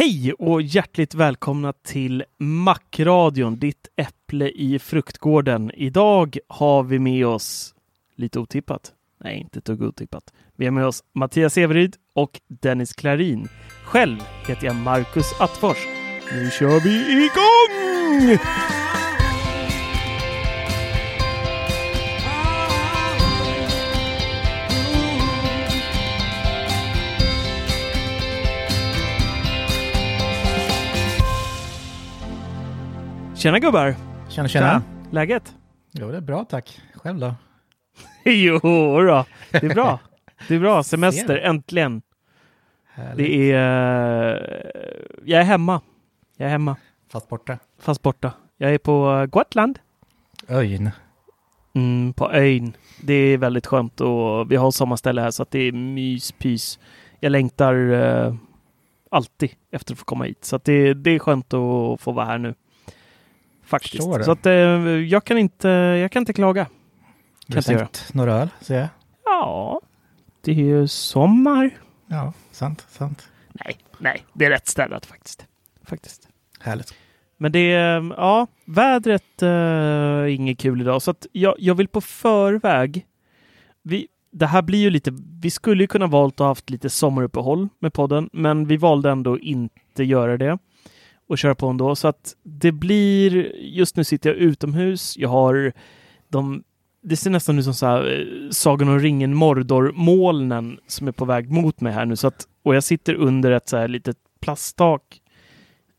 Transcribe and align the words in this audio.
Hej 0.00 0.32
och 0.32 0.62
hjärtligt 0.62 1.14
välkomna 1.14 1.72
till 1.72 2.24
Macradion, 2.38 3.58
ditt 3.58 3.88
äpple 3.96 4.50
i 4.50 4.78
fruktgården. 4.78 5.70
Idag 5.74 6.38
har 6.48 6.82
vi 6.82 6.98
med 6.98 7.26
oss, 7.26 7.74
lite 8.16 8.38
otippat, 8.38 8.92
nej 9.24 9.40
inte 9.40 9.58
ett 9.58 9.64
dugg 9.64 9.82
otippat, 9.82 10.32
vi 10.56 10.64
har 10.64 10.72
med 10.72 10.86
oss 10.86 11.04
Mattias 11.12 11.58
Everyd 11.58 11.96
och 12.14 12.40
Dennis 12.48 12.92
Klarin. 12.92 13.48
Själv 13.84 14.18
heter 14.48 14.66
jag 14.66 14.76
Marcus 14.76 15.40
Attfors. 15.40 15.86
Nu 16.32 16.50
kör 16.50 16.80
vi 16.80 17.24
igång! 17.24 18.38
Tjena 33.40 33.58
gubbar! 33.58 33.94
Tjena, 34.28 34.48
tjena. 34.48 34.82
Läget? 35.10 35.54
Jo, 35.92 36.10
det 36.10 36.16
är 36.16 36.20
bra 36.20 36.44
tack. 36.44 36.80
Själv 36.94 37.18
då? 37.20 37.34
Jo 38.24 38.58
då, 39.06 39.24
det 39.50 39.62
är 39.62 39.74
bra. 39.74 39.98
Det 40.48 40.54
är 40.54 40.60
bra. 40.60 40.82
Semester, 40.84 41.36
äntligen. 41.36 42.02
Härligt. 42.92 43.16
Det 43.26 43.52
är... 43.52 44.32
eh, 44.32 45.20
Jag 45.24 45.40
är 45.40 45.44
hemma. 45.44 45.80
Jag 46.36 46.46
är 46.46 46.50
hemma, 46.50 46.76
Fast 47.12 47.28
borta. 47.28 47.58
fast 47.78 48.02
borta. 48.02 48.32
Jag 48.56 48.74
är 48.74 48.78
på 48.78 49.26
Gotland. 49.30 49.78
Öjn. 50.48 50.90
Mm, 51.74 52.12
på 52.12 52.32
ön. 52.32 52.72
Det 53.02 53.14
är 53.14 53.38
väldigt 53.38 53.66
skönt 53.66 54.00
och 54.00 54.50
vi 54.52 54.56
har 54.56 54.70
sommarställe 54.70 55.20
här 55.20 55.30
så 55.30 55.42
att 55.42 55.50
det 55.50 55.58
är 55.58 55.72
mys, 55.72 56.32
pys. 56.32 56.78
Jag 57.20 57.32
längtar 57.32 57.92
eh, 57.92 58.34
alltid 59.10 59.50
efter 59.72 59.92
att 59.94 59.98
få 59.98 60.04
komma 60.04 60.24
hit. 60.24 60.44
Så 60.44 60.56
att 60.56 60.64
det, 60.64 60.94
det 60.94 61.10
är 61.10 61.18
skönt 61.18 61.54
att 61.54 62.00
få 62.00 62.12
vara 62.12 62.26
här 62.26 62.38
nu. 62.38 62.54
Faktiskt. 63.70 63.94
Förstår. 63.96 64.22
Så 64.22 64.32
att 64.32 64.46
eh, 64.46 64.52
jag 64.52 65.24
kan 65.24 65.38
inte, 65.38 65.68
jag 65.68 66.12
kan 66.12 66.22
inte 66.22 66.32
klaga. 66.32 66.66
Du 67.46 67.52
Kan 67.52 67.54
har 67.54 67.58
inte 67.58 67.72
göra. 67.72 67.78
sänkt 67.80 68.14
några 68.14 68.32
öl, 68.34 68.48
ser 68.60 68.78
jag. 68.78 68.88
Ja, 69.24 69.80
det 70.44 70.50
är 70.50 70.54
ju 70.56 70.88
sommar. 70.88 71.70
Ja, 72.06 72.32
sant, 72.50 72.86
sant. 72.90 73.28
Nej, 73.52 73.76
nej, 73.98 74.24
det 74.32 74.44
är 74.44 74.50
rätt 74.50 74.68
ställat 74.68 75.06
faktiskt. 75.06 75.46
Faktiskt. 75.84 76.28
Härligt. 76.60 76.94
Men 77.36 77.52
det 77.52 77.72
är, 77.72 78.14
ja, 78.16 78.46
vädret 78.64 79.42
eh, 79.42 79.48
är 79.48 80.26
inget 80.26 80.58
kul 80.58 80.80
idag. 80.80 81.02
Så 81.02 81.10
att 81.10 81.26
jag, 81.32 81.54
jag 81.58 81.74
vill 81.74 81.88
på 81.88 82.00
förväg, 82.00 83.06
vi, 83.82 84.06
det 84.32 84.46
här 84.46 84.62
blir 84.62 84.78
ju 84.78 84.90
lite, 84.90 85.10
vi 85.42 85.50
skulle 85.50 85.82
ju 85.82 85.86
kunna 85.86 86.06
valt 86.06 86.34
att 86.34 86.38
ha 86.38 86.46
haft 86.46 86.70
lite 86.70 86.90
sommaruppehåll 86.90 87.68
med 87.78 87.92
podden, 87.92 88.30
men 88.32 88.66
vi 88.66 88.76
valde 88.76 89.10
ändå 89.10 89.38
inte 89.38 90.04
göra 90.04 90.36
det 90.36 90.58
och 91.30 91.38
köra 91.38 91.54
på 91.54 91.66
ändå. 91.66 91.96
Så 91.96 92.08
att 92.08 92.36
det 92.42 92.72
blir, 92.72 93.56
just 93.56 93.96
nu 93.96 94.04
sitter 94.04 94.30
jag 94.30 94.38
utomhus, 94.38 95.16
jag 95.18 95.28
har 95.28 95.72
de, 96.28 96.62
det 97.02 97.16
ser 97.16 97.30
nästan 97.30 97.58
ut 97.58 97.64
som 97.64 97.74
så 97.74 97.86
här, 97.86 98.20
eh, 98.20 98.50
Sagan 98.50 98.88
om 98.88 98.98
ringen 98.98 99.34
Mordor-molnen 99.34 100.78
som 100.86 101.08
är 101.08 101.12
på 101.12 101.24
väg 101.24 101.50
mot 101.50 101.80
mig 101.80 101.92
här 101.92 102.06
nu. 102.06 102.16
Så 102.16 102.26
att, 102.26 102.48
och 102.62 102.74
jag 102.74 102.84
sitter 102.84 103.14
under 103.14 103.50
ett 103.50 103.68
så 103.68 103.76
här 103.76 103.88
litet 103.88 104.16
plasttak. 104.40 105.02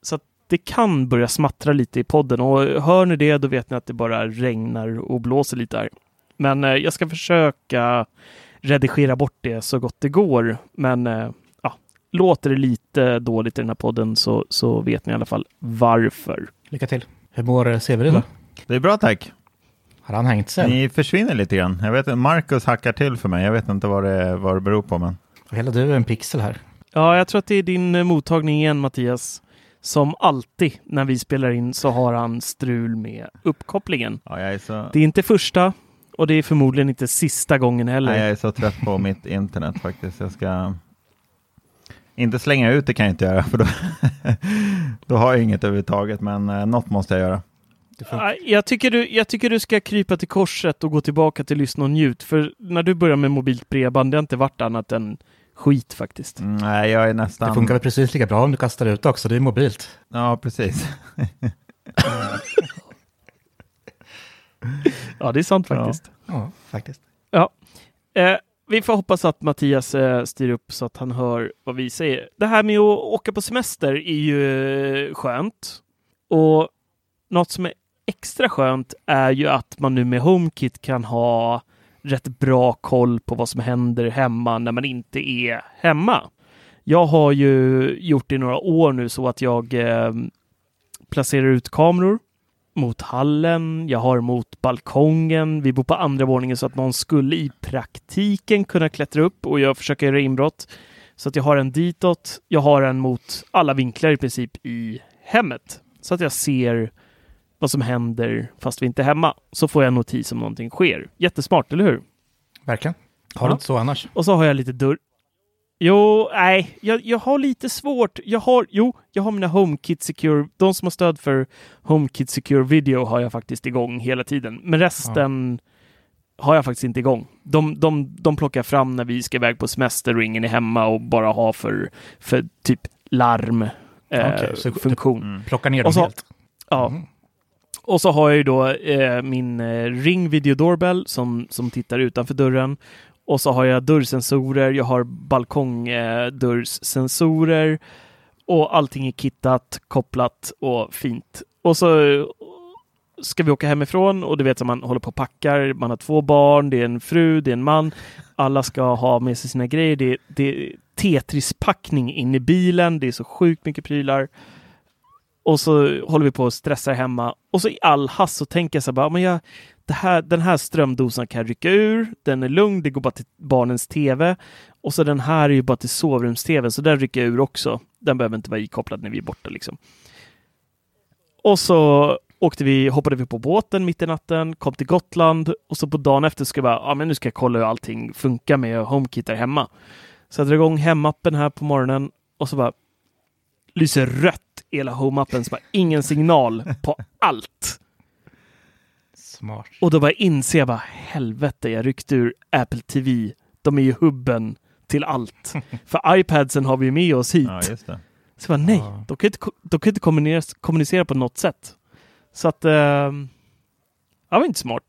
Så 0.01 0.15
att 0.15 0.23
det 0.47 0.57
kan 0.57 1.09
börja 1.09 1.27
smattra 1.27 1.73
lite 1.73 1.99
i 1.99 2.03
podden 2.03 2.41
och 2.41 2.59
hör 2.81 3.05
ni 3.05 3.15
det 3.15 3.37
då 3.37 3.47
vet 3.47 3.69
ni 3.69 3.77
att 3.77 3.85
det 3.85 3.93
bara 3.93 4.27
regnar 4.27 5.11
och 5.11 5.21
blåser 5.21 5.57
lite 5.57 5.77
här. 5.77 5.89
Men 6.37 6.63
eh, 6.63 6.75
jag 6.75 6.93
ska 6.93 7.09
försöka 7.09 8.05
redigera 8.61 9.15
bort 9.15 9.37
det 9.41 9.61
så 9.61 9.79
gott 9.79 9.95
det 9.99 10.09
går. 10.09 10.57
Men 10.73 11.07
eh, 11.07 11.29
låter 12.11 12.49
det 12.49 12.57
lite 12.57 13.19
dåligt 13.19 13.59
i 13.59 13.61
den 13.61 13.69
här 13.69 13.75
podden 13.75 14.15
så, 14.15 14.45
så 14.49 14.81
vet 14.81 15.05
ni 15.05 15.11
i 15.11 15.15
alla 15.15 15.25
fall 15.25 15.45
varför. 15.59 16.49
Lycka 16.69 16.87
till. 16.87 17.05
Hur 17.31 17.43
mår 17.43 17.71
eh, 17.71 17.79
Severin 17.79 18.13
då? 18.13 18.21
Det 18.67 18.75
är 18.75 18.79
bra 18.79 18.97
tack. 18.97 19.31
Har 20.01 20.15
han 20.15 20.25
hängt 20.25 20.49
sig? 20.49 20.69
Ni 20.69 20.89
försvinner 20.89 21.35
lite 21.35 21.55
grann. 21.55 21.81
Jag 21.83 21.91
vet 21.91 22.17
Marcus 22.17 22.65
hackar 22.65 22.93
till 22.93 23.17
för 23.17 23.29
mig. 23.29 23.45
Jag 23.45 23.51
vet 23.51 23.69
inte 23.69 23.87
vad 23.87 24.03
det, 24.03 24.35
vad 24.35 24.55
det 24.55 24.61
beror 24.61 24.81
på. 24.81 24.97
Men... 24.97 25.17
Hela 25.51 25.71
du 25.71 25.81
är 25.81 25.95
en 25.95 26.03
pixel 26.03 26.41
här. 26.41 26.57
Ja, 26.93 27.17
jag 27.17 27.27
tror 27.27 27.39
att 27.39 27.45
det 27.45 27.55
är 27.55 27.63
din 27.63 27.95
eh, 27.95 28.03
mottagning 28.03 28.59
igen 28.59 28.79
Mattias. 28.79 29.41
Som 29.81 30.15
alltid 30.19 30.73
när 30.83 31.05
vi 31.05 31.19
spelar 31.19 31.51
in 31.51 31.73
så 31.73 31.89
har 31.89 32.13
han 32.13 32.41
strul 32.41 32.95
med 32.95 33.27
uppkopplingen. 33.43 34.19
Ja, 34.23 34.39
jag, 34.39 34.53
är 34.53 34.57
så... 34.57 34.89
Det 34.93 34.99
är 34.99 35.03
inte 35.03 35.23
första 35.23 35.73
och 36.17 36.27
det 36.27 36.33
är 36.33 36.43
förmodligen 36.43 36.89
inte 36.89 37.07
sista 37.07 37.57
gången 37.57 37.87
heller. 37.87 38.11
Nej, 38.11 38.21
jag 38.21 38.29
är 38.29 38.35
så 38.35 38.51
trött 38.51 38.81
på 38.85 38.97
mitt 38.97 39.25
internet 39.25 39.81
faktiskt. 39.81 40.19
Jag 40.19 40.31
ska 40.31 40.73
inte 42.15 42.39
slänga 42.39 42.71
ut 42.71 42.85
det 42.85 42.93
kan 42.93 43.05
jag 43.05 43.13
inte 43.13 43.25
göra 43.25 43.43
för 43.43 43.57
då, 43.57 43.65
då 45.05 45.15
har 45.15 45.33
jag 45.33 45.43
inget 45.43 45.63
överhuvudtaget. 45.63 46.21
Men 46.21 46.49
eh, 46.49 46.65
något 46.65 46.89
måste 46.89 47.13
jag 47.13 47.21
göra. 47.21 47.41
Ja, 48.11 48.33
Jag 48.45 48.65
tycker, 48.65 48.91
du, 48.91 49.09
jag 49.09 49.27
tycker 49.27 49.49
du 49.49 49.59
ska 49.59 49.79
krypa 49.79 50.17
till 50.17 50.27
korset 50.27 50.83
och 50.83 50.91
gå 50.91 51.01
tillbaka 51.01 51.43
till 51.43 51.57
lyssna 51.57 51.83
och 51.83 51.89
njut. 51.91 52.23
För 52.23 52.53
när 52.59 52.83
du 52.83 52.93
börjar 52.93 53.15
med 53.15 53.31
mobilt 53.31 53.69
bredband, 53.69 54.11
det 54.11 54.17
har 54.17 54.19
inte 54.21 54.35
varit 54.35 54.61
annat 54.61 54.91
än 54.91 55.17
skit 55.55 55.93
faktiskt. 55.93 56.39
Mm, 56.39 56.57
nej, 56.57 56.89
jag 56.91 57.09
är 57.09 57.13
nästan... 57.13 57.47
Det 57.49 57.53
funkar 57.55 57.73
väl 57.73 57.81
precis 57.81 58.13
lika 58.13 58.25
bra 58.25 58.43
om 58.43 58.51
du 58.51 58.57
kastar 58.57 58.85
ut 58.85 59.05
också. 59.05 59.29
Det 59.29 59.35
är 59.35 59.39
mobilt. 59.39 59.89
Ja, 60.09 60.37
precis. 60.37 60.89
Ja, 65.19 65.31
det 65.31 65.39
är 65.39 65.43
sant 65.43 65.67
Ja. 65.69 65.75
faktiskt. 65.75 66.11
Ja, 66.25 66.51
faktiskt. 66.69 67.01
Eh, 68.15 68.35
vi 68.71 68.81
får 68.81 68.95
hoppas 68.95 69.25
att 69.25 69.41
Mattias 69.41 69.95
eh, 69.95 70.23
styr 70.23 70.49
upp 70.49 70.73
så 70.73 70.85
att 70.85 70.97
han 70.97 71.11
hör 71.11 71.53
vad 71.63 71.75
vi 71.75 71.89
säger. 71.89 72.29
Det 72.37 72.45
här 72.45 72.63
med 72.63 72.79
att 72.79 72.97
åka 72.97 73.31
på 73.31 73.41
semester 73.41 73.93
är 73.93 74.13
ju 74.13 75.07
eh, 75.07 75.13
skönt. 75.13 75.81
Och 76.29 76.69
något 77.29 77.51
som 77.51 77.65
är 77.65 77.73
extra 78.05 78.49
skönt 78.49 78.93
är 79.05 79.31
ju 79.31 79.47
att 79.47 79.79
man 79.79 79.95
nu 79.95 80.05
med 80.05 80.21
HomeKit 80.21 80.81
kan 80.81 81.03
ha 81.03 81.61
rätt 82.01 82.27
bra 82.27 82.73
koll 82.73 83.19
på 83.19 83.35
vad 83.35 83.49
som 83.49 83.61
händer 83.61 84.09
hemma 84.09 84.57
när 84.57 84.71
man 84.71 84.85
inte 84.85 85.29
är 85.29 85.61
hemma. 85.75 86.29
Jag 86.83 87.05
har 87.05 87.31
ju 87.31 87.87
gjort 87.99 88.29
det 88.29 88.35
i 88.35 88.37
några 88.37 88.57
år 88.57 88.93
nu 88.93 89.09
så 89.09 89.27
att 89.27 89.41
jag 89.41 89.73
eh, 89.73 90.13
placerar 91.09 91.47
ut 91.47 91.69
kameror 91.69 92.19
mot 92.73 93.01
hallen, 93.01 93.85
jag 93.89 93.99
har 93.99 94.21
mot 94.21 94.61
balkongen. 94.61 95.61
Vi 95.61 95.73
bor 95.73 95.83
på 95.83 95.95
andra 95.95 96.25
våningen 96.25 96.57
så 96.57 96.65
att 96.65 96.75
någon 96.75 96.93
skulle 96.93 97.35
i 97.35 97.51
praktiken 97.61 98.63
kunna 98.65 98.89
klättra 98.89 99.21
upp 99.21 99.45
och 99.45 99.59
jag 99.59 99.77
försöker 99.77 100.05
göra 100.05 100.19
inbrott. 100.19 100.67
Så 101.15 101.29
att 101.29 101.35
jag 101.35 101.43
har 101.43 101.57
en 101.57 101.71
ditåt. 101.71 102.39
Jag 102.47 102.59
har 102.59 102.81
en 102.81 102.99
mot 102.99 103.43
alla 103.51 103.73
vinklar 103.73 104.11
i 104.11 104.17
princip 104.17 104.65
i 104.65 104.99
hemmet 105.23 105.81
så 106.01 106.13
att 106.13 106.19
jag 106.21 106.31
ser 106.31 106.91
vad 107.59 107.71
som 107.71 107.81
händer 107.81 108.51
fast 108.59 108.81
vi 108.81 108.85
inte 108.85 109.01
är 109.01 109.05
hemma. 109.05 109.33
Så 109.51 109.67
får 109.67 109.83
jag 109.83 109.93
notis 109.93 110.31
om 110.31 110.37
någonting 110.39 110.69
sker. 110.69 111.09
Jättesmart, 111.17 111.73
eller 111.73 111.83
hur? 111.83 112.01
Verkligen. 112.65 112.95
Har 113.35 113.47
du 113.47 113.51
Ja. 113.51 113.55
inte 113.55 113.65
så 113.65 113.77
annars? 113.77 114.07
Och 114.13 114.25
så 114.25 114.35
har 114.35 114.45
jag 114.45 114.55
lite 114.55 114.71
dörr. 114.71 114.97
Jo, 115.83 116.29
nej, 116.33 116.77
jag, 116.81 117.01
jag 117.05 117.17
har 117.17 117.39
lite 117.39 117.69
svårt. 117.69 118.19
Jag 118.25 118.39
har, 118.39 118.65
jo, 118.69 118.93
jag 119.11 119.23
har 119.23 119.31
mina 119.31 119.47
HomeKit 119.47 120.03
Secure, 120.03 120.47
de 120.57 120.73
som 120.73 120.85
har 120.85 120.91
stöd 120.91 121.19
för 121.19 121.45
HomeKit 121.81 122.29
Secure 122.29 122.63
Video 122.63 123.05
har 123.05 123.19
jag 123.19 123.31
faktiskt 123.31 123.65
igång 123.65 123.99
hela 123.99 124.23
tiden. 124.23 124.59
Men 124.63 124.79
resten 124.79 125.59
har 126.37 126.55
jag 126.55 126.65
faktiskt 126.65 126.83
inte 126.83 126.99
igång. 126.99 127.27
De, 127.43 127.79
de, 127.79 128.15
de 128.19 128.35
plockar 128.35 128.63
fram 128.63 128.95
när 128.95 129.05
vi 129.05 129.23
ska 129.23 129.37
iväg 129.37 129.57
på 129.59 129.67
semester 129.67 130.17
och 130.17 130.23
ingen 130.23 130.43
är 130.43 130.47
hemma 130.47 130.85
och 130.87 131.01
bara 131.01 131.31
ha 131.31 131.53
för, 131.53 131.89
för 132.19 132.45
typ 132.63 132.79
larm 133.11 133.61
eh, 134.09 134.53
så- 134.53 134.71
funktion. 134.71 135.23
Mm. 135.23 135.41
Plocka 135.43 135.69
ner 135.69 135.83
dem 135.83 135.93
så- 135.93 136.01
helt. 136.01 136.25
Ja. 136.69 136.87
Mm. 136.87 137.01
Och 137.83 138.01
så 138.01 138.11
har 138.11 138.29
jag 138.29 138.37
ju 138.37 138.43
då 138.43 138.67
eh, 138.67 139.21
min 139.21 139.59
eh, 139.59 139.83
Ring 139.85 140.29
Video 140.29 140.55
Doorbell 140.55 141.03
som, 141.07 141.47
som 141.49 141.69
tittar 141.69 141.99
utanför 141.99 142.33
dörren. 142.33 142.77
Och 143.31 143.41
så 143.41 143.51
har 143.51 143.65
jag 143.65 143.83
dörrsensorer, 143.83 144.71
jag 144.71 144.83
har 144.83 145.03
balkongdörrssensorer 145.03 147.71
eh, 147.71 147.79
och 148.45 148.77
allting 148.77 149.07
är 149.07 149.11
kittat, 149.11 149.81
kopplat 149.87 150.51
och 150.59 150.93
fint. 150.93 151.41
Och 151.63 151.77
så 151.77 151.99
eh, 151.99 152.25
ska 153.21 153.43
vi 153.43 153.51
åka 153.51 153.67
hemifrån 153.67 154.23
och 154.23 154.37
du 154.37 154.43
vet 154.43 154.61
att 154.61 154.67
man 154.67 154.83
håller 154.83 154.99
på 154.99 155.09
och 155.09 155.15
packar, 155.15 155.73
man 155.73 155.89
har 155.89 155.97
två 155.97 156.21
barn, 156.21 156.69
det 156.69 156.81
är 156.81 156.85
en 156.85 156.99
fru, 156.99 157.41
det 157.41 157.51
är 157.51 157.53
en 157.53 157.63
man. 157.63 157.91
Alla 158.35 158.63
ska 158.63 158.95
ha 158.95 159.19
med 159.19 159.37
sig 159.37 159.49
sina 159.49 159.67
grejer. 159.67 159.95
Det, 159.95 160.17
det 160.27 160.43
är 160.43 160.75
Tetris-packning 160.95 162.13
in 162.13 162.35
i 162.35 162.39
bilen, 162.39 162.99
det 162.99 163.07
är 163.07 163.11
så 163.11 163.23
sjukt 163.23 163.65
mycket 163.65 163.85
prylar. 163.85 164.27
Och 165.43 165.59
så 165.59 166.05
håller 166.05 166.25
vi 166.25 166.31
på 166.31 166.43
och 166.43 166.53
stressar 166.53 166.93
hemma. 166.93 167.35
Och 167.51 167.61
så 167.61 167.69
i 167.69 167.77
all 167.81 168.09
hast 168.09 168.35
så 168.35 168.45
tänker 168.45 168.77
jag 168.77 168.83
så 168.83 168.91
här 168.91 168.93
bara, 168.93 169.09
men 169.09 169.21
jag, 169.21 169.39
här, 169.91 170.21
den 170.21 170.41
här 170.41 170.57
strömdosan 170.57 171.27
kan 171.27 171.39
jag 171.39 171.49
rycka 171.49 171.69
ur. 171.69 172.13
Den 172.23 172.43
är 172.43 172.49
lugn, 172.49 172.81
det 172.81 172.89
går 172.89 173.01
bara 173.01 173.11
till 173.11 173.25
barnens 173.37 173.87
tv. 173.87 174.35
Och 174.81 174.93
så 174.93 175.03
den 175.03 175.19
här 175.19 175.49
är 175.49 175.53
ju 175.53 175.61
bara 175.61 175.77
till 175.77 175.89
sovrums-tv, 175.89 176.71
så 176.71 176.81
den 176.81 176.99
rycker 176.99 177.21
jag 177.21 177.29
ur 177.29 177.39
också. 177.39 177.79
Den 177.99 178.17
behöver 178.17 178.35
inte 178.35 178.49
vara 178.49 178.59
ikopplad 178.59 179.03
när 179.03 179.09
vi 179.09 179.17
är 179.17 179.21
borta 179.21 179.49
liksom. 179.49 179.77
Och 181.43 181.59
så 181.59 182.19
åkte 182.39 182.63
vi, 182.63 182.87
hoppade 182.87 183.15
vi 183.15 183.25
på 183.25 183.39
båten 183.39 183.85
mitt 183.85 184.01
i 184.01 184.05
natten, 184.05 184.55
kom 184.55 184.73
till 184.73 184.87
Gotland 184.87 185.53
och 185.69 185.77
så 185.77 185.87
på 185.87 185.97
dagen 185.97 186.23
efter 186.23 186.45
ska 186.45 186.57
jag 186.57 186.63
bara, 186.63 186.89
ja 186.89 186.95
men 186.95 187.07
nu 187.07 187.15
ska 187.15 187.27
jag 187.27 187.33
kolla 187.33 187.59
hur 187.59 187.65
allting 187.65 188.13
funkar 188.13 188.57
med 188.57 188.85
HomeKit 188.85 189.25
där 189.25 189.35
hemma. 189.35 189.67
Så 190.29 190.41
jag 190.41 190.47
drar 190.47 190.55
igång 190.55 190.77
hemappen 190.77 191.35
här 191.35 191.49
på 191.49 191.63
morgonen 191.63 192.11
och 192.37 192.49
så 192.49 192.55
bara 192.55 192.71
lyser 193.73 194.05
rött 194.05 194.41
i 194.69 194.77
hela 194.77 194.91
HomeAppen, 194.91 195.43
så 195.43 195.49
bara 195.49 195.61
ingen 195.71 196.03
signal 196.03 196.63
på 196.81 196.95
allt. 197.19 197.79
Smart. 199.41 199.65
Och 199.81 199.91
då 199.91 199.99
bara 199.99 200.11
inser 200.11 200.59
jag 200.59 200.67
bara 200.67 200.81
helvete, 200.85 201.69
jag 201.69 201.85
ryckte 201.85 202.15
ur 202.15 202.33
Apple 202.49 202.81
TV. 202.81 203.33
De 203.61 203.77
är 203.77 203.81
ju 203.81 203.93
hubben 203.99 204.55
till 204.87 205.03
allt. 205.03 205.53
För 205.85 206.17
iPadsen 206.17 206.65
har 206.65 206.77
vi 206.77 206.85
ju 206.85 206.91
med 206.91 207.15
oss 207.15 207.35
hit. 207.35 207.47
Ja, 207.47 207.61
just 207.69 207.87
det. 207.87 207.99
Så 208.37 208.51
jag 208.51 208.59
bara, 208.59 208.65
nej, 208.65 208.77
Ja. 208.77 209.03
de 209.07 209.17
kan 209.17 209.27
inte, 209.27 209.39
de 209.61 209.79
kan 209.79 209.89
inte 209.89 209.99
kommunicera, 209.99 210.57
kommunicera 210.61 211.05
på 211.05 211.13
något 211.13 211.37
sätt. 211.37 211.75
Så 212.33 212.47
att, 212.47 212.65
eh, 212.65 212.71
ja, 212.71 213.11
det 214.29 214.37
var 214.39 214.45
inte 214.45 214.59
smart. 214.59 214.83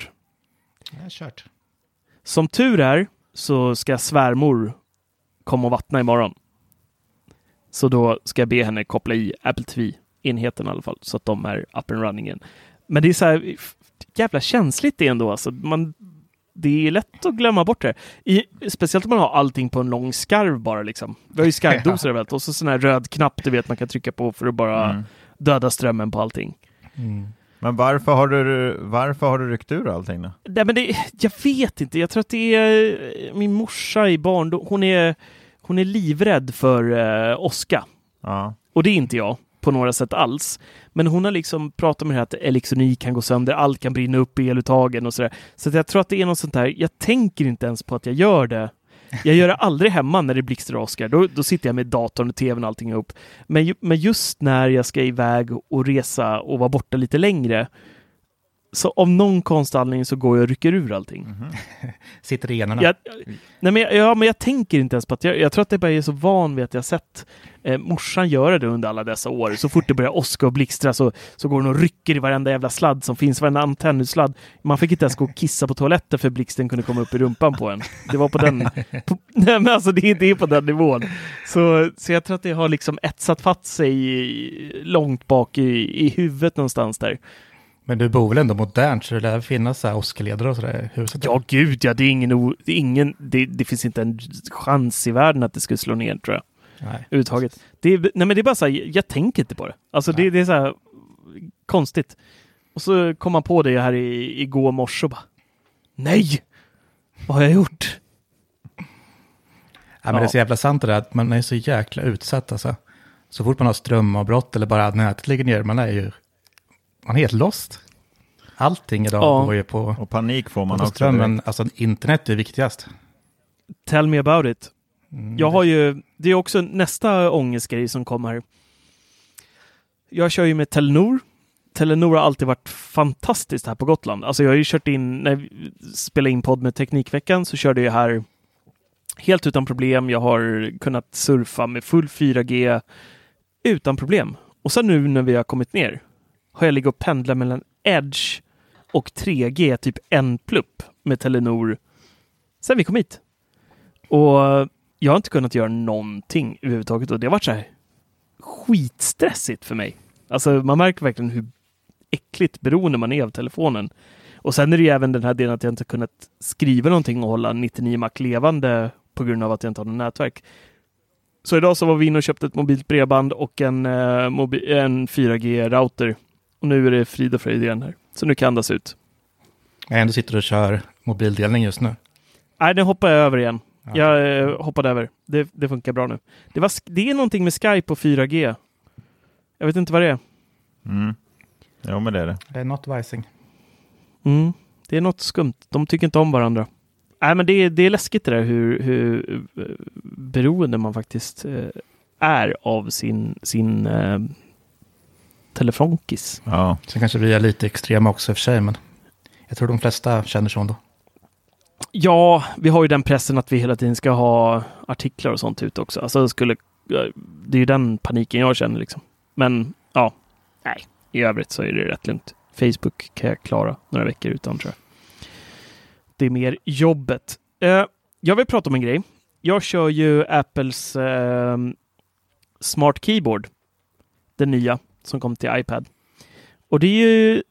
Jag 0.93 1.01
har 1.03 1.11
kört. 1.11 1.45
Som 2.25 2.49
tur 2.49 2.81
är 2.81 3.07
så 3.35 3.77
ska 3.77 3.99
svärmor 3.99 4.73
komma 5.45 5.65
och 5.65 5.71
vattna 5.71 6.01
imorgon. 6.01 6.35
Så 7.71 7.89
då 7.89 8.19
ska 8.25 8.43
jag 8.43 8.49
be 8.49 8.65
henne 8.65 8.85
koppla 8.85 9.15
i 9.15 9.35
Apple 9.43 9.65
TV-enheten 9.65 10.67
i 10.67 10.71
alla 10.71 10.83
fall, 10.83 10.99
så 11.01 11.17
att 11.17 11.25
de 11.25 11.45
är 11.45 11.59
up 11.59 11.91
and 11.91 12.03
running 12.03 12.27
igen. 12.27 12.41
Men 12.87 13.03
det 13.03 13.09
är 13.09 13.13
så 13.13 13.25
här 13.25 13.57
jävla 14.15 14.41
känsligt 14.41 14.99
det 14.99 15.07
ändå. 15.09 15.31
Alltså. 15.31 15.51
Man, 15.51 15.95
det 16.55 16.87
är 16.87 16.91
lätt 16.91 17.27
att 17.27 17.35
glömma 17.35 17.65
bort 17.65 17.83
det. 17.83 17.95
I, 18.25 18.43
speciellt 18.69 19.05
om 19.05 19.11
man 19.11 19.19
har 19.19 19.31
allting 19.31 19.69
på 19.69 19.81
en 19.81 19.91
lång 19.91 20.13
skarv 20.13 20.61
bara. 20.61 20.83
Liksom. 20.83 21.15
Vi 21.29 21.41
har 21.41 21.47
ju 21.47 21.53
skarvdosor 21.53 22.09
överallt 22.11 22.33
och 22.33 22.43
så 22.43 22.53
sån 22.53 22.69
här 22.69 22.79
röd 22.79 23.11
knapp 23.11 23.45
du 23.45 23.51
vet 23.51 23.69
man 23.69 23.77
kan 23.77 23.89
trycka 23.89 24.13
på 24.13 24.33
för 24.33 24.47
att 24.47 24.55
bara 24.55 24.91
Mm. 24.91 25.03
döda 25.39 25.71
strömmen 25.71 26.11
på 26.11 26.21
allting. 26.21 26.55
Mm. 26.95 27.27
Men 27.59 27.77
varför 27.77 28.13
har, 28.13 28.29
du, 28.29 28.77
varför 28.81 29.27
har 29.27 29.39
du 29.39 29.51
ryckt 29.51 29.73
ur 29.73 29.89
allting 29.95 30.23
då? 30.23 30.31
Nej, 30.49 30.65
men 30.65 30.75
det, 30.75 30.97
jag 31.21 31.33
vet 31.45 31.81
inte. 31.81 31.99
Jag 31.99 32.11
tror 32.11 32.21
att 32.21 32.29
det 32.29 32.55
är 32.55 32.93
eh, 33.29 33.35
min 33.35 33.53
morsa 33.53 34.09
i 34.09 34.19
barndom. 34.19 34.67
Hon 34.69 34.83
är, 34.83 35.15
hon 35.63 35.79
är 35.79 35.85
livrädd 35.85 36.55
för 36.55 36.91
eh, 37.31 37.41
åska. 37.41 37.85
Ja. 38.23 38.55
Och 38.73 38.83
det 38.83 38.91
är 38.91 38.95
inte 38.95 39.17
jag 39.17 39.37
på 39.62 39.70
några 39.70 39.93
sätt 39.93 40.12
alls. 40.12 40.61
Men 40.93 41.06
hon 41.06 41.25
har 41.25 41.32
liksom 41.32 41.73
pratat 41.73 42.09
med 42.09 42.14
det 42.14 42.19
här 42.19 42.23
att 42.23 42.35
elektronik 42.35 43.00
kan 43.00 43.14
gå 43.14 43.23
sönder, 43.23 43.53
allt 43.53 43.79
kan 43.79 43.93
brinna 43.93 44.19
upp 44.19 44.38
i 44.38 44.50
eluttagen 44.50 45.06
och 45.06 45.14
sådär. 45.14 45.32
Så 45.56 45.70
jag 45.73 45.87
tror 45.87 46.00
att 46.00 46.09
det 46.09 46.23
är 46.23 46.26
något 46.26 46.38
sånt 46.38 46.55
där. 46.55 46.75
Jag 46.76 46.99
tänker 46.99 47.44
inte 47.44 47.67
ens 47.67 47.82
på 47.82 47.94
att 47.94 48.06
jag 48.06 48.14
gör 48.14 48.47
det. 48.47 48.70
Jag 49.25 49.35
gör 49.35 49.49
det 49.49 49.55
aldrig 49.69 49.93
hemma 49.93 50.20
när 50.20 50.35
det 50.35 50.43
blixtrar 50.43 50.79
och. 50.79 51.11
Då, 51.11 51.26
då 51.35 51.43
sitter 51.43 51.69
jag 51.69 51.75
med 51.75 51.87
datorn 51.87 52.29
och 52.29 52.37
tvn 52.37 52.64
och 52.64 52.69
allting 52.69 52.91
ihop. 52.91 53.12
Men, 53.47 53.75
men 53.81 53.97
just 53.97 54.43
när 54.43 54.69
jag 54.69 54.87
ska 54.87 55.03
iväg 55.03 55.49
och 55.70 55.87
resa 55.87 56.41
och 56.41 56.58
vara 56.58 56.69
borta 56.69 56.97
lite 56.97 57.19
längre. 57.19 57.69
Så 58.75 58.93
av 58.97 59.09
någon 59.09 59.43
konstig 59.43 59.79
anledning 59.79 60.05
så 60.05 60.17
går 60.17 60.37
jag 60.37 60.43
och 60.43 60.49
rycker 60.49 60.73
ur 60.73 60.93
allting. 60.93 61.27
Sitter 62.23 62.51
i 62.51 62.57
generna. 62.57 62.83
Jag, 62.83 62.95
nej 63.61 63.73
men, 63.73 63.77
jag- 63.83 63.95
ja, 63.95 64.15
men 64.15 64.27
jag 64.27 64.39
tänker 64.39 64.79
inte 64.79 64.97
ens 64.97 65.07
på 65.07 65.15
att 65.15 65.25
jag, 65.25 65.39
jag 65.39 65.53
tror 65.53 65.63
att 65.63 65.73
jag 65.73 65.81
bara 65.81 65.91
är 65.91 66.03
så 66.03 66.13
van 66.13 66.57
vid 66.57 66.65
att 66.65 66.75
jag 66.75 66.85
sett 66.85 67.27
eh, 67.65 67.79
morsan 67.79 68.29
göra 68.29 68.59
det 68.59 68.67
under 68.67 68.89
alla 68.89 69.05
dessa 69.05 69.31
år. 69.31 69.55
Så 69.55 69.69
fort 69.69 69.85
det 69.89 69.95
börjar 69.95 70.17
åska 70.17 70.47
och 70.47 70.53
blixtra 70.53 70.93
så, 70.93 71.13
så 71.37 71.49
går 71.49 71.57
hon 71.57 71.67
och 71.67 71.81
rycker 71.81 72.17
i 72.17 72.19
varenda 72.19 72.51
jävla 72.51 72.69
sladd 72.71 73.05
som 73.05 73.17
finns, 73.17 73.41
varenda 73.41 73.61
antennutsladd. 73.63 74.35
Man 74.63 74.79
fick 74.79 74.93
inte 74.93 75.05
ens 75.05 75.17
gå 75.17 75.25
och 75.25 75.35
kissa 75.35 75.67
på 75.67 75.75
toaletten 75.75 76.19
för 76.19 76.31
blixten 76.31 76.69
kunde 76.69 76.83
komma 76.83 77.01
upp 77.01 77.15
i 77.15 77.19
rumpan 77.19 77.53
på 77.53 77.71
en. 77.71 77.81
Det 78.11 78.17
var 78.17 78.29
på 78.29 78.39
den... 78.39 78.61
På, 79.07 79.19
nej 79.35 79.61
men 79.61 79.69
alltså 79.73 79.93
det, 79.93 80.15
det 80.15 80.31
är 80.31 80.35
på 80.35 80.47
den 80.47 80.67
nivån. 80.67 81.03
Så, 81.47 81.91
så 81.97 82.13
jag 82.13 82.25
tror 82.25 82.35
att 82.35 82.43
det 82.43 82.53
har 82.53 82.69
liksom 82.69 82.99
etsat 83.03 83.41
fatt 83.41 83.65
sig 83.67 83.93
i, 83.93 84.83
långt 84.85 85.27
bak 85.27 85.59
i, 85.59 86.07
i 86.07 86.09
huvudet 86.09 86.57
någonstans 86.57 86.99
där. 86.99 87.19
Men 87.93 87.99
du 87.99 88.09
bor 88.09 88.29
väl 88.29 88.39
ändå 88.39 88.55
modernt 88.55 89.05
så 89.05 89.15
det 89.15 89.21
lär 89.21 89.41
finnas 89.41 89.81
så 89.81 89.89
här 89.89 89.97
åskledare 89.97 90.50
och 90.50 90.56
sådär 90.56 90.91
i 90.94 91.00
huset? 91.00 91.25
Ja, 91.25 91.43
gud 91.47 91.85
ja, 91.85 91.94
det 91.94 92.05
är 92.05 92.11
ingen, 92.11 92.56
det, 92.65 92.73
är 92.73 92.77
ingen 92.77 93.17
det, 93.19 93.47
det 93.47 93.65
finns 93.65 93.85
inte 93.85 94.03
en 94.03 94.19
chans 94.50 95.06
i 95.06 95.11
världen 95.11 95.43
att 95.43 95.53
det 95.53 95.61
skulle 95.61 95.79
slå 95.79 95.94
ner 95.94 96.17
tror 96.17 96.35
jag. 96.35 96.43
Nej. 96.87 97.06
överhuvudtaget. 97.11 97.61
Det 97.81 97.94
är, 97.94 97.99
nej 97.99 98.27
men 98.27 98.29
det 98.29 98.41
är 98.41 98.43
bara 98.43 98.55
så 98.55 98.67
här, 98.67 98.91
jag 98.94 99.08
tänker 99.08 99.43
inte 99.43 99.55
på 99.55 99.67
det. 99.67 99.75
Alltså 99.91 100.13
det, 100.13 100.31
det 100.31 100.41
är 100.41 100.44
så 100.44 100.53
här 100.53 100.75
konstigt. 101.67 102.17
Och 102.75 102.82
så 102.82 103.15
kom 103.15 103.32
man 103.32 103.43
på 103.43 103.63
det 103.63 103.81
här 103.81 103.93
i, 103.93 104.43
igår 104.43 104.72
morse 104.72 105.06
och 105.06 105.11
bara 105.11 105.25
Nej! 105.94 106.43
Vad 107.27 107.37
har 107.37 107.43
jag 107.43 107.53
gjort? 107.53 108.01
Ja, 110.03 110.13
men 110.13 110.15
det 110.15 110.22
är 110.22 110.29
så 110.29 110.37
jävla 110.37 110.56
sant 110.56 110.82
det 110.82 110.87
där 110.87 110.99
att 110.99 111.15
man 111.15 111.32
är 111.32 111.43
så 111.43 111.55
jäkla 111.55 112.03
utsatt 112.03 112.53
alltså. 112.53 112.77
Så 113.31 113.44
fort 113.44 113.58
man 113.58 113.67
har 113.67 113.75
strömavbrott 113.75 114.56
eller 114.56 114.67
bara 114.67 114.91
nätet 114.91 115.29
ligger 115.29 115.44
ner, 115.44 115.63
man 115.63 115.79
är 115.79 115.89
ju 115.89 116.11
man 117.06 117.17
är 117.17 117.21
helt 117.21 117.32
lost. 117.32 117.81
Allting 118.56 119.06
idag 119.06 119.23
Ja. 119.23 119.44
går 119.44 119.55
ju 119.55 119.63
på, 119.65 119.97
Och 119.99 120.11
panik 120.11 120.51
får 120.51 120.65
man 120.65 120.79
på 120.79 120.85
också. 120.85 120.94
strömmen. 120.94 121.31
direkt. 121.31 121.47
Alltså 121.49 121.65
internet 121.75 122.29
är 122.29 122.37
viktigast. 122.37 122.89
Tell 123.87 124.06
me 124.06 124.19
about 124.19 124.47
it. 124.47 124.71
Mm. 125.13 125.39
Jag 125.39 125.51
har 125.51 125.63
ju, 125.65 126.03
det 126.17 126.31
är 126.31 126.35
också 126.35 126.61
nästa 126.61 127.31
ångestgrej 127.31 127.89
som 127.89 128.05
kommer. 128.05 128.43
Jag 130.11 130.31
kör 130.31 130.44
ju 130.44 130.55
med 130.55 130.71
Telenor. 130.71 131.19
Telenor 131.75 132.17
har 132.17 132.23
alltid 132.23 132.47
varit 132.49 132.69
fantastiskt 132.69 133.67
här 133.67 133.75
på 133.75 133.85
Gotland. 133.85 134.25
Alltså 134.25 134.43
jag 134.43 134.51
har 134.51 134.56
ju 134.56 134.65
kört 134.67 134.89
in, 134.89 135.19
när 135.19 135.37
vi 135.37 135.73
spelade 135.94 136.31
in 136.31 136.43
podd 136.43 136.63
med 136.63 136.75
Teknikveckan 136.75 137.44
så 137.47 137.56
körde 137.56 137.81
jag 137.82 137.93
här 137.93 138.25
helt 139.17 139.47
utan 139.47 139.67
problem. 139.67 140.11
Jag 140.11 140.21
har 140.21 140.71
kunnat 140.79 141.15
surfa 141.15 141.67
med 141.67 141.85
full 141.85 142.06
4G 142.09 142.81
utan 143.65 143.97
problem. 143.97 144.37
Och 144.63 144.73
sen 144.73 144.87
nu 144.87 145.09
när 145.09 145.23
vi 145.23 145.35
har 145.35 145.44
kommit 145.44 145.73
ner 145.73 146.01
har 146.53 146.67
jag 146.67 146.75
legat 146.75 146.94
och 146.94 146.99
pendlat 146.99 147.39
mellan 147.39 147.63
Edge 147.82 148.41
och 148.93 149.09
3G, 149.09 149.77
typ 149.77 149.99
en 150.11 150.39
plupp 150.39 150.82
med 151.03 151.21
Telenor 151.21 151.77
sen 152.61 152.77
vi 152.79 152.85
kom 152.85 152.97
hit. 152.97 153.21
Och 154.09 154.69
jag 154.99 155.13
har 155.13 155.17
inte 155.17 155.31
kunnat 155.31 155.55
göra 155.55 155.69
någonting 155.69 156.59
överhuvudtaget 156.63 157.11
och 157.11 157.21
det 157.21 157.27
har 157.27 157.32
varit 157.32 157.44
så 157.44 157.53
här 157.53 157.69
skitstressigt 158.41 159.65
för 159.65 159.75
mig. 159.75 159.97
Alltså 160.29 160.51
man 160.51 160.79
märker 160.79 161.05
verkligen 161.05 161.31
hur 161.31 161.44
äckligt 162.11 162.61
beroende 162.61 162.99
man 162.99 163.13
är 163.13 163.23
av 163.23 163.31
telefonen. 163.31 163.91
Och 164.37 164.55
sen 164.55 164.73
är 164.73 164.77
det 164.77 164.82
ju 164.82 164.89
även 164.89 165.13
den 165.13 165.25
här 165.25 165.35
delen 165.35 165.55
att 165.55 165.63
jag 165.63 165.73
inte 165.73 165.85
kunnat 165.85 166.11
skriva 166.41 166.89
någonting 166.91 167.23
och 167.23 167.29
hålla 167.29 167.53
99 167.53 167.99
Mac 167.99 168.11
levande 168.17 168.91
på 169.15 169.25
grund 169.25 169.43
av 169.44 169.53
att 169.53 169.63
jag 169.63 169.71
inte 169.71 169.81
har 169.81 169.87
något 169.87 169.94
nätverk. 169.94 170.44
Så 171.44 171.56
idag 171.56 171.77
så 171.77 171.87
var 171.87 171.94
vi 171.97 172.06
inne 172.06 172.19
och 172.19 172.23
köpte 172.23 172.47
ett 172.47 172.55
mobilt 172.55 172.89
bredband 172.89 173.32
och 173.32 173.61
en, 173.61 173.87
eh, 173.87 173.91
mobi- 174.31 174.73
en 174.73 175.06
4G-router 175.09 176.17
och 176.63 176.69
nu 176.69 176.87
är 176.87 176.91
det 176.91 177.05
frid 177.05 177.35
och 177.35 177.43
fröjd 177.43 177.63
igen 177.63 177.83
här. 177.83 177.95
Så 178.15 178.27
nu 178.27 178.35
kan 178.35 178.47
jag 178.47 178.51
andas 178.51 178.71
ut. 178.71 178.97
Jag 179.89 180.01
ändå 180.01 180.13
sitter 180.13 180.37
och 180.37 180.43
kör 180.43 180.81
mobildelning 181.05 181.63
just 181.63 181.81
nu. 181.81 181.97
Nej, 182.61 182.75
det 182.75 182.83
hoppar 182.83 183.09
jag 183.09 183.19
över 183.19 183.39
igen. 183.39 183.61
Ja. 183.83 183.93
Jag 183.97 184.39
eh, 184.39 184.63
hoppade 184.63 184.89
över. 184.89 185.11
Det, 185.27 185.49
det 185.53 185.69
funkar 185.69 185.93
bra 185.93 186.07
nu. 186.07 186.19
Det, 186.53 186.61
var, 186.61 186.71
det 186.85 187.11
är 187.11 187.15
någonting 187.15 187.45
med 187.45 187.53
Skype 187.53 187.93
och 187.93 187.99
4G. 187.99 188.55
Jag 189.59 189.67
vet 189.67 189.77
inte 189.77 189.93
vad 189.93 190.03
det 190.03 190.09
är. 190.09 190.19
Mm. 190.87 191.15
Jo, 191.83 192.01
men 192.01 192.13
det 192.13 192.21
är 192.21 192.27
det. 192.27 192.39
Det 192.49 192.61
är 192.61 192.65
något 192.65 192.87
vajsing. 192.87 193.29
Mm. 194.25 194.53
Det 194.89 194.97
är 194.97 195.01
något 195.01 195.21
skumt. 195.21 195.55
De 195.69 195.87
tycker 195.87 196.07
inte 196.07 196.19
om 196.19 196.33
varandra. 196.33 196.67
Nej, 197.21 197.35
men 197.35 197.47
det 197.47 197.53
är, 197.53 197.71
det 197.71 197.83
är 197.83 197.91
läskigt 197.91 198.25
det 198.25 198.31
där 198.31 198.43
hur, 198.43 198.81
hur 198.81 199.43
eh, 199.57 199.65
beroende 200.05 200.79
man 200.79 200.95
faktiskt 200.95 201.45
eh, 201.45 201.69
är 202.19 202.57
av 202.63 202.91
sin, 202.91 203.39
sin 203.43 203.87
telefonkis. 205.53 206.43
Ja. 206.44 206.77
Sen 206.87 207.01
kanske 207.01 207.19
vi 207.19 207.32
är 207.32 207.41
lite 207.41 207.67
extrema 207.67 208.11
också 208.11 208.31
i 208.31 208.35
och 208.35 208.37
för 208.37 208.43
sig, 208.43 208.61
men 208.61 208.77
jag 209.49 209.59
tror 209.59 209.69
de 209.69 209.79
flesta 209.79 210.25
känner 210.25 210.49
så 210.49 210.61
ändå. 210.61 210.75
Ja, 211.91 212.44
vi 212.56 212.69
har 212.69 212.82
ju 212.82 212.89
den 212.89 213.03
pressen 213.03 213.39
att 213.39 213.53
vi 213.53 213.59
hela 213.59 213.77
tiden 213.77 213.97
ska 213.97 214.11
ha 214.11 214.63
artiklar 214.89 215.32
och 215.32 215.41
sånt 215.41 215.63
ute 215.63 215.81
också. 215.81 216.01
Alltså 216.01 216.29
skulle, 216.29 216.56
det 217.47 217.56
är 217.56 217.59
ju 217.59 217.65
den 217.65 217.99
paniken 217.99 218.41
jag 218.41 218.56
känner 218.56 218.81
liksom. 218.81 219.01
Men 219.35 219.75
ja, 219.93 220.13
nej, 220.65 220.85
i 221.13 221.23
övrigt 221.23 221.53
så 221.53 221.63
är 221.63 221.73
det 221.73 221.85
rätt 221.85 222.06
lugnt. 222.06 222.35
Facebook 222.55 223.11
kan 223.15 223.29
jag 223.29 223.43
klara 223.43 223.77
några 223.89 224.05
veckor 224.06 224.32
utan 224.32 224.59
tror 224.59 224.73
jag. 224.77 225.29
Det 226.17 226.27
är 226.27 226.31
mer 226.31 226.59
jobbet. 226.65 227.39
Eh, 227.61 227.85
jag 228.21 228.37
vill 228.37 228.47
prata 228.47 228.71
om 228.71 228.75
en 228.75 228.81
grej. 228.81 229.03
Jag 229.41 229.63
kör 229.63 229.89
ju 229.89 230.27
Apples 230.27 230.97
eh, 230.97 231.56
Smart 232.61 233.05
Keyboard. 233.05 233.49
Den 234.37 234.51
nya 234.51 234.79
som 235.03 235.21
kom 235.21 235.37
till 235.37 235.51
iPad. 235.53 235.89
Och 236.69 236.81
det 236.81 236.87
är 236.87 237.06
ju 237.06 237.43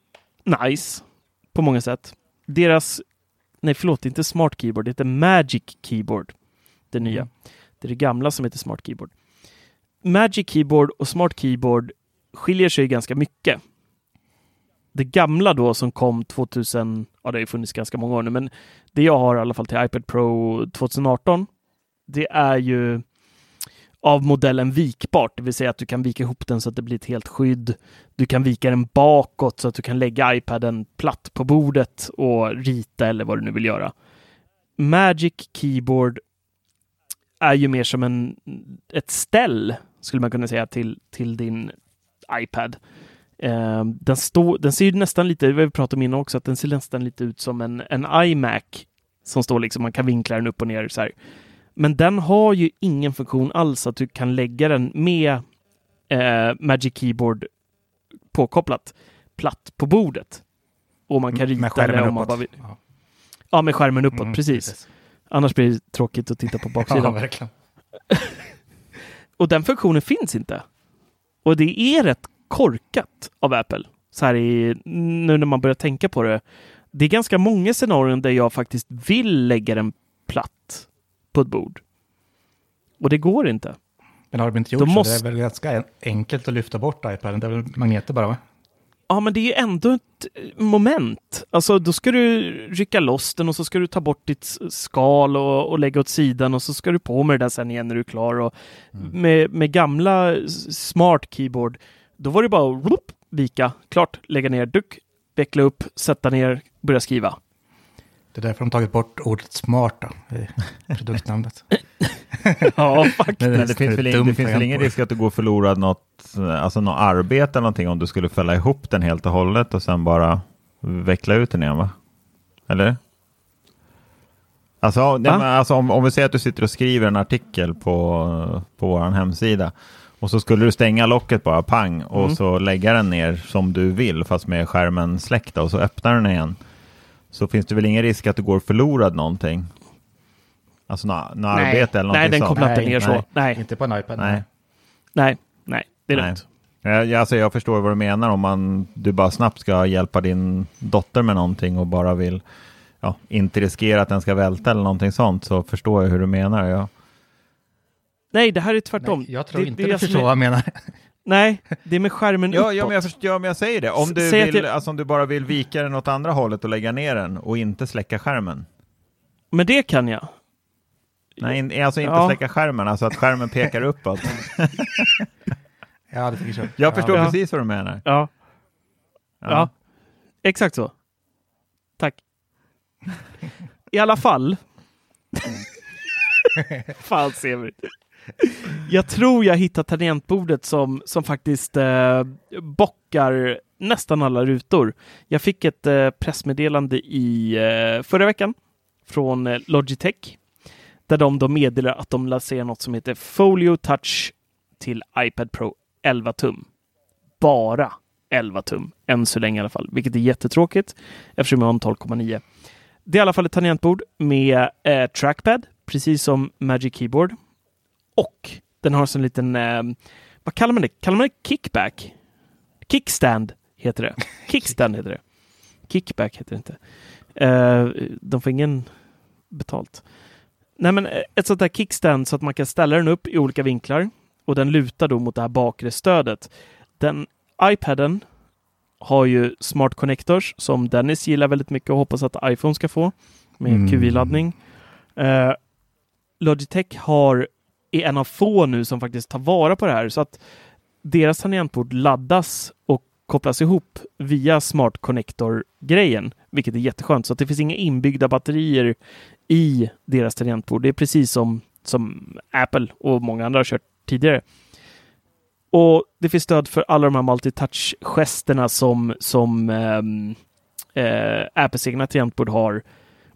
nice 0.44 1.04
på 1.54 1.62
många 1.62 1.82
sätt. 1.82 2.14
Deras 2.46 3.02
Nej, 3.62 3.74
förlåt, 3.74 4.06
inte 4.06 4.24
Smart 4.24 4.62
Keyboard. 4.62 4.86
Det 4.86 4.90
heter 4.90 5.06
Magic 5.06 5.64
Keyboard. 5.82 6.34
Det 6.90 7.00
nya. 7.00 7.28
Det 7.80 7.88
är 7.88 7.90
det 7.90 7.96
gamla 7.96 8.32
som 8.32 8.46
heter 8.46 8.58
Smart 8.58 8.86
Keyboard. 8.86 9.12
Magic 10.04 10.50
Keyboard 10.50 10.90
och 10.90 11.08
Smart 11.08 11.40
Keyboard 11.40 11.92
skiljer 12.34 12.70
sig 12.70 12.88
ganska 12.88 13.16
mycket. 13.16 13.62
Det 14.92 15.04
gamla 15.04 15.54
då 15.54 15.74
som 15.74 15.92
kom 15.92 16.26
2000, 16.26 17.06
ja 17.24 17.32
det 17.32 17.36
har 17.36 17.40
ju 17.40 17.46
funnits 17.46 17.74
ganska 17.74 17.98
många 17.98 18.16
år 18.16 18.24
nu, 18.24 18.30
men 18.30 18.50
det 18.92 19.04
jag 19.04 19.20
har 19.20 19.36
i 19.36 19.40
alla 19.40 19.54
fall 19.54 19.66
till 19.66 19.84
iPad 19.86 20.08
Pro 20.08 20.66
2018, 20.66 21.48
det 22.08 22.28
är 22.32 22.58
ju 22.58 23.02
av 24.02 24.24
modellen 24.24 24.72
vikbart, 24.72 25.38
det 25.38 25.44
vill 25.44 25.54
säga 25.54 25.70
att 25.70 25.78
du 25.78 25.86
kan 25.86 26.04
vika 26.04 26.24
ihop 26.24 26.48
den 26.48 26.62
så 26.62 26.70
att 26.70 26.76
det 26.76 26.82
blir 26.82 26.96
ett 26.96 27.06
helt 27.06 27.28
skydd. 27.28 27.76
Du 28.16 28.26
kan 28.26 28.44
vika 28.44 28.70
den 28.70 28.88
bakåt 28.94 29.60
så 29.60 29.68
att 29.68 29.76
du 29.76 29.82
kan 29.82 30.00
lägga 30.00 30.36
iPaden 30.36 30.86
platt 30.98 31.30
på 31.34 31.44
bordet 31.44 32.10
och 32.18 32.56
rita 32.56 33.08
eller 33.08 33.26
vad 33.26 33.38
du 33.38 33.46
nu 33.46 33.52
vill 33.52 33.66
göra. 33.66 33.94
Magic 34.78 35.34
Keyboard 35.54 36.20
är 37.40 37.54
ju 37.54 37.68
mer 37.68 37.84
som 37.84 38.04
en, 38.04 38.36
ett 38.94 39.12
ställ, 39.12 39.76
skulle 40.02 40.22
man 40.22 40.32
kunna 40.32 40.48
säga, 40.48 40.68
till, 40.68 41.00
till 41.10 41.38
din 41.38 41.72
iPad. 42.42 42.76
Eh, 43.38 43.86
den, 43.86 44.16
stå, 44.16 44.58
den 44.58 44.72
ser 44.72 44.86
ju 44.86 44.92
nästan 44.92 45.28
lite, 45.28 45.52
vi 45.52 45.70
pratade 45.70 46.00
om 46.00 46.02
innan 46.02 46.20
också, 46.20 46.38
att 46.38 46.44
den 46.44 46.56
ser 46.56 46.68
nästan 46.68 47.04
lite 47.04 47.24
ut 47.24 47.40
som 47.40 47.62
en, 47.62 47.82
en 47.90 48.08
iMac 48.26 48.64
som 49.24 49.44
står 49.44 49.60
liksom, 49.60 49.82
man 49.82 49.92
kan 49.92 50.06
vinkla 50.06 50.36
den 50.36 50.48
upp 50.48 50.62
och 50.62 50.68
ner 50.68 50.88
så 50.88 51.02
här. 51.02 51.12
Men 51.74 51.96
den 51.98 52.20
har 52.20 52.54
ju 52.54 52.70
ingen 52.80 53.14
funktion 53.14 53.52
alls 53.52 53.88
att 53.88 53.96
du 53.96 54.08
kan 54.08 54.36
lägga 54.36 54.68
den 54.68 54.92
med 54.96 55.32
eh, 56.08 56.54
Magic 56.60 56.98
Keyboard 56.98 57.46
påkopplat 58.32 58.94
platt 59.36 59.74
på 59.78 59.86
bordet. 59.86 60.44
Och 61.08 61.22
man 61.22 61.36
kan 61.38 61.48
rita 61.48 61.62
Med 61.62 61.72
skärmen 61.72 61.96
eller 61.98 62.08
om 62.08 62.14
man 62.14 62.24
uppåt. 62.24 62.28
bara 62.28 62.40
vill. 62.40 62.48
Ja. 62.58 62.78
Ja, 63.52 63.62
med 63.62 63.76
skärmen 63.76 64.06
uppåt, 64.06 64.22
Mm, 64.22 64.34
precis. 64.34 64.88
Annars 65.30 65.56
blir 65.56 65.70
det 65.72 65.92
tråkigt 65.92 66.32
att 66.32 66.40
titta 66.40 66.58
på 66.60 66.70
Ja, 66.70 66.74
baksidan. 66.74 67.14
verkligen. 67.14 67.50
Och 69.38 69.48
den 69.48 69.64
funktionen 69.64 70.02
finns 70.02 70.36
inte. 70.36 70.64
Och 71.44 71.58
det 71.58 71.80
är 71.80 72.04
rätt 72.04 72.26
korkat 72.48 73.30
av 73.40 73.54
Apple. 73.54 73.84
Så 74.12 74.26
här 74.26 74.36
i, 74.36 74.76
nu 74.86 75.38
när 75.38 75.46
man 75.46 75.62
börjar 75.62 75.76
tänka 75.76 76.10
på 76.10 76.24
det. 76.24 76.42
Det 76.92 77.06
är 77.06 77.10
ganska 77.10 77.38
många 77.38 77.74
scenarion 77.74 78.22
där 78.22 78.30
jag 78.30 78.54
faktiskt 78.54 78.88
vill 78.90 79.48
lägga 79.48 79.76
den 79.76 79.94
platt 80.28 80.88
på 81.32 81.42
ett 81.42 81.48
bord. 81.48 81.82
Och 83.00 83.10
det 83.10 83.18
går 83.18 83.48
inte. 83.48 83.76
Men 84.30 84.40
har 84.40 84.52
de 84.52 84.58
inte 84.58 84.76
gjort 84.76 84.80
Då 84.80 84.86
så? 84.86 84.92
måste- 84.92 85.24
Det 85.24 85.30
är 85.30 85.32
väl 85.32 85.40
ganska 85.40 85.72
en- 85.72 85.84
enkelt 86.06 86.48
att 86.48 86.54
lyfta 86.54 86.80
bort 86.80 87.06
iPaden. 87.06 87.40
Det 87.40 87.48
är 87.48 87.52
väl 87.52 87.64
magneter 87.76 88.14
bara, 88.14 88.28
va? 88.28 88.38
Ja, 89.08 89.20
men 89.20 89.34
det 89.34 89.40
är 89.40 89.44
ju 89.46 89.54
ändå 89.54 89.90
ett 89.92 90.28
eh, 90.34 90.64
moment. 90.64 91.44
Alltså, 91.50 91.80
då 91.80 91.94
ska 91.94 92.12
du 92.12 92.42
rycka 92.68 93.00
loss 93.00 93.36
den 93.36 93.50
och 93.50 93.56
så 93.56 93.66
ska 93.66 93.80
du 93.80 93.88
ta 93.88 94.02
bort 94.02 94.28
ditt 94.28 94.58
skal 94.70 95.38
och, 95.38 95.70
och 95.70 95.80
lägga 95.80 96.00
åt 96.00 96.08
sidan 96.10 96.54
och 96.54 96.64
så 96.64 96.74
ska 96.74 96.92
du 96.92 97.00
på 97.00 97.24
med 97.24 97.40
det 97.40 97.44
där 97.46 97.50
sen 97.50 97.72
igen 97.72 97.88
när 97.88 97.96
du 97.96 98.00
är 98.02 98.06
klar. 98.06 98.36
Och 98.40 98.54
med, 99.12 99.52
med 99.54 99.72
gamla 99.72 100.36
smart 100.72 101.34
keyboard, 101.34 101.78
då 102.18 102.30
var 102.30 102.44
det 102.44 102.50
bara 102.50 102.78
att 102.78 103.00
vika, 103.30 103.72
klart, 103.90 104.20
lägga 104.28 104.50
ner, 104.50 104.66
duck, 104.66 105.00
veckla 105.36 105.64
upp, 105.64 105.84
sätta 105.96 106.30
ner, 106.30 106.62
börja 106.82 107.00
skriva. 107.00 107.38
Det 108.34 108.40
är 108.40 108.42
därför 108.42 108.60
de 108.60 108.70
tagit 108.70 108.92
bort 108.92 109.20
ordet 109.20 109.54
smart 109.54 109.96
då, 110.02 110.38
i 110.38 110.48
produktnamnet. 110.96 111.64
Ja, 112.76 113.06
faktiskt. 113.18 113.40
Men 113.52 113.68
det 113.68 113.76
finns 113.78 113.98
väl, 114.00 114.08
ing, 114.08 114.26
det 114.26 114.34
finns 114.34 114.50
väl 114.50 114.62
ingen 114.62 114.80
risk 114.80 115.00
att 115.00 115.10
du 115.10 115.16
går 115.16 115.30
förlorad 115.30 115.78
något, 115.78 116.04
alltså 116.62 116.82
något 116.82 117.00
arbete 117.00 117.52
eller 117.52 117.62
någonting 117.62 117.90
om 117.90 118.00
du 118.00 118.08
skulle 118.08 118.30
fälla 118.30 118.56
ihop 118.56 118.90
den 118.90 119.02
helt 119.02 119.26
och 119.26 119.32
hållet 119.32 119.74
och 119.74 119.84
sen 119.84 120.04
bara 120.04 120.42
veckla 120.82 121.34
ut 121.36 121.52
den 121.52 121.64
igen 121.64 121.78
va? 121.78 121.90
Eller? 122.68 122.98
Alltså, 124.80 125.18
nej, 125.18 125.32
alltså 125.32 125.74
om, 125.76 125.92
om 125.92 126.04
vi 126.04 126.12
säger 126.12 126.26
att 126.26 126.32
du 126.32 126.40
sitter 126.40 126.64
och 126.64 126.72
skriver 126.72 127.08
en 127.08 127.16
artikel 127.16 127.74
på, 127.74 128.62
på 128.78 128.88
vår 128.88 129.12
hemsida 129.12 129.72
och 130.20 130.30
så 130.32 130.40
skulle 130.40 130.66
du 130.66 130.72
stänga 130.72 131.06
locket 131.06 131.44
bara 131.44 131.64
pang 131.64 132.04
och 132.04 132.24
Mm. 132.24 132.36
så 132.36 132.60
lägga 132.60 132.94
den 132.94 133.10
ner 133.10 133.36
som 133.36 133.74
du 133.74 133.92
vill 133.92 134.24
fast 134.24 134.48
med 134.48 134.70
skärmen 134.70 135.20
släckt 135.20 135.58
och 135.58 135.72
så 135.72 135.78
öppnar 135.78 136.16
den 136.16 136.26
igen. 136.26 136.56
Så 137.32 137.48
finns 137.48 137.66
det 137.66 137.76
väl 137.76 137.86
ingen 137.86 138.02
risk 138.04 138.28
att 138.28 138.36
du 138.36 138.42
går 138.44 138.60
förlorad 138.60 139.16
någonting? 139.16 139.66
Alltså 140.88 141.08
något 141.08 141.36
nå 141.36 141.48
Nej. 141.56 141.66
arbete 141.68 142.00
eller 142.00 142.08
någonting 142.08 142.22
Nej, 142.22 142.30
den 142.30 142.40
sånt? 142.40 142.50
kopplar 142.50 142.70
inte 142.70 142.82
ner 142.86 143.00
så. 143.00 143.12
nej. 143.12 143.24
Nej, 143.34 143.56
Inte 143.60 143.76
på 143.76 143.84
en 143.84 144.00
iPad. 144.00 144.18
Nej. 144.20 144.44
nej, 145.14 145.38
nej, 145.64 145.84
det 146.08 146.14
är 146.14 146.18
Nej. 146.18 146.26
lugnt. 146.26 146.48
Jag, 146.84 147.14
alltså 147.14 147.36
jag 147.36 147.54
förstår 147.54 147.82
vad 147.82 147.92
du 147.92 147.96
menar 147.96 148.30
om 148.30 148.40
man, 148.40 148.88
du 148.94 149.12
bara 149.12 149.32
snabbt 149.32 149.60
ska 149.60 149.86
hjälpa 149.86 150.22
din 150.22 150.68
dotter 150.80 151.22
med 151.22 151.36
någonting 151.36 151.78
och 151.78 151.88
bara 151.88 152.14
vill 152.14 152.42
ja, 153.00 153.16
inte 153.30 153.60
riskera 153.60 154.02
att 154.02 154.10
den 154.10 154.22
ska 154.22 154.34
välta 154.36 154.72
eller 154.72 154.84
någonting 154.84 155.12
sånt 155.12 155.44
så 155.46 155.64
förstår 155.64 156.04
jag 156.04 156.10
hur 156.10 156.20
du 156.20 156.26
menar. 156.28 156.66
Ja. 156.70 156.88
Nej, 158.34 158.52
det 158.52 158.62
här 158.62 158.76
är 158.76 158.80
tvärtom. 158.82 159.20
Nej, 159.20 159.32
jag 159.32 159.48
tror 159.48 159.62
Det- 159.62 159.68
inte 159.68 159.84
det 159.84 159.90
jag 159.90 160.00
förstår 160.00 160.20
är- 160.20 160.24
vad 160.24 160.32
jag 160.32 160.38
menar. 160.38 160.62
Nej, 161.26 161.62
det 161.84 161.96
är 161.96 162.00
med 162.00 162.12
skärmen 162.12 162.52
Ja, 162.52 162.60
uppåt. 162.62 162.74
ja, 162.76 162.86
men 162.86 162.94
jag 162.94 163.04
förstår, 163.04 163.26
ja, 163.26 163.40
men 163.40 163.48
jag 163.48 163.58
säger 163.58 163.82
det. 163.82 163.92
Om 163.92 164.14
du, 164.14 164.32
vill, 164.32 164.56
jag- 164.56 164.66
alltså, 164.66 164.90
om 164.90 164.98
du 164.98 165.04
bara 165.04 165.26
vill 165.26 165.46
vika 165.46 165.84
den 165.84 165.96
åt 165.96 166.08
andra 166.08 166.32
hållet 166.32 166.64
och 166.64 166.70
lägga 166.70 166.92
ner 166.92 167.16
den 167.16 167.38
och 167.38 167.58
inte 167.58 167.88
släcka 167.88 168.20
skärmen. 168.20 168.66
Men 169.50 169.66
det 169.66 169.84
kan 169.84 170.08
jag. 170.08 170.28
Nej, 171.38 171.58
in, 171.58 171.84
alltså 171.84 172.02
inte 172.02 172.14
Ja. 172.14 172.28
släcka 172.30 172.50
skärmen, 172.50 172.88
alltså 172.88 173.06
att 173.06 173.16
skärmen 173.16 173.50
pekar 173.50 173.82
uppåt. 173.82 174.20
Ja, 176.14 176.32
det 176.32 176.38
tycker 176.38 176.60
jag. 176.62 176.68
Jag 176.76 176.96
förstår 176.96 177.18
Ja. 177.18 177.26
precis 177.26 177.52
vad 177.52 177.62
du 177.62 177.66
menar. 177.66 178.02
Ja, 178.06 178.28
ja. 179.40 179.70
exakt 180.44 180.76
så. 180.76 180.92
Tack. 181.98 182.16
I 183.92 184.00
alla 184.00 184.18
fall. 184.18 184.58
Fan 187.00 187.32
ser 187.32 187.56
vi. 187.56 187.72
Jag 188.90 189.08
tror 189.08 189.46
jag 189.46 189.58
hittat 189.58 189.88
tangentbordet 189.88 190.66
som, 190.66 191.02
som 191.06 191.24
faktiskt 191.24 191.78
eh, 191.78 192.24
bockar 192.62 193.60
nästan 193.78 194.22
alla 194.22 194.46
rutor. 194.46 194.94
Jag 195.28 195.42
fick 195.42 195.66
ett 195.66 195.88
eh, 195.88 196.10
pressmeddelande 196.10 196.98
i 196.98 197.56
eh, 197.56 198.04
förra 198.04 198.26
veckan 198.26 198.54
från 199.06 199.48
eh, 199.48 199.60
Logitech 199.68 200.38
där 201.08 201.18
de 201.18 201.40
då 201.40 201.48
meddelar 201.48 201.92
att 201.92 202.10
de 202.10 202.28
lanserar 202.28 202.64
något 202.64 202.82
som 202.82 202.94
heter 202.94 203.16
Folio 203.16 203.78
Touch 203.78 204.34
till 204.80 205.04
iPad 205.20 205.52
Pro 205.52 205.76
11 206.04 206.34
tum. 206.34 206.66
Bara 207.40 207.94
11 208.30 208.62
tum, 208.62 208.92
än 209.08 209.26
så 209.26 209.40
länge 209.40 209.58
i 209.58 209.60
alla 209.60 209.70
fall, 209.70 209.90
vilket 209.92 210.16
är 210.16 210.20
jättetråkigt 210.20 210.96
eftersom 211.36 211.60
jag 211.60 211.68
har 211.68 211.74
en 211.74 211.80
12,9. 211.80 212.42
Det 213.04 213.18
är 213.18 213.20
i 213.20 213.22
alla 213.22 213.34
fall 213.34 213.46
ett 213.46 213.52
tangentbord 213.52 214.02
med 214.18 214.70
eh, 214.84 215.08
trackpad, 215.08 215.68
precis 215.86 216.24
som 216.24 216.52
Magic 216.58 216.96
Keyboard. 216.96 217.36
Och 218.16 218.52
den 218.82 218.94
har 218.94 219.16
en 219.16 219.22
liten, 219.22 219.56
eh, 219.56 219.84
vad 220.44 220.56
kallar 220.56 220.74
man 220.74 220.82
det? 220.82 221.02
Kallar 221.02 221.18
man 221.18 221.28
det 221.28 221.50
kickback? 221.50 222.14
Kickstand 222.90 223.54
heter 223.78 224.04
det. 224.04 224.16
Kickstand 224.52 224.96
heter 224.96 225.10
det. 225.10 225.22
Kickback 225.90 226.38
heter 226.38 226.50
det 226.50 226.58
inte. 226.58 226.78
Eh, 227.46 227.90
de 228.22 228.42
får 228.42 228.50
ingen 228.50 228.84
betalt. 229.50 230.04
Nej, 230.78 230.92
men 230.92 231.06
eh, 231.06 231.22
ett 231.36 231.48
sånt 231.48 231.60
där 231.60 231.70
kickstand 231.70 232.28
så 232.28 232.36
att 232.36 232.42
man 232.42 232.54
kan 232.54 232.66
ställa 232.66 232.96
den 232.96 233.08
upp 233.08 233.28
i 233.28 233.38
olika 233.38 233.64
vinklar 233.64 234.10
och 234.46 234.56
den 234.56 234.72
lutar 234.72 235.08
då 235.08 235.20
mot 235.20 235.36
det 235.36 235.42
här 235.42 235.50
bakre 235.50 235.92
stödet. 235.92 236.50
Den 236.98 237.28
iPaden 237.64 238.24
har 239.00 239.26
ju 239.26 239.56
Smart 239.60 239.96
Connectors 239.96 240.56
som 240.58 240.90
Dennis 240.90 241.28
gillar 241.28 241.48
väldigt 241.48 241.70
mycket 241.70 241.90
och 241.90 241.98
hoppas 241.98 242.24
att 242.24 242.36
iPhone 242.44 242.76
ska 242.76 242.88
få 242.90 243.12
med 243.58 243.72
Mm. 243.72 243.88
QI-laddning. 243.88 244.54
Eh, 245.16 245.54
Logitech 246.40 246.98
har, 246.98 247.48
är 247.92 248.02
en 248.02 248.18
av 248.18 248.24
få 248.24 248.66
nu 248.66 248.86
som 248.86 249.00
faktiskt 249.00 249.30
tar 249.30 249.40
vara 249.40 249.76
på 249.76 249.86
det 249.86 249.92
här 249.92 250.10
så 250.10 250.22
att 250.22 250.40
deras 251.02 251.38
tangentbord 251.38 251.94
laddas 251.94 252.72
och 252.86 253.04
kopplas 253.26 253.62
ihop 253.62 254.00
via 254.18 254.62
Smart 254.62 254.98
Connector-grejen, 254.98 256.34
vilket 256.50 256.76
är 256.76 256.80
jätteskönt. 256.80 257.26
Så 257.26 257.34
att 257.34 257.40
det 257.40 257.48
finns 257.48 257.60
inga 257.60 257.76
inbyggda 257.76 258.28
batterier 258.28 258.96
i 259.48 259.90
deras 260.06 260.36
tangentbord. 260.36 260.82
Det 260.82 260.90
är 260.90 260.94
precis 260.94 261.32
som, 261.32 261.62
som 261.84 262.34
Apple 262.52 262.88
och 263.00 263.22
många 263.22 263.46
andra 263.46 263.60
har 263.60 263.64
kört 263.64 263.82
tidigare. 264.06 264.42
Och 265.72 266.04
det 266.20 266.30
finns 266.30 266.44
stöd 266.44 266.68
för 266.68 266.86
alla 266.88 267.08
de 267.08 267.16
här 267.16 267.22
multitouch-gesterna 267.22 268.70
som, 268.70 269.14
som 269.20 269.70
eh, 269.70 271.04
eh, 271.04 271.48
Apples 271.54 271.88
egna 271.88 272.08
tangentbord 272.08 272.50
har. 272.50 272.84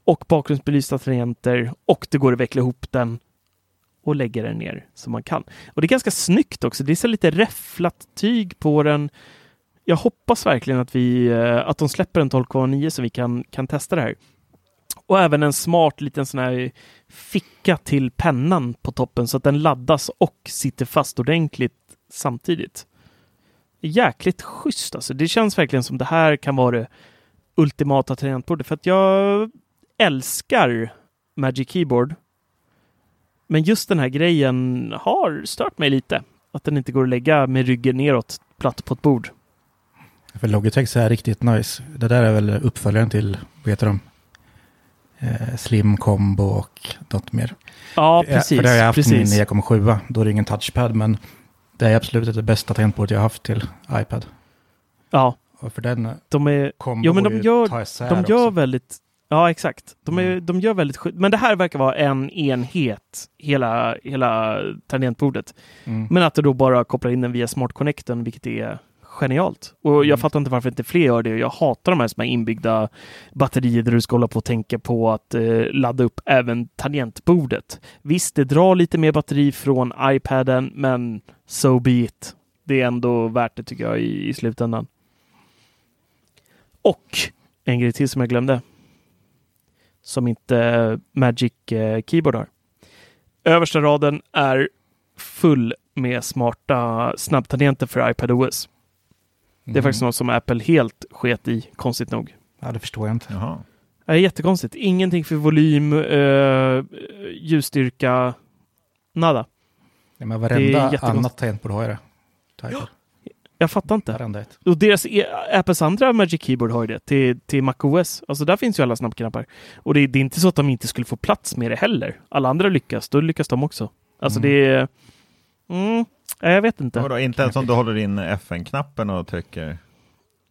Och 0.04 0.26
bakgrundsbelysta 0.28 0.98
tangenter 0.98 1.74
och 1.86 2.08
det 2.12 2.18
går 2.18 2.34
att 2.34 2.40
veckla 2.40 2.60
ihop 2.60 2.92
den 2.92 3.20
och 4.06 4.16
lägga 4.16 4.44
den 4.44 4.58
ner 4.58 4.86
som 4.94 5.12
man 5.12 5.24
kan. 5.24 5.44
Och 5.74 5.82
det 5.82 5.86
är 5.86 5.90
ganska 5.90 6.12
snyggt 6.12 6.64
också. 6.64 6.84
Det 6.84 6.94
är 6.94 6.96
så 6.96 7.08
lite 7.08 7.32
räfflat 7.32 8.08
tyg 8.16 8.60
på 8.60 8.84
den. 8.84 9.10
Jag 9.86 9.96
hoppas 9.96 10.46
verkligen 10.46 10.80
att, 10.80 10.96
vi, 10.96 11.28
eh, 11.28 11.68
att 11.68 11.78
de 11.78 11.90
släpper 11.90 12.22
en 12.22 12.30
12,9 12.30 12.90
så 12.90 13.02
vi 13.02 13.10
kan, 13.10 13.44
kan 13.44 13.68
testa 13.68 13.96
det 13.96 14.02
här. 14.02 14.16
Och 15.06 15.20
även 15.20 15.44
en 15.44 15.54
smart 15.54 16.02
liten 16.02 16.26
sån 16.26 16.40
här 16.40 16.72
ficka 17.10 17.78
till 17.78 18.12
pennan 18.12 18.74
på 18.74 18.92
toppen 18.92 19.28
så 19.28 19.38
att 19.38 19.44
den 19.44 19.62
laddas 19.62 20.10
och 20.18 20.40
sitter 20.48 20.86
fast 20.86 21.20
ordentligt 21.20 21.74
samtidigt. 22.12 22.88
Jäkligt 23.82 24.42
schysst 24.42 24.96
alltså. 24.96 25.14
Det 25.14 25.28
känns 25.28 25.58
verkligen 25.58 25.84
som 25.84 25.98
det 25.98 26.06
här 26.06 26.36
kan 26.36 26.56
vara 26.56 26.78
det 26.78 26.88
ultimata 27.56 28.16
tangentbordet 28.16 28.68
för 28.68 28.76
att 28.76 28.86
jag 28.86 29.52
älskar 29.98 30.94
Magic 31.36 31.70
Keyboard. 31.70 32.16
Men 33.48 33.64
just 33.64 33.90
den 33.90 34.00
här 34.00 34.08
grejen 34.10 34.94
har 35.02 35.42
stört 35.46 35.78
mig 35.78 35.90
lite. 35.90 36.24
Att 36.52 36.64
den 36.64 36.78
inte 36.78 36.92
går 36.92 37.04
att 37.04 37.10
lägga 37.10 37.48
med 37.48 37.66
ryggen 37.66 37.98
neråt 37.98 38.38
platt 38.60 38.86
på 38.86 38.94
ett 38.94 39.02
bord. 39.02 39.30
För 40.36 40.48
Logitech 40.48 40.98
är 40.98 41.10
riktigt 41.10 41.44
nice. 41.44 41.84
Det 41.98 42.08
där 42.08 42.24
är 42.24 42.34
väl 42.34 42.50
uppföljaren 42.50 43.10
till, 43.10 43.38
vad 43.64 43.70
heter 43.70 43.88
de? 43.88 44.00
Eh, 45.20 45.56
Slim 45.58 45.98
Combo 45.98 46.44
och 46.44 46.80
något 47.10 47.32
mer. 47.34 47.54
Ja, 47.96 48.24
Eh, 48.28 48.36
precis. 48.36 48.58
För 48.58 48.64
det 48.64 48.70
har 48.70 48.76
jag 48.76 48.86
haft 48.86 48.96
precis. 48.96 49.12
min 49.38 49.46
9,7. 49.46 49.98
Då 50.10 50.22
är 50.22 50.26
det 50.26 50.32
ingen 50.32 50.46
touchpad, 50.46 50.96
men 50.96 51.18
det 51.78 51.86
är 51.88 51.96
absolut 51.96 52.36
det 52.36 52.42
bästa 52.44 52.74
tangentbordet 52.74 53.12
jag 53.12 53.18
har 53.20 53.24
haft 53.24 53.44
till 53.44 53.64
iPad. 53.92 54.26
Ja, 55.12 55.36
Och 55.60 55.74
för 55.74 55.82
den 55.82 56.10
de 56.30 56.48
är... 56.48 56.72
Jo, 57.04 57.14
men 57.14 57.24
de 57.24 57.34
gör- 57.42 58.10
De 58.10 58.24
gör 58.28 58.46
också. 58.46 58.50
väldigt... 58.50 58.98
Ja, 59.36 59.50
exakt. 59.50 59.96
De, 60.06 60.18
är, 60.18 60.24
Mm. 60.32 60.46
de 60.46 60.60
gör 60.60 60.74
väldigt 60.74 60.98
skydd. 60.98 61.16
Men 61.20 61.32
det 61.32 61.38
här 61.38 61.56
verkar 61.56 61.80
vara 61.80 61.96
en 61.96 62.30
enhet, 62.30 63.26
hela, 63.38 63.96
hela 64.04 64.60
tangentbordet. 64.88 65.56
Mm. 65.84 66.08
Men 66.10 66.24
att 66.24 66.34
du 66.36 66.42
då 66.42 66.54
bara 66.54 66.84
kopplar 66.84 67.12
in 67.12 67.22
den 67.22 67.32
via 67.32 67.48
Smart 67.48 67.74
Connecten, 67.74 68.24
vilket 68.24 68.48
är 68.48 68.78
genialt. 69.02 69.74
Och 69.84 69.92
jag 69.94 70.06
Mm. 70.06 70.18
fattar 70.18 70.40
inte 70.40 70.52
varför 70.52 70.70
inte 70.70 70.84
fler 70.84 71.02
gör 71.06 71.24
det. 71.24 71.30
Jag 71.38 71.50
hatar 71.50 71.92
de 71.92 72.00
här 72.00 72.08
som 72.08 72.22
är 72.22 72.26
inbyggda 72.28 72.90
batterier 73.34 73.82
där 73.84 73.92
du 73.92 74.02
ska 74.02 74.16
hålla 74.16 74.28
på 74.28 74.38
och 74.38 74.46
tänka 74.46 74.80
på 74.80 75.12
att 75.12 75.34
eh, 75.36 75.64
ladda 75.72 76.04
upp 76.04 76.22
även 76.26 76.68
tangentbordet. 76.68 77.82
Visst, 78.02 78.36
det 78.36 78.44
drar 78.44 78.76
lite 78.76 78.98
mer 78.98 79.12
batteri 79.12 79.52
från 79.52 79.94
iPaden, 80.02 80.72
men 80.76 81.22
so 81.48 81.80
be 81.80 81.92
it. 81.92 82.36
Det 82.64 82.82
är 82.82 82.88
ändå 82.88 83.28
värt 83.28 83.56
det 83.56 83.64
tycker 83.64 83.84
jag 83.84 84.00
i, 84.00 84.28
i 84.30 84.34
slutändan. 84.34 84.88
Och 86.82 87.18
en 87.66 87.80
grej 87.80 87.92
till 87.94 88.10
som 88.10 88.22
jag 88.22 88.30
glömde. 88.30 88.62
Som 90.06 90.28
inte 90.28 91.00
Magic 91.12 91.54
eh, 91.72 92.02
Keyboard 92.08 92.36
har. 92.36 92.48
Översta 93.44 93.82
raden 93.82 94.22
är 94.32 94.70
full 95.18 95.74
med 95.94 96.24
smarta 96.24 97.14
snabbtangenter 97.18 97.88
för 97.88 98.10
iPadOS. 98.12 98.70
Det 99.64 99.72
är 99.72 99.74
Mm. 99.74 99.84
faktiskt 99.84 100.02
något 100.02 100.16
som 100.16 100.30
Apple 100.30 100.64
helt 100.64 101.06
sket 101.12 101.48
i, 101.48 101.70
konstigt 101.76 102.12
nog. 102.12 102.36
Ja, 102.60 102.72
det 102.72 102.80
förstår 102.80 103.08
jag 103.08 103.16
inte. 103.16 103.34
Jaha. 103.34 103.60
Det 104.06 104.12
är 104.12 104.16
jättekonstigt. 104.16 104.76
Ingenting 104.76 105.26
för 105.26 105.36
volym, 105.36 105.94
eh, 105.94 106.84
ljusstyrka, 107.42 108.34
nada. 109.14 109.46
Ja, 110.18 110.26
men 110.26 110.42
Det 110.42 110.46
är 110.48 110.50
varenda 110.50 110.98
annat 110.98 111.38
tangentbord 111.38 111.72
har 111.72 111.82
jag 111.82 111.92
det. 111.92 111.98
Till 112.60 112.70
iPad. 112.70 112.88
Jag 113.58 113.72
fattar 113.72 113.96
inte. 113.96 114.46
Och 114.66 114.78
deras, 114.78 115.06
e- 115.06 115.26
Apples 115.54 115.82
andra 115.82 116.14
Magic 116.14 116.42
Keyboard 116.44 116.72
har 116.72 116.84
ju 116.84 116.88
det 116.88 117.00
till, 117.06 117.40
till 117.40 117.64
MacOS. 117.64 118.24
Alltså 118.28 118.46
där 118.46 118.58
finns 118.58 118.80
ju 118.80 118.84
alla 118.84 118.96
snabbknappar. 118.96 119.46
Och 119.76 119.94
det, 119.94 120.00
är- 120.00 120.08
det 120.08 120.20
är 120.20 120.22
inte 120.22 120.40
så 120.40 120.48
att 120.48 120.56
de 120.56 120.70
inte 120.70 120.88
skulle 120.88 121.06
få 121.06 121.16
plats 121.18 121.58
med 121.58 121.72
det 121.72 121.76
heller. 121.76 122.20
Alla 122.30 122.50
andra 122.50 122.70
lyckas, 122.70 123.10
då 123.10 123.22
lyckas 123.22 123.48
de 123.48 123.64
också. 123.64 123.90
Alltså 124.22 124.40
Mm. 124.40 124.50
det 124.52 124.66
är... 124.66 124.88
Mm, 125.70 126.06
jag 126.42 126.62
vet 126.62 126.82
inte. 126.82 127.00
Vadå, 127.00 127.20
inte 127.20 127.42
ens 127.42 127.56
om 127.56 127.66
du 127.66 127.74
håller 127.74 127.96
in 127.98 128.20
FN-knappen 128.20 129.10
och 129.10 129.28
trycker? 129.28 129.78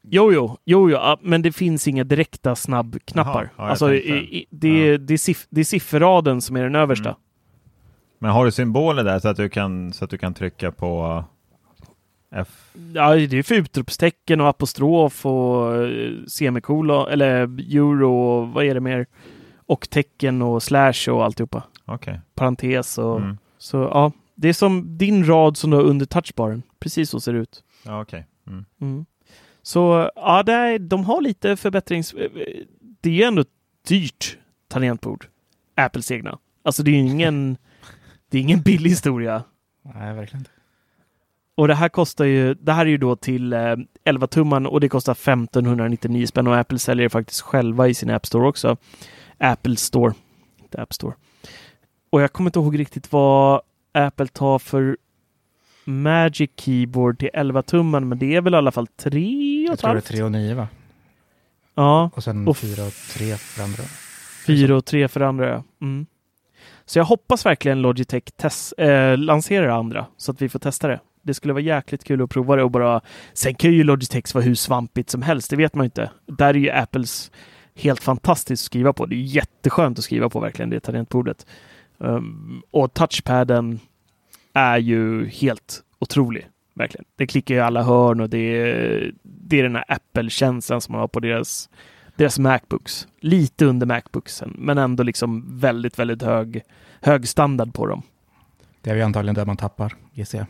Jo, 0.08 0.32
jo, 0.32 0.58
jo, 0.64 0.90
jo, 0.90 0.90
ja, 0.90 1.18
men 1.22 1.42
det 1.42 1.52
finns 1.52 1.88
inga 1.88 2.04
direkta 2.04 2.54
snabbknappar. 2.56 3.42
Ja, 3.56 3.62
jag 3.64 3.70
alltså, 3.70 3.88
tänkte. 3.88 4.08
i, 4.08 4.38
i, 4.38 4.46
det, 4.50 4.68
är, 4.88 4.98
det, 4.98 5.14
är 5.14 5.18
siff, 5.18 5.46
det 5.50 5.60
är 5.60 5.64
sifferraden 5.64 6.40
som 6.40 6.56
är 6.56 6.62
den 6.62 6.74
översta. 6.74 7.08
Mm. 7.08 7.20
Men 8.18 8.30
har 8.30 8.44
du 8.44 8.50
symboler 8.52 9.04
där 9.04 9.18
så 9.18 9.28
att 9.28 9.36
du 9.36 9.48
kan, 9.48 9.92
så 9.92 10.04
att 10.04 10.10
du 10.10 10.18
kan 10.18 10.34
trycka 10.34 10.72
på 10.72 11.24
F? 12.36 12.74
Ja, 12.94 13.14
det 13.14 13.38
är 13.38 13.42
för 13.42 13.54
utropstecken 13.54 14.40
och 14.40 14.48
apostrof 14.48 15.26
och 15.26 15.76
eh, 15.84 16.24
semikolon, 16.26 17.08
eller 17.08 17.30
euro 17.76 18.12
och 18.12 18.48
vad 18.48 18.64
är 18.64 18.74
det 18.74 18.80
mer? 18.80 19.06
Och 19.66 19.90
tecken 19.90 20.42
och 20.42 20.62
slash 20.62 21.08
och 21.10 21.24
alltihopa. 21.24 21.62
Okej. 21.84 22.20
Parentes 22.34 22.98
och 22.98 23.16
Mm. 23.20 23.38
så 23.58 23.76
ja. 23.76 24.12
Det 24.34 24.48
är 24.48 24.52
som 24.52 24.98
din 24.98 25.26
rad 25.26 25.56
som 25.56 25.70
du 25.70 25.76
har 25.76 25.84
under 25.84 26.06
touchbaren. 26.06 26.62
Precis 26.78 27.10
så 27.10 27.20
ser 27.20 27.32
det 27.32 27.38
ut. 27.38 27.62
Ja, 27.84 28.02
okej. 28.02 28.26
Mm. 28.46 28.64
Mm. 28.80 29.06
Så 29.62 30.10
ja, 30.16 30.42
det 30.42 30.52
är, 30.52 30.78
de 30.78 31.04
har 31.04 31.20
lite 31.20 31.56
förbättrings... 31.56 32.14
Det 33.00 33.08
är 33.10 33.14
ju 33.14 33.22
ändå 33.22 33.42
ett 33.42 33.48
dyrt 33.88 34.38
tangentbord. 34.68 35.26
Apples 35.74 36.10
egna. 36.10 36.38
Alltså 36.62 36.82
det 36.82 36.90
är 36.90 36.92
ju 36.92 36.98
ingen... 36.98 37.56
det 38.30 38.38
är 38.38 38.42
ingen 38.42 38.60
billig 38.60 38.90
historia. 38.90 39.42
Nej, 39.94 40.14
verkligen 40.14 40.40
inte. 40.40 40.50
Och 41.56 41.68
det 41.68 41.74
här 41.74 41.88
kostar 41.88 42.24
ju, 42.24 42.54
det 42.54 42.72
här 42.72 42.86
är 42.86 42.90
ju 42.90 42.98
då 42.98 43.16
till 43.16 43.52
eh, 43.52 43.76
11 44.04 44.26
tumman 44.26 44.66
och 44.66 44.80
det 44.80 44.88
kostar 44.88 45.12
1599 45.12 46.26
spänn 46.26 46.46
och 46.46 46.56
Apple 46.58 46.78
säljer 46.78 47.04
det 47.04 47.10
faktiskt 47.10 47.40
själva 47.40 47.88
i 47.88 47.94
sin 47.94 48.10
App 48.10 48.26
Store 48.26 48.48
också. 48.48 48.76
Apple 49.38 49.76
Store, 49.76 50.14
inte 50.62 50.82
App 50.82 50.92
Store. 50.94 51.14
Och 52.10 52.20
jag 52.22 52.32
kommer 52.32 52.48
inte 52.48 52.58
ihåg 52.58 52.78
riktigt 52.78 53.12
vad 53.12 53.60
Apple 53.92 54.26
tar 54.26 54.58
för 54.58 54.96
Magic 55.84 56.50
Keyboard 56.56 57.18
till 57.18 57.30
11 57.32 57.62
tumman, 57.62 58.08
men 58.08 58.18
det 58.18 58.34
är 58.36 58.40
väl 58.40 58.54
i 58.54 58.56
alla 58.56 58.70
fall 58.72 58.86
3 58.86 59.20
och 59.68 59.72
Jag 59.72 59.78
tror 59.78 59.88
det 59.88 59.92
är 59.92 59.94
halvt? 59.94 60.04
3 60.06 60.22
och 60.22 60.32
9 60.32 60.54
va? 60.54 60.68
Ja, 61.74 62.10
Och 62.14 62.24
sen 62.24 62.48
Och 62.48 62.56
4 62.56 62.82
och 62.86 62.92
3 62.92 63.36
för 63.36 63.62
andra. 63.62 63.82
4 64.46 64.76
och 64.76 64.84
3 64.84 65.08
för 65.08 65.20
andra. 65.20 65.48
ja. 65.48 65.62
Mm. 65.82 66.06
Så 66.86 66.98
jag 66.98 67.04
hoppas 67.04 67.46
verkligen 67.46 67.82
Logitech 67.82 68.22
tes- 68.24 68.80
eh, 68.82 69.18
lanserar 69.18 69.66
det 69.66 69.74
andra 69.74 70.06
så 70.16 70.32
att 70.32 70.42
vi 70.42 70.48
får 70.48 70.58
testa 70.58 70.88
det. 70.88 71.00
Det 71.24 71.34
skulle 71.34 71.52
vara 71.52 71.62
jäkligt 71.62 72.04
kul 72.04 72.22
att 72.22 72.30
prova 72.30 72.56
det 72.56 72.62
och 72.62 72.70
bara... 72.70 73.00
Sen 73.32 73.54
kan 73.54 73.72
ju 73.72 73.84
Logitech 73.84 74.34
vara 74.34 74.44
hur 74.44 74.54
svampigt 74.54 75.10
som 75.10 75.22
helst, 75.22 75.50
det 75.50 75.56
vet 75.56 75.74
man 75.74 75.84
ju 75.84 75.86
inte. 75.86 76.10
Där 76.26 76.48
är 76.48 76.54
ju 76.54 76.70
Apples 76.70 77.30
helt 77.74 78.02
fantastiskt 78.02 78.62
att 78.62 78.66
skriva 78.66 78.92
på. 78.92 79.06
Det 79.06 79.14
är 79.14 79.18
jätteskönt 79.18 79.98
att 79.98 80.04
skriva 80.04 80.30
på 80.30 80.40
verkligen, 80.40 80.70
det 80.70 80.80
tangentbordet. 80.80 81.46
Um, 81.98 82.62
och 82.70 82.94
touchpaden 82.94 83.80
är 84.52 84.78
ju 84.78 85.26
helt 85.26 85.82
otrolig, 85.98 86.48
verkligen. 86.74 87.04
Det 87.16 87.26
klickar 87.26 87.54
i 87.54 87.60
alla 87.60 87.82
hörn 87.82 88.20
och 88.20 88.30
det 88.30 88.38
är, 88.38 89.12
det 89.22 89.58
är 89.58 89.62
den 89.62 89.76
här 89.76 89.84
Apple-känslan 89.88 90.80
som 90.80 90.92
man 90.92 91.00
har 91.00 91.08
på 91.08 91.20
deras, 91.20 91.70
deras 92.16 92.38
Macbooks. 92.38 93.08
Lite 93.20 93.64
under 93.64 93.86
Macbooksen, 93.86 94.56
men 94.58 94.78
ändå 94.78 95.02
liksom 95.02 95.58
väldigt, 95.60 95.98
väldigt 95.98 96.22
hög, 96.22 96.62
hög 97.00 97.28
standard 97.28 97.74
på 97.74 97.86
dem. 97.86 98.02
Det 98.80 98.90
är 98.90 98.94
ju 98.94 99.02
antagligen 99.02 99.34
där 99.34 99.46
man 99.46 99.56
tappar, 99.56 99.94
gissar 100.12 100.38
jag. 100.38 100.46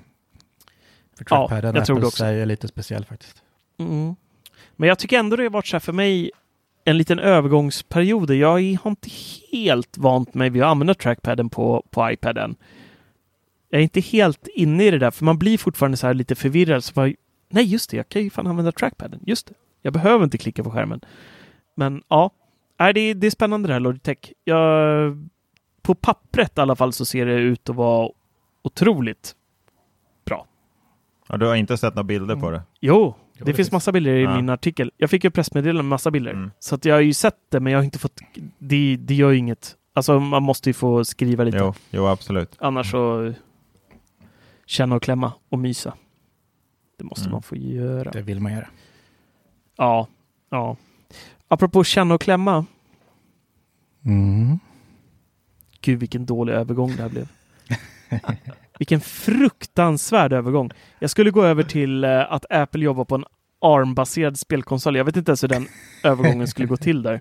För 1.17 1.27
Ja, 1.31 1.49
trackpaden 1.49 1.75
jag 1.75 1.87
tror 1.87 2.01
det 2.01 2.07
också. 2.07 2.25
är 2.25 2.47
lite 2.47 2.69
speciell 2.69 3.05
faktiskt. 3.05 3.43
Mm. 3.79 4.17
Men 4.77 4.89
jag 4.89 4.99
tycker 4.99 5.19
ändå 5.19 5.37
det 5.37 5.43
har 5.43 5.51
varit 5.51 5.67
så 5.67 5.75
här 5.77 5.81
för 5.81 5.93
mig 5.93 6.31
en 6.85 6.99
liten 6.99 7.19
övergångsperiod. 7.19 8.31
Jag 8.31 8.49
har 8.83 8.91
inte 8.91 9.11
helt 9.53 9.99
vant 9.99 10.35
mig 10.35 10.51
vid 10.51 10.63
att 10.63 10.69
använda 10.69 10.95
trackpaden 10.95 11.51
på, 11.51 11.85
på 11.91 12.11
iPaden. 12.11 12.57
Jag 13.71 13.79
är 13.79 13.83
inte 13.83 14.01
helt 14.01 14.47
inne 14.47 14.85
i 14.85 14.91
det 14.91 14.99
där, 14.99 15.11
för 15.11 15.25
man 15.25 15.39
blir 15.39 15.59
fortfarande 15.59 15.97
så 15.97 16.07
här 16.07 16.15
lite 16.15 16.35
förvirrad. 16.35 16.85
Så 16.85 16.93
bara, 16.95 17.13
Nej, 17.49 17.65
just 17.65 17.91
det, 17.91 17.97
jag 17.97 18.09
kan 18.09 18.23
ju 18.23 18.31
fan 18.31 18.47
använda 18.47 18.73
trackpaden. 18.73 19.21
Just 19.27 19.47
det. 19.47 19.55
Jag 19.83 19.93
behöver 19.93 20.25
inte 20.25 20.39
klicka 20.39 20.65
på 20.65 20.71
skärmen. 20.71 21.01
Men 21.75 22.03
ja, 22.09 22.31
Nej, 22.79 22.93
det, 22.95 23.01
är, 23.01 23.15
det 23.15 23.27
är 23.27 23.31
spännande 23.31 23.69
det 23.69 23.73
här 23.73 23.81
Logitech. 23.81 24.33
Jag, 24.45 25.29
på 25.83 25.95
pappret 25.95 26.59
i 26.59 26.61
alla 26.61 26.77
fall 26.77 26.93
så 26.93 27.05
ser 27.05 27.27
det 27.27 27.35
ut 27.35 27.69
att 27.69 27.77
vara 27.77 28.09
otroligt 28.63 29.35
Ja, 31.29 31.37
du 31.37 31.47
har 31.47 31.55
inte 31.55 31.77
sett 31.77 31.95
några 31.95 32.05
bilder 32.05 32.37
på 32.37 32.51
det? 32.51 32.63
Jo, 32.81 33.15
det, 33.33 33.39
det 33.39 33.45
finns 33.45 33.57
finns. 33.57 33.73
massa 33.73 33.93
bilder 33.93 34.13
i 34.15 34.23
Ja. 34.23 34.37
min 34.37 34.49
artikel. 34.49 34.93
Jag 34.97 35.11
fick 35.11 35.25
ju 35.25 35.31
pressmeddelande 35.31 35.83
med 35.83 35.89
massa 35.91 36.11
bilder. 36.11 36.31
Mm. 36.33 36.51
Så 36.59 36.75
att 36.75 36.85
jag 36.85 36.95
har 36.95 37.01
ju 37.01 37.15
sett 37.15 37.37
det, 37.49 37.61
men 37.61 37.73
jag 37.73 37.79
har 37.79 37.85
inte 37.85 37.99
fått... 37.99 38.21
Det, 38.59 38.97
det 38.97 39.15
gör 39.15 39.31
ju 39.31 39.39
inget. 39.39 39.77
Alltså 39.93 40.21
man 40.21 40.43
måste 40.43 40.69
ju 40.69 40.75
få 40.75 41.05
skriva 41.05 41.45
lite. 41.45 41.59
Jo, 41.59 41.75
jo, 41.91 42.07
absolut. 42.07 42.57
Annars 42.59 42.91
så 42.91 43.33
känna 44.67 44.95
och 44.97 45.03
klämma 45.03 45.33
och 45.49 45.59
mysa. 45.59 45.95
Det 46.99 47.05
måste 47.05 47.23
Mm. 47.23 47.33
man 47.33 47.43
få 47.43 47.57
göra. 47.57 48.11
Det 48.11 48.23
vill 48.23 48.41
man 48.41 48.53
göra. 48.53 48.69
Ja, 49.77 50.07
ja. 50.51 50.77
Apropå 51.49 51.85
känna 51.85 52.15
och 52.15 52.21
klämma. 52.21 52.67
Mm. 54.05 54.59
Gud 55.81 55.99
vilken 56.01 56.27
dålig 56.27 56.53
övergång 56.53 56.97
det 56.97 57.03
här 57.03 57.09
blev. 57.09 57.29
vilken 58.85 59.01
fruktansvärd 59.01 60.33
övergång. 60.33 60.71
Jag 60.99 61.11
skulle 61.11 61.31
gå 61.31 61.45
över 61.45 61.63
till 61.63 62.05
eh, 62.05 62.33
att 62.33 62.45
Apple 62.51 62.85
jobbar 62.85 63.05
på 63.05 63.15
en 63.15 63.25
ARM-baserad 63.61 64.39
spelkonsol. 64.39 64.97
Jag 64.97 65.05
vet 65.05 65.17
inte 65.17 65.31
ens 65.31 65.43
hur 65.43 65.49
den 65.49 65.67
övergången 66.03 66.49
skulle 66.49 66.67
gå 66.69 66.77
till 66.77 67.03
där. 67.03 67.21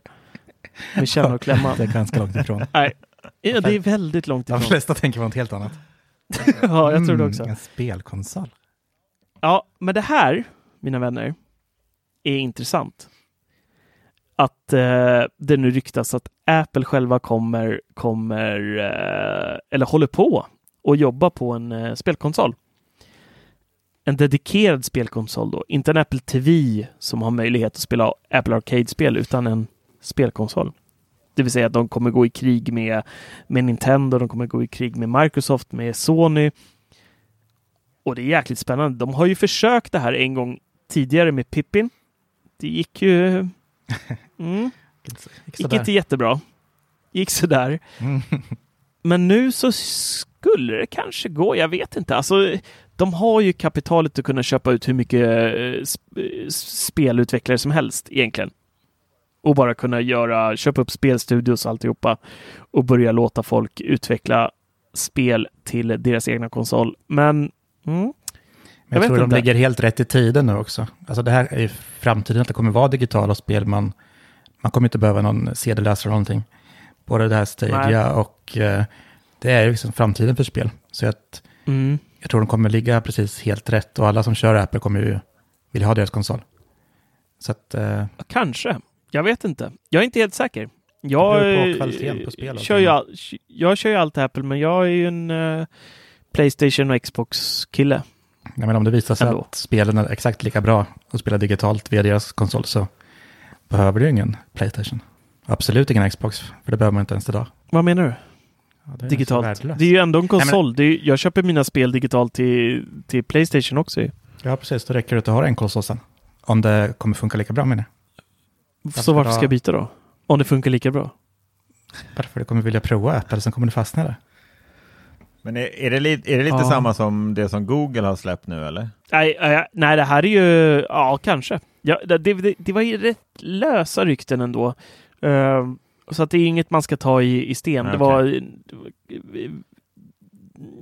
Med 0.96 1.08
känna 1.08 1.34
och 1.34 1.42
klämma. 1.42 1.76
Det 1.76 1.84
är 1.84 1.88
ganska 1.88 2.20
långt 2.20 2.36
ifrån. 2.36 2.66
Nej, 2.74 2.94
ja, 3.42 3.62
det 3.62 3.76
är 3.76 3.80
väldigt 3.80 4.28
långt 4.28 4.48
De 4.48 4.54
ifrån. 4.54 4.68
flesta 4.70 4.94
tänker 4.94 5.20
på 5.20 5.24
något 5.24 5.36
helt 5.36 5.54
annat. 5.54 5.72
Ja, 6.62 6.92
jag 6.92 7.08
tror 7.08 7.18
det 7.18 7.26
också. 7.26 7.44
Mm, 7.44 7.50
En 7.52 7.56
spelkonsol. 7.58 8.50
Ja, 9.42 9.64
men 9.80 9.96
det 9.96 10.02
här, 10.02 10.44
mina 10.80 11.00
vänner, 11.00 11.34
är 12.24 12.38
intressant. 12.38 13.10
Att 14.36 14.74
eh, 14.74 15.24
det 15.38 15.58
nu 15.58 15.72
ryktas 15.72 16.14
att 16.14 16.28
Apple 16.48 16.86
själva 16.86 17.20
kommer, 17.20 17.82
kommer 17.94 18.78
eh, 18.78 19.58
eller 19.76 19.86
håller 19.86 20.08
på 20.08 20.46
och 20.84 20.96
jobba 20.96 21.30
på 21.30 21.52
en 21.52 21.72
eh, 21.72 21.94
spelkonsol. 21.96 22.56
En 24.06 24.18
dedikerad 24.18 24.86
spelkonsol 24.86 25.52
då, 25.52 25.64
inte 25.68 25.92
en 25.92 25.98
Apple 25.98 26.20
TV 26.20 26.88
som 27.00 27.22
har 27.22 27.32
möjlighet 27.32 27.74
att 27.76 27.82
spela 27.82 28.14
Apple 28.30 28.56
Arcade-spel 28.56 29.18
utan 29.18 29.48
en 29.48 29.68
spelkonsol. 30.02 30.72
Det 31.36 31.44
vill 31.44 31.52
säga 31.52 31.68
att 31.68 31.74
de 31.74 31.90
kommer 31.90 32.12
gå 32.12 32.26
i 32.26 32.30
krig 32.30 32.74
med, 32.74 33.04
med 33.48 33.64
Nintendo, 33.64 34.20
de 34.20 34.28
kommer 34.28 34.48
gå 34.48 34.64
i 34.64 34.68
krig 34.68 34.96
med 34.96 35.10
Microsoft, 35.10 35.72
med 35.72 35.96
Sony, 35.96 36.52
och 38.04 38.16
det 38.16 38.22
är 38.22 38.26
jäkligt 38.26 38.60
spännande. 38.60 38.98
De 38.98 39.14
har 39.14 39.26
ju 39.26 39.36
försökt 39.36 39.92
det 39.92 40.00
här 40.00 40.14
en 40.14 40.34
gång 40.34 40.60
tidigare 40.90 41.32
med 41.32 41.50
Pippin. 41.50 41.90
Det 42.60 42.68
gick 42.68 43.02
ju... 43.02 43.48
Mm, 44.40 44.72
Gick 45.58 45.74
inte 45.74 45.92
jättebra. 45.92 46.40
Gick 47.12 47.30
sådär. 47.30 47.80
Mm. 47.98 48.22
Men 49.04 49.28
nu 49.28 49.52
så 49.52 49.72
skulle 50.54 50.74
det 50.74 50.86
kanske 50.86 51.30
gå. 51.30 51.56
Jag 51.56 51.68
vet 51.68 51.96
inte. 51.96 52.16
Alltså, 52.16 52.36
de 52.96 53.14
har 53.14 53.42
ju 53.42 53.54
kapitalet 53.54 54.20
att 54.20 54.26
kunna 54.26 54.44
köpa 54.44 54.72
ut 54.72 54.88
hur 54.88 54.94
mycket 54.94 55.22
eh, 55.22 55.82
sp- 55.82 56.50
spelutvecklare 56.50 57.58
som 57.58 57.72
helst 57.72 58.08
egentligen. 58.12 58.50
Och 59.44 59.56
bara 59.56 59.74
kunna 59.74 60.02
göra, 60.02 60.58
köpa 60.58 60.82
upp 60.82 60.92
spelstudios 60.92 61.66
och 61.66 61.70
alltihopa 61.72 62.18
och 62.72 62.86
börja 62.86 63.12
låta 63.12 63.44
folk 63.44 63.82
utveckla 63.82 64.52
spel 64.94 65.48
till 65.64 65.96
deras 66.00 66.28
egna 66.28 66.50
konsol. 66.50 66.96
Men 67.08 67.52
mm, 67.88 68.14
Jag 68.88 68.98
jag, 68.98 69.04
tror 69.04 69.18
de 69.18 69.24
inte. 69.24 69.36
ligger 69.36 69.54
helt 69.56 69.80
rätt 69.80 70.00
i 70.00 70.06
tiden 70.06 70.46
nu 70.46 70.54
också. 70.56 70.88
Alltså 71.08 71.24
det 71.24 71.32
här 71.32 71.48
är 71.52 71.60
ju 71.60 71.68
framtiden, 72.00 72.42
att 72.42 72.48
det 72.48 72.54
kommer 72.54 72.72
vara 72.72 72.88
digitala 72.88 73.36
spel. 73.36 73.66
Man, 73.66 73.94
man 74.62 74.72
kommer 74.72 74.88
inte 74.88 74.98
behöva 74.98 75.22
någon 75.22 75.56
CD-läsare 75.56 76.10
eller 76.10 76.12
någonting. 76.12 76.44
Både 77.06 77.28
det 77.28 77.36
här 77.36 77.46
Stadia 77.46 78.14
och 78.14 78.58
eh, 78.58 78.84
det 79.44 79.52
är 79.52 79.64
ju 79.64 79.72
liksom 79.72 79.94
framtiden 79.94 80.36
för 80.36 80.44
spel. 80.44 80.70
Så 80.92 81.08
att 81.08 81.44
mm. 81.66 82.00
jag 82.20 82.30
tror 82.30 82.42
de 82.42 82.48
kommer 82.48 82.70
ligga 82.70 83.02
precis 83.02 83.42
helt 83.42 83.70
rätt 83.70 84.00
och 84.00 84.08
alla 84.08 84.24
som 84.24 84.36
kör 84.36 84.56
Apple 84.56 84.80
kommer 84.80 85.00
ju 85.00 85.20
vilja 85.72 85.88
ha 85.88 85.96
deras 85.96 86.10
konsol. 86.10 86.42
Så 87.40 87.52
att 87.52 87.74
eh, 87.74 88.06
Kanske. 88.28 88.80
Jag 89.12 89.24
vet 89.24 89.44
inte. 89.44 89.72
Jag 89.90 90.00
är 90.00 90.04
inte 90.04 90.20
helt 90.20 90.34
säker. 90.34 90.70
Jag, 91.02 91.40
beror 91.40 91.78
på 91.78 92.04
eh, 92.04 92.26
på 92.26 92.32
spel 92.32 92.60
kör 92.60 92.78
ju 92.78 92.88
all, 92.88 93.16
jag 93.48 93.78
kör 93.78 93.90
ju 93.90 93.96
allt 93.96 94.18
Apple, 94.18 94.44
men 94.44 94.60
jag 94.60 94.86
är 94.86 94.90
ju 94.90 95.08
en 95.08 95.32
eh, 95.32 95.66
Playstation 96.34 96.92
och 96.92 97.02
Xbox-kille. 97.02 98.02
jag 98.56 98.68
menar, 98.68 98.74
om 98.74 98.84
det 98.84 98.92
visar 98.92 99.16
sig 99.16 99.28
Ändå. 99.28 99.42
att 99.42 99.56
spelen 99.56 99.98
är 99.98 100.12
exakt 100.12 100.44
lika 100.44 100.62
bra 100.62 100.86
och 101.12 101.20
spela 101.20 101.38
digitalt 101.38 101.94
via 101.94 102.04
deras 102.04 102.32
konsol 102.32 102.66
så 102.66 102.88
behöver 103.70 104.00
du 104.00 104.10
ingen 104.10 104.38
Playstation. 104.54 105.00
Absolut 105.46 105.92
ingen 105.92 106.10
Xbox, 106.10 106.40
för 106.40 106.72
det 106.72 106.78
behöver 106.78 106.94
man 106.94 107.02
inte 107.02 107.14
ens 107.14 107.30
idag. 107.30 107.48
Vad 107.70 107.86
menar 107.86 108.04
du? 108.04 108.14
Ja, 108.86 108.92
det 109.00 109.08
Digitalt? 109.08 109.62
Det 109.80 109.86
är 109.86 109.90
ju 109.90 109.98
ändå 109.98 110.20
en 110.20 110.24
men- 110.24 110.28
konsol. 110.30 110.74
det 110.76 110.84
är, 110.84 110.88
ju- 110.88 111.00
jag 111.04 111.20
köper 111.20 111.44
mina 111.44 111.64
spel 111.64 111.92
digitalt 111.92 112.34
till, 112.34 112.86
till 113.08 113.24
Playstation 113.24 113.78
också. 113.78 114.02
Ja, 114.44 114.56
precis. 114.58 114.86
Då 114.86 114.94
räcker 114.94 115.16
det 115.16 115.20
att 115.20 115.28
ha 115.28 115.46
en 115.48 115.56
konsol 115.56 115.84
sen. 115.84 116.00
Om 116.42 116.62
det 116.62 116.94
kommer 116.98 117.16
funka 117.16 117.38
lika 117.38 117.54
bra 117.54 117.66
med 117.66 117.78
det. 117.78 118.92
Så 119.02 119.14
varför 119.14 119.32
ska 119.32 119.42
jag 119.42 119.50
byta 119.50 119.72
då? 119.72 119.88
Om 120.28 120.40
det 120.40 120.46
funkar 120.46 120.72
lika 120.72 120.92
bra? 120.92 121.10
Varför 122.16 122.40
du 122.40 122.46
kommer 122.46 122.62
vilja 122.62 122.80
prova 122.80 123.12
Apple, 123.14 123.42
sen 123.42 123.52
kommer 123.52 123.68
du 123.68 123.72
fastna 123.72 124.04
där. 124.04 124.16
Men 125.42 125.58
är, 125.58 125.76
är 125.80 125.92
det, 125.92 126.00
li, 126.00 126.14
är 126.26 126.38
det 126.38 126.44
lite 126.44 126.56
Ja. 126.58 126.70
samma 126.70 126.94
som 126.94 127.34
det 127.34 127.50
som 127.50 127.66
Google 127.66 128.02
har 128.08 128.16
släppt 128.16 128.48
nu 128.48 128.66
eller? 128.68 128.90
Nej, 129.12 129.38
nej, 129.42 129.68
nej, 129.74 129.98
det 129.98 130.04
här 130.04 130.26
är 130.26 130.30
ju... 130.30 130.86
Ja, 130.90 131.18
kanske. 131.24 131.60
Ja, 131.82 132.00
det, 132.06 132.18
det, 132.18 132.56
det 132.58 132.74
var 132.74 132.82
ju 132.82 132.98
rätt 132.98 133.18
lösa 133.40 134.06
rykten 134.06 134.42
ändå. 134.42 134.74
Ehm, 135.22 135.78
så 136.12 136.24
att 136.24 136.30
det 136.32 136.38
är 136.38 136.48
inget 136.48 136.70
man 136.70 136.82
ska 136.82 136.98
ta 136.98 137.22
i, 137.22 137.50
i 137.50 137.56
sten. 137.56 137.86
Det 137.86 137.92
Okej. 137.92 138.00
var... 138.00 138.42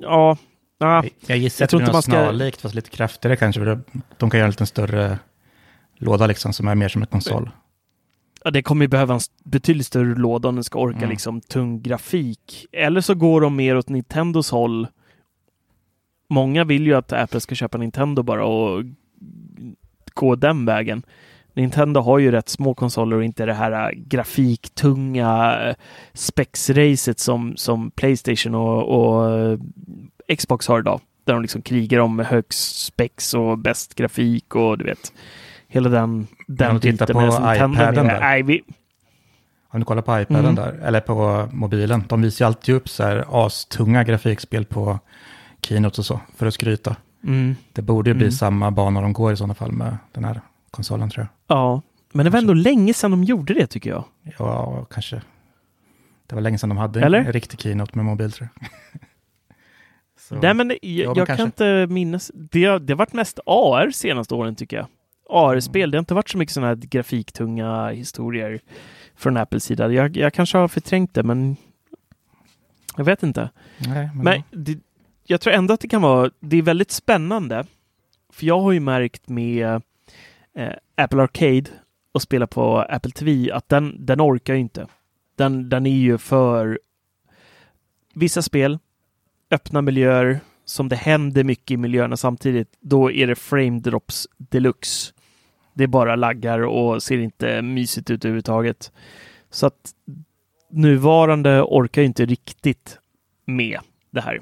Ja. 0.01 0.37
ja. 0.77 1.03
Jag 1.27 1.37
gissar 1.37 1.63
Jag 1.63 1.65
att 1.65 1.71
det 1.71 1.77
blir 1.77 1.85
något 1.85 1.93
man 1.93 2.01
ska- 2.01 2.11
snarlikt, 2.11 2.61
fast 2.61 2.75
lite 2.75 2.89
kraftigare 2.89 3.35
kanske. 3.35 3.61
för 3.61 3.79
De 4.17 4.29
kan 4.29 4.37
göra 4.39 4.45
en 4.45 4.51
lite 4.51 4.65
större 4.65 5.19
låda 5.97 6.27
liksom, 6.27 6.53
som 6.53 6.67
är 6.67 6.75
mer 6.75 6.87
som 6.89 7.01
en 7.01 7.07
konsol. 7.07 7.49
Ja, 8.43 8.51
det 8.51 8.61
kommer 8.63 8.83
ju 8.85 8.89
behöva 8.89 9.13
en 9.13 9.19
betydligt 9.43 9.85
större 9.87 10.15
låda 10.15 10.49
om 10.49 10.55
den 10.55 10.63
ska 10.63 10.79
orka 10.79 10.97
Mm. 10.97 11.09
liksom 11.09 11.41
tung 11.41 11.81
grafik. 11.81 12.65
Eller 12.71 13.01
så 13.01 13.15
går 13.15 13.41
de 13.41 13.55
mer 13.55 13.77
åt 13.77 13.89
Nintendos 13.89 14.51
håll. 14.51 14.87
Många 16.29 16.63
vill 16.63 16.87
ju 16.87 16.93
att 16.93 17.13
Apple 17.13 17.39
ska 17.39 17.55
köpa 17.55 17.77
Nintendo 17.77 18.23
bara 18.23 18.45
och 18.45 18.83
gå 20.13 20.35
den 20.35 20.65
vägen. 20.65 21.03
Nintendo 21.53 22.01
har 22.01 22.19
ju 22.19 22.31
rätt 22.31 22.49
små 22.49 22.73
konsoler 22.73 23.17
och 23.17 23.23
inte 23.23 23.45
det 23.45 23.53
här 23.53 23.71
äh, 23.71 23.89
grafiktunga 23.97 25.59
äh, 25.69 25.75
specs-racet 26.13 27.19
som, 27.19 27.53
som 27.57 27.91
Playstation 27.91 28.55
och, 28.55 28.83
och 28.89 29.39
äh, 29.39 29.59
Xbox 30.37 30.67
har 30.67 30.79
idag. 30.79 31.01
Där 31.25 31.33
de 31.33 31.41
liksom 31.41 31.61
krigar 31.61 31.99
om 31.99 32.19
högst 32.19 32.85
specs 32.85 33.33
och 33.33 33.57
bäst 33.57 33.95
grafik 33.95 34.55
och 34.55 34.77
du 34.77 34.85
vet 34.85 35.13
hela 35.67 35.89
den, 35.89 36.27
den 36.47 36.79
biten. 36.79 36.97
på 37.07 37.19
Nintendo 37.21 37.45
är 37.47 37.55
iPaden 37.55 38.07
där. 38.07 38.19
Nej, 38.19 38.43
vi, 38.43 38.61
Om 39.69 39.79
du 39.79 39.85
kollar 39.85 40.01
på 40.01 40.19
iPaden 40.21 40.45
Mm. 40.45 40.55
där, 40.55 40.73
eller 40.83 40.99
på 40.99 41.47
mobilen, 41.51 42.03
de 42.07 42.21
visar 42.21 42.45
ju 42.45 42.47
alltid 42.47 42.75
upp 42.75 42.89
så 42.89 43.03
här 43.03 43.25
astunga 43.45 44.03
grafikspel 44.03 44.65
på 44.65 44.99
Keynote 45.61 46.01
och 46.01 46.05
så, 46.05 46.19
för 46.37 46.45
att 46.45 46.53
skryta. 46.53 46.95
mm, 47.23 47.55
Det 47.73 47.81
borde 47.81 48.09
ju 48.09 48.13
bli 48.13 48.23
Mm. 48.25 48.31
samma 48.31 48.71
bana 48.71 49.01
de 49.01 49.13
går 49.13 49.33
i 49.33 49.37
sådana 49.37 49.53
fall 49.53 49.71
med 49.71 49.97
den 50.11 50.23
här 50.23 50.41
konsolen 50.71 51.09
tror 51.09 51.27
ja. 51.47 51.81
Men 52.13 52.23
det 52.25 52.29
var 52.29 52.39
ändå 52.39 52.53
länge 52.53 52.93
sedan 52.93 53.11
de 53.11 53.23
gjorde 53.23 53.53
det 53.53 53.67
tycker 53.67 53.89
jag. 53.89 54.03
jag. 54.23 54.33
Ja, 54.39 54.85
kanske. 54.85 55.21
Det 56.27 56.35
var 56.35 56.41
länge 56.41 56.57
sedan 56.57 56.69
de 56.69 56.77
hade 56.77 57.01
Eller? 57.01 57.17
en 57.19 57.33
riktig 57.33 57.59
Keynote 57.61 57.91
med 57.95 58.05
mobil 58.05 58.31
tror 58.31 58.49
jag. 58.59 58.69
Så, 60.19 60.35
Nej, 60.35 60.53
men 60.53 60.71
jag, 60.81 61.17
jag 61.17 61.27
kan 61.27 61.39
inte 61.39 61.87
minnas. 61.89 62.31
Det, 62.33 62.65
har- 62.65 62.79
det 62.79 62.93
har 62.93 62.97
varit 62.97 63.13
mest 63.13 63.39
AR 63.45 63.91
senaste 63.91 64.35
åren 64.35 64.55
tycker 64.55 64.77
jag. 64.77 64.87
AR-spel. 65.29 65.81
Mm. 65.81 65.91
Det 65.91 65.97
har 65.97 65.99
inte 65.99 66.13
varit 66.13 66.29
så 66.29 66.37
mycket 66.37 66.53
sådana 66.53 66.67
här 66.67 66.75
grafiktunga 66.75 67.89
historier 67.89 68.59
från 69.15 69.37
Apples 69.37 69.63
sida. 69.63 69.91
Jag, 69.93 70.17
jag 70.17 70.33
kanske 70.33 70.57
har 70.57 70.67
förträngt 70.67 71.13
det, 71.13 71.23
men 71.23 71.55
jag 72.97 73.03
vet 73.05 73.23
inte. 73.23 73.49
Nej, 73.77 74.09
men, 74.15 74.23
Men 74.23 74.63
det, 74.63 74.79
jag 75.25 75.41
tror 75.41 75.53
ändå 75.53 75.73
att 75.73 75.79
det 75.79 75.87
kan 75.87 76.01
vara, 76.01 76.31
det 76.39 76.57
är 76.57 76.61
väldigt 76.61 76.91
spännande. 76.91 77.65
För 78.33 78.45
jag 78.45 78.59
har 78.61 78.71
ju 78.71 78.79
märkt 78.79 79.29
med 79.29 79.81
eh, 80.55 80.73
Apple 80.95 81.21
Arcade 81.21 81.65
och 82.11 82.21
spela 82.21 82.47
på 82.47 82.77
Apple 82.79 83.11
TV 83.11 83.51
att 83.51 83.69
den, 83.69 84.05
den 84.05 84.21
orkar 84.21 84.53
ju 84.53 84.59
inte. 84.59 84.87
Den, 85.35 85.69
den 85.69 85.85
är 85.85 85.97
ju 85.97 86.17
för 86.17 86.79
vissa 88.13 88.41
spel, 88.41 88.79
öppna 89.51 89.81
miljöer, 89.81 90.39
som 90.65 90.89
det 90.89 90.95
händer 90.95 91.43
mycket 91.43 91.71
i 91.71 91.77
miljöerna 91.77 92.17
samtidigt, 92.17 92.67
då 92.79 93.11
är 93.11 93.27
det 93.27 93.35
frame 93.35 93.79
drops 93.79 94.27
deluxe. 94.37 95.13
Det 95.73 95.83
är 95.83 95.87
bara 95.87 96.15
laggar 96.15 96.59
och 96.59 97.03
ser 97.03 97.17
inte 97.17 97.61
mysigt 97.61 98.09
ut 98.09 98.25
överhuvudtaget. 98.25 98.91
Så 99.49 99.65
att 99.67 99.91
nuvarande 100.69 101.61
orkar 101.61 102.01
ju 102.01 102.05
inte 102.05 102.25
riktigt 102.25 102.99
med 103.45 103.79
det 104.11 104.21
här. 104.21 104.41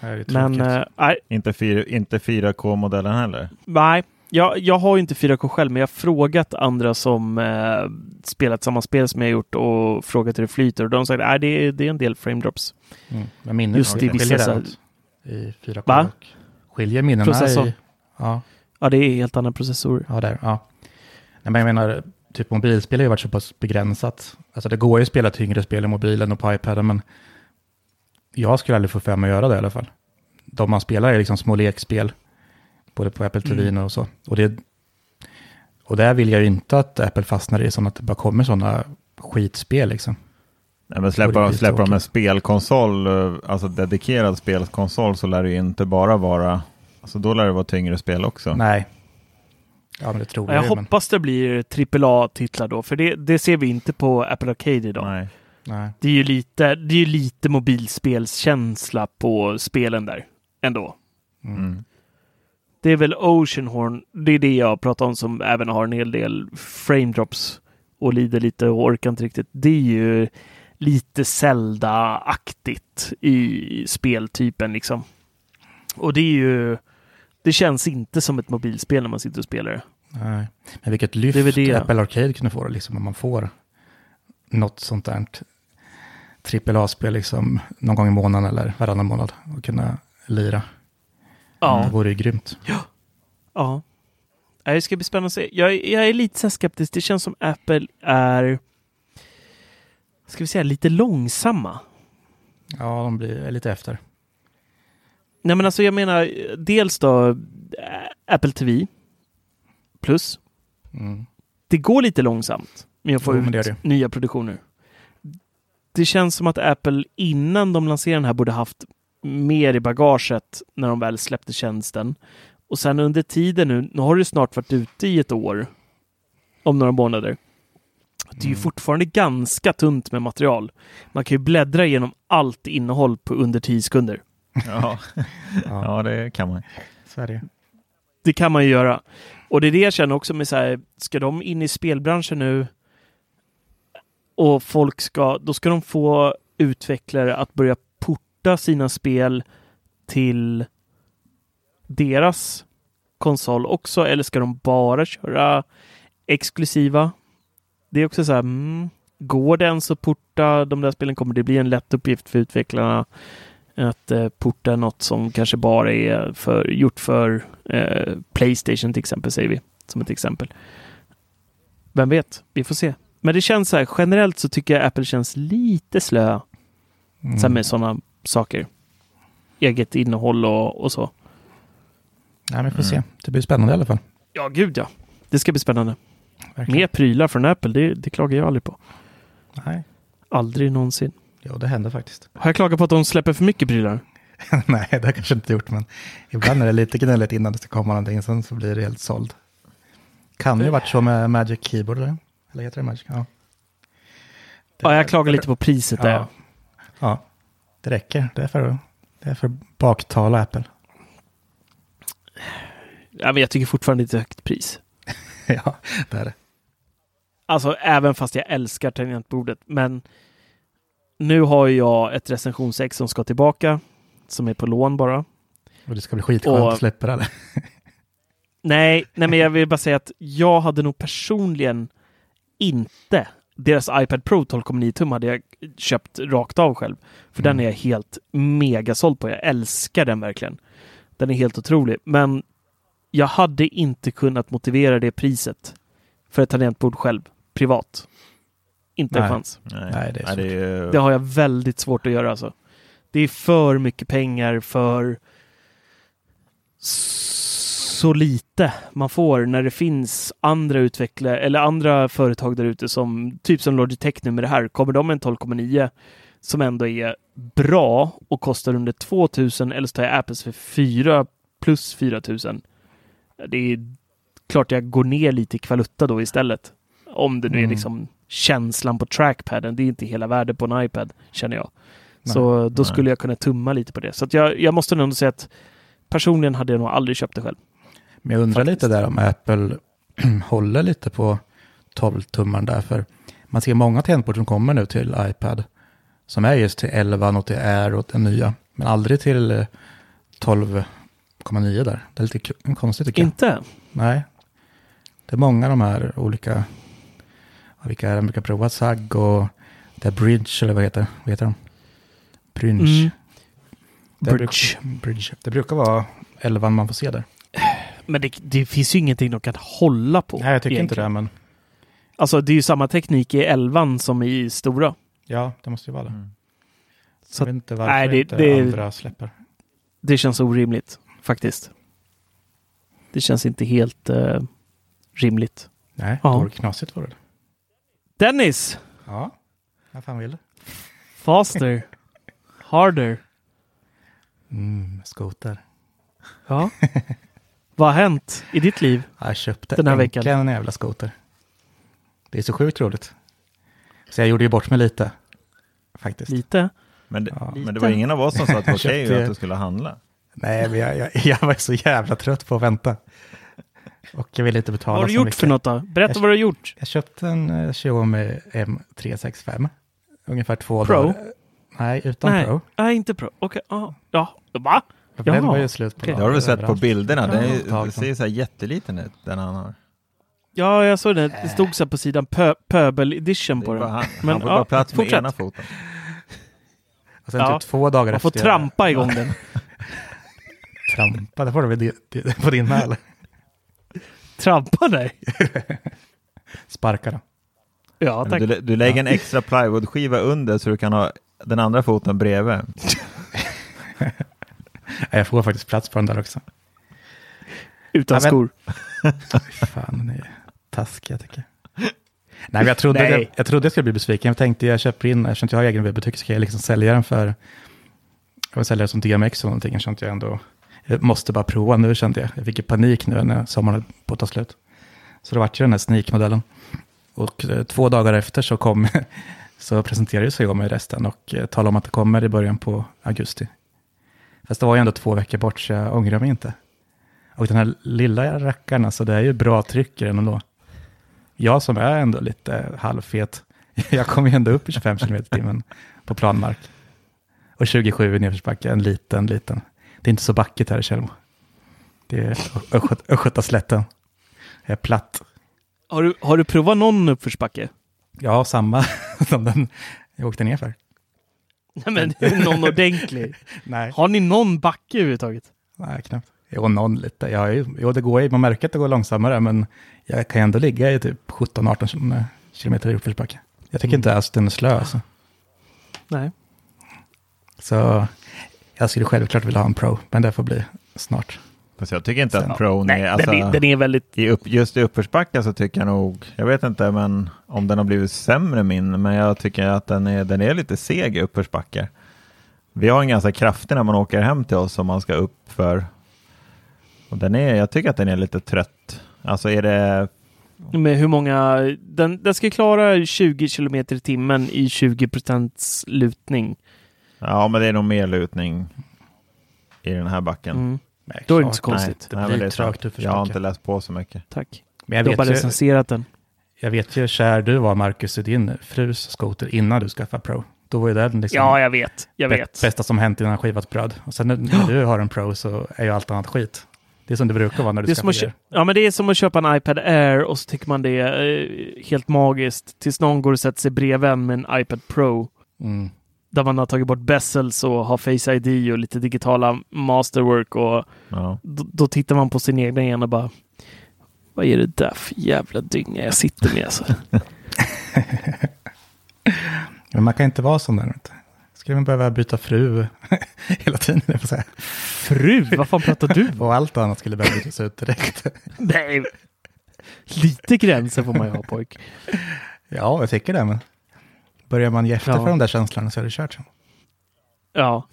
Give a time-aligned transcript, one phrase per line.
[0.00, 0.52] det Men
[0.96, 3.48] nej, Inte, fyra, inte 4K-modellen heller?
[3.64, 4.02] nej.
[4.30, 7.90] Jag, jag har ju inte 4K själv, men jag har frågat andra som eh,
[8.24, 11.22] spelat samma spel som jag gjort och frågat hur det flyter och de har sagt
[11.22, 12.74] att det, är- det är en del frame drops.
[13.08, 13.24] Mm.
[13.42, 15.82] Men minnet Just i skiljer vissa det så- i 4K.
[15.86, 16.08] Va?
[16.72, 17.66] Skiljer minnena Processor.
[17.68, 17.74] i...
[18.18, 18.40] Ja,
[18.80, 20.04] Ja, det är helt andra processorer.
[20.08, 20.38] ja där.
[20.42, 20.58] Ja.
[21.42, 24.36] Nej, men jag menar, typ mobilspel har ju varit så pass begränsat.
[24.52, 27.02] Alltså det går ju att spela tyngre spel i mobilen och på iPaden, men
[28.34, 29.90] jag skulle aldrig få för mig att göra det i alla fall.
[30.44, 32.12] De man spelar är liksom små lekspel,
[32.96, 33.84] både på Apple TV Mm.
[33.84, 34.06] och så.
[34.28, 34.56] Och, det,
[35.84, 38.44] och där vill jag ju inte att Apple fastnar i sådana att det bara kommer
[38.44, 38.84] sådana
[39.20, 40.16] skitspel liksom.
[40.88, 45.50] Nej, men släpper, de- släpper de en spelkonsol, eh, alltså dedikerad spelkonsol, så lär det
[45.50, 46.62] ju inte bara vara,
[47.00, 48.54] alltså då lär det vara tyngre spel också.
[48.54, 48.86] Nej.
[50.00, 51.64] Ja, men det tror Ja, jag, jag ju, men hoppas det blir
[52.04, 55.04] AAA-titlar då, för det, det ser vi inte på Apple Arcade idag.
[55.06, 55.28] Nej.
[55.64, 55.90] nej.
[56.00, 60.24] Det är ju lite, det är ju lite mobilspelskänsla på spelen där
[60.62, 60.96] ändå.
[61.44, 61.84] Mm.
[62.80, 66.10] Det är väl Oceanhorn, det är det jag pratar om som även har en hel
[66.10, 67.60] del frame drops
[67.98, 69.48] och lider lite och orkar inte riktigt.
[69.52, 70.28] Det är ju
[70.78, 75.04] lite Zelda-aktigt i speltypen liksom.
[75.96, 76.76] Och det är ju,
[77.42, 79.82] det känns inte som ett mobilspel när man sitter och spelar det.
[80.08, 80.46] Nej.
[80.82, 81.74] Men vilket lyft Det det.
[81.74, 83.50] Apple Arcade kunde få liksom, om man får
[84.50, 85.26] något sånt där
[86.42, 90.62] trippel A-spel liksom, någon gång i månaden eller varannan månad och kunna lira.
[91.60, 91.82] Ja.
[91.84, 92.58] Det vore ju grymt.
[92.66, 92.84] Ja.
[93.54, 93.82] Ja,
[94.64, 95.48] Det ska bli spännande att se.
[95.52, 96.92] Jag, jag är lite så skeptisk.
[96.92, 98.58] Det känns som Apple är,
[100.26, 101.80] ska vi säga, lite långsamma.
[102.78, 103.98] Ja, de blir är lite efter.
[105.42, 107.34] Nej, men alltså jag menar dels då äh,
[108.26, 108.86] Apple TV
[110.00, 110.40] plus.
[110.94, 111.26] Mm.
[111.68, 114.58] Det går lite långsamt med att få Jo, ut är nya produktioner.
[115.92, 118.84] Det känns som att Apple innan de lanserade den här borde haft
[119.26, 122.14] mer i bagaget när de väl släppte tjänsten.
[122.68, 125.66] Och sen under tiden nu, nu har det snart varit ute i ett år,
[126.62, 127.36] om några månader.
[128.30, 128.60] Det är ju Mm.
[128.62, 130.72] fortfarande ganska tunt med material.
[131.12, 134.22] Man kan ju bläddra igenom allt innehåll på under 10 sekunder.
[134.66, 134.98] Ja.
[135.64, 136.62] Ja, det kan man.
[137.06, 137.40] så är det ju.
[138.24, 139.00] Det kan man ju göra.
[139.48, 142.38] Och det är det jag känner också med så här, ska de in i spelbranschen
[142.38, 142.66] nu
[144.34, 147.76] och folk ska, då ska de få utvecklare att börja
[148.46, 149.44] porta sina spel
[150.06, 150.64] till
[151.86, 152.64] deras
[153.18, 155.62] konsol också, eller ska de bara köra
[156.26, 157.12] exklusiva?
[157.90, 161.14] Det är också så här, mm, går det ens att porta de där spelen?
[161.14, 163.04] Kommer det bli en lätt uppgift för utvecklarna
[163.74, 169.32] att eh, porta något som kanske bara är för, gjort för eh, Playstation till exempel,
[169.32, 170.52] säger vi som ett exempel.
[171.92, 172.44] Vem vet?
[172.54, 172.94] Vi får se.
[173.20, 176.40] Men det känns så här, generellt så tycker jag Apple känns lite slö
[177.26, 177.38] Mm.
[177.38, 178.66] så med sådana saker.
[179.60, 181.10] Eget innehåll och, och så.
[182.50, 182.84] Ja, men vi får Mm.
[182.84, 183.02] se.
[183.24, 183.98] Det blir spännande i alla fall.
[184.32, 184.88] Ja, gud ja.
[185.28, 185.96] Det ska bli spännande.
[186.54, 186.80] Verkligen.
[186.80, 188.78] Mer prylar från Apple, det, det klagar jag aldrig på.
[189.64, 189.82] Nej,
[190.28, 191.12] Aldrig någonsin.
[191.42, 192.28] jo, det händer faktiskt.
[192.34, 194.00] Har jag klagat på att de släpper för mycket prylar?
[194.66, 195.84] Nej, det har jag kanske inte gjort, men
[196.30, 199.00] ibland är det lite gnälligt innan det ska komma någonting, sen så blir det helt
[199.00, 199.34] såld.
[200.36, 202.16] Kan ju varit så med Magic Keyboard, eller?
[202.52, 203.04] Eller heter det Magic?
[203.06, 203.24] Ja.
[204.80, 206.10] Ja, jag klagar lite på priset där.
[206.10, 206.26] Ja.
[206.98, 207.24] ja,
[207.86, 208.28] det räcker.
[208.34, 208.78] Det är för,
[209.18, 210.64] det är för baktala Apple.
[213.10, 214.80] Ja, men jag tycker fortfarande det är ett högt pris.
[215.46, 215.76] ja,
[216.10, 216.34] det är det.
[217.46, 219.58] Alltså även fast jag älskar tangentbordet.
[219.66, 220.02] Men
[221.18, 223.80] nu har jag ett recensionsex som ska tillbaka.
[224.28, 225.24] Som är på lån bara.
[225.86, 227.28] Och det ska bli skitskönt att släppa det, eller?
[228.62, 231.88] Nej, nej, men jag vill bara säga att jag hade nog personligen
[232.58, 235.42] inte deras iPad Pro 12,9 tum hade jag
[235.76, 236.96] köpt rakt av själv.
[237.32, 237.56] För Mm.
[237.56, 239.28] den är jag helt mega såld på.
[239.30, 240.58] Jag älskar den verkligen.
[241.16, 241.96] Den är helt otrolig.
[242.04, 242.42] Men
[243.10, 245.74] jag hade inte kunnat motivera det priset
[246.30, 247.22] för ett tangentbord själv,
[247.54, 248.08] privat.
[248.94, 249.60] Inte en chans.
[249.62, 250.90] Nej, Nej, det är Nej, det är ju...
[250.90, 252.52] Det har jag väldigt svårt att göra alltså.
[253.10, 255.18] Det är för mycket pengar för
[257.96, 263.38] så lite man får när det finns andra utvecklare eller andra företag där ute som
[263.42, 264.68] typ som Logitech nu med det här.
[264.68, 265.90] Kommer de med en 12,9
[266.40, 267.16] som ändå är
[267.54, 271.26] bra och kostar under 2000 eller så tar jag Apples för 4
[271.62, 272.60] plus 4000.
[273.48, 273.78] Det är
[274.48, 276.72] klart jag går ner lite i kvalutta då istället.
[277.06, 277.70] Om det nu är Mm.
[277.70, 279.76] liksom känslan på trackpaden.
[279.76, 281.70] Det är inte hela värdet på en iPad känner jag.
[282.22, 282.32] Nej.
[282.32, 282.84] Så då Nej.
[282.84, 284.12] skulle jag kunna tumma lite på det.
[284.12, 285.48] Så att jag, jag måste nog säga att
[286.08, 287.56] personligen hade jag nog aldrig köpt det själv.
[288.26, 288.82] Men jag undrar Faktiskt.
[288.82, 289.76] lite där om Apple
[290.46, 291.38] håller lite på
[291.96, 292.80] 12-tummaren där.
[292.80, 293.04] För
[293.46, 295.64] man ser många tangentbord som kommer nu till iPad.
[296.26, 298.54] Som är just till 11 och till Air och den nya.
[298.74, 299.66] Men aldrig till eh,
[300.40, 302.06] 12,9 där.
[302.14, 303.26] Det är lite konstigt tycker jag.
[303.26, 303.58] Inte?
[303.92, 304.24] Nej.
[305.26, 306.64] Det är många av de här olika.
[307.84, 308.20] Vilka är det?
[308.20, 309.46] Man brukar prova SAG och
[309.94, 311.54] det är Bridge eller vad heter, vad heter de?
[312.54, 312.98] Bridge.
[313.00, 313.10] Mm.
[314.18, 314.46] Det Bridge.
[314.82, 315.34] bruk- Bridge.
[315.44, 316.04] Det brukar vara
[316.40, 317.24] 11 man får se där.
[318.06, 320.38] Men det, det finns ju ingenting de kan hålla på.
[320.38, 321.14] Nej, jag tycker inte egentligen.
[321.14, 321.28] det, men
[322.18, 324.94] Alltså det är ju samma teknik i 11 som i stora.
[325.26, 326.10] ja, det måste ju vara det.
[326.10, 326.30] Mm.
[327.26, 329.30] Så jag vet inte varför nej, det- inte det- andra släpper.
[330.00, 331.70] Det känns orimligt faktiskt.
[333.12, 334.40] Det känns inte helt eh,
[335.14, 335.70] rimligt.
[335.94, 336.30] Nej, Ja.
[336.30, 337.14] det vore knasigt vore det.
[338.24, 338.78] Dennis!
[339.04, 339.30] Ja,
[339.90, 340.36] vad fan vill du?
[341.16, 341.86] Faster.
[342.58, 343.22] Harder.
[344.50, 345.64] Mm, skoter.
[346.46, 346.70] Ja.
[347.76, 349.02] Vad har hänt i ditt liv?
[349.18, 350.26] Jag köpte Den här veckan.
[350.26, 351.10] en jävla skoter.
[352.30, 353.14] Det är så sjukt roligt.
[354.10, 355.10] Så jag gjorde ju bort mig lite.
[355.94, 356.30] Faktiskt.
[356.30, 356.68] Lite?
[357.08, 357.52] Men det, Ja.
[357.56, 359.54] men det var ingen av oss som sa att det var okej att du skulle
[359.54, 359.96] handla.
[360.34, 362.96] Nej, men jag, jag, jag var så jävla trött på att vänta.
[364.14, 365.40] Och jag ville inte betala Vad har du gjort mycket.
[365.40, 365.78] för något då?
[365.80, 366.74] Berätta Jag- vad du har gjort.
[366.78, 369.68] Jag köpte en eh, Xiaomi M365.
[370.26, 371.02] Ungefär två Pro?
[371.02, 371.16] dagar.
[371.78, 372.60] Nej, utan Nej, Pro.
[372.76, 373.30] Nej, inte pro.
[373.38, 373.94] Okej, ja.
[374.10, 374.34] ja.
[374.52, 374.82] Va?
[375.16, 376.06] Den var ju slut på.
[376.06, 377.26] Det har du väl sett på bilderna?
[377.26, 379.74] Den, är, ser så här jätteliten ut, den han har.
[380.54, 381.28] Ja, jag såg det.
[381.28, 383.82] Det stod så här på sidan pö Pöbel edition på den.
[383.90, 385.18] han, Men, han får ja, bara plats med fortsätt.
[385.18, 385.64] ena foten.
[387.26, 388.40] Och sen Ja, typ två dagar Man får efter.
[388.40, 389.28] trampa igång den.
[390.96, 391.92] Trampa, det får du väl
[392.42, 392.96] på din med eller?
[394.36, 395.12] Trampa dig?
[396.68, 397.20] Sparka då.
[397.98, 398.40] Ja, tack.
[398.40, 401.12] Du, du lägger en extra plywoodskiva under så du kan ha
[401.44, 402.60] den andra foten bredvid.
[405.10, 406.40] Jag får faktiskt plats på den där också.
[407.92, 408.48] Utan Ja, men- skor.
[409.66, 410.30] Fan, ni är
[410.70, 411.44] taskiga tycker jag.
[412.48, 413.10] Nej, men jag trodde, Nej.
[413.10, 414.28] Jag, jag trodde jag skulle bli besviken.
[414.28, 416.92] Jag tänkte jag köper in, eftersom jag har egen webbutik så kan jag liksom sälja
[416.92, 417.26] den för,
[418.50, 419.76] jag vill sälja den som DMX och någonting.
[419.86, 420.38] Att jag ändå,
[420.84, 422.30] jag måste bara prova nu kände jag.
[422.34, 424.56] Jag fick ju panik nu när sommaren på att ta slut.
[425.22, 426.42] Så det vart ju den här sneak-modellen.
[427.14, 428.88] Och eh, två dagar efter så kom,
[429.58, 433.48] så presenterade med resten och eh, talade om att det kommer i början på augusti.
[434.48, 436.52] Fast det var ju ändå två veckor bort så jag ångrar mig inte.
[437.34, 440.40] Och den här lilla rackaren, alltså det är ju bra tryck i den ändå.
[441.36, 443.44] Jag som är ändå lite halvfet,
[443.90, 445.62] jag kommer ju ändå upp i 25 km i timmen
[446.04, 446.58] på planmark.
[447.56, 449.60] Och 27 i nedförsbacke, en liten, liten.
[450.00, 451.08] Det är inte så backigt här i Tjällmo.
[452.06, 453.82] Det är Östgöt- Östgötaslätten.
[454.66, 455.22] Det är platt.
[455.88, 457.68] Har du, har du provat någon uppförsbacke?
[458.20, 458.82] Ja, samma
[459.28, 459.68] som den
[460.16, 460.74] jag åkte ner för.
[461.86, 463.34] Nej, men någon ordentlig.
[463.64, 465.44] Nej, Har ni någon backe överhuvudtaget?
[465.76, 466.26] nej knappt.
[466.50, 467.28] Jo, någon lite.
[467.28, 469.66] Ja, ju- jo, det går ju, man märker att det går långsammare, men
[470.04, 473.40] jag kan ändå ligga i typ 17-18 kilometer i uppförsbacke.
[473.70, 475.00] Jag tycker inte alls den är slö alltså.
[476.08, 476.30] Nej.
[477.58, 478.06] Så
[478.74, 481.38] jag skulle självklart vilja ha en Pro, men det får bli snart.
[481.78, 483.10] Fast jag tycker inte Sen- att Pro Nej, är...
[483.10, 484.18] Alltså, den, är, den är väldigt...
[484.18, 487.78] i upp, just i uppförsbacka så tycker jag nog, jag vet inte men om den
[487.78, 491.20] har blivit sämre min, men jag tycker att den är, den är lite seg i
[491.20, 491.88] uppförsbackar.
[492.72, 495.38] Vi har en ganska kraftig när man åker hem till oss som man ska upp
[495.46, 495.84] för.
[497.08, 499.00] Och den är, jag tycker att den är lite trött.
[499.22, 500.08] Alltså är det,
[500.78, 501.56] Med hur många...
[501.80, 506.56] Den, den ska klara 20 kilometer i timmen i 20 procents lutning.
[507.18, 508.66] ja men det är nog mer lutning
[509.82, 510.56] i den här backen.
[510.56, 512.06] Mm, Nej, Då är det inte så konstigt.
[512.10, 513.02] Det Nej, blir men är trögt uppförsbacke.
[513.02, 514.22] Jag har inte läst på så mycket.
[514.28, 514.62] tack.
[514.86, 516.04] Men jag Du har bara vet, ju, recenserat den.
[516.60, 520.20] jag vet ju hur kär du var, Marcus, i din frus skoter innan du skaffade
[520.20, 520.44] Pro.
[520.68, 522.08] Då var ju den liksom Ja, jag vet.
[522.16, 522.60] Jag vet.
[522.62, 523.94] bästa som hänt innan skivat bröd.
[524.04, 526.66] Och sen när, när du har en Pro så är ju allt annat skit.
[527.06, 528.34] Det är som det brukar vara när du Det skaffar att grejer.
[528.48, 530.90] ja, men det är som att köpa en iPad Air och så tycker man det
[531.00, 534.80] är eh, helt magiskt tills någon går och sätter sig bredvid en med en iPad
[534.88, 535.28] Pro
[535.60, 535.90] Mm.
[536.30, 540.84] Där man har tagit bort bezels och har Face ID och lite digitala masterwork och
[541.08, 541.38] Ja.
[541.42, 543.30] då, då tittar man på sin egna igen och bara
[544.34, 546.84] vad är det där för jävla dynga jag sitter med alltså?
[549.92, 550.86] Men man kan inte vara sån där.
[550.86, 551.10] inte.
[551.54, 552.86] Skulle man behöva byta fru
[553.48, 554.44] hela tiden, jag får säga.
[554.56, 556.40] Fru, vad fan pratar du om?
[556.42, 558.26] Och allt annat skulle behöva bytas ut direkt.
[558.58, 559.04] Nej,
[560.04, 561.78] lite gränser får man ju ha pojk.
[562.68, 563.44] Ja, jag tycker det.
[563.44, 563.58] Men
[564.48, 565.18] börjar man ge efter Ja.
[565.18, 566.32] för de där känslorna så är det kört.
[566.34, 566.44] sen.
[567.52, 567.88] Ja.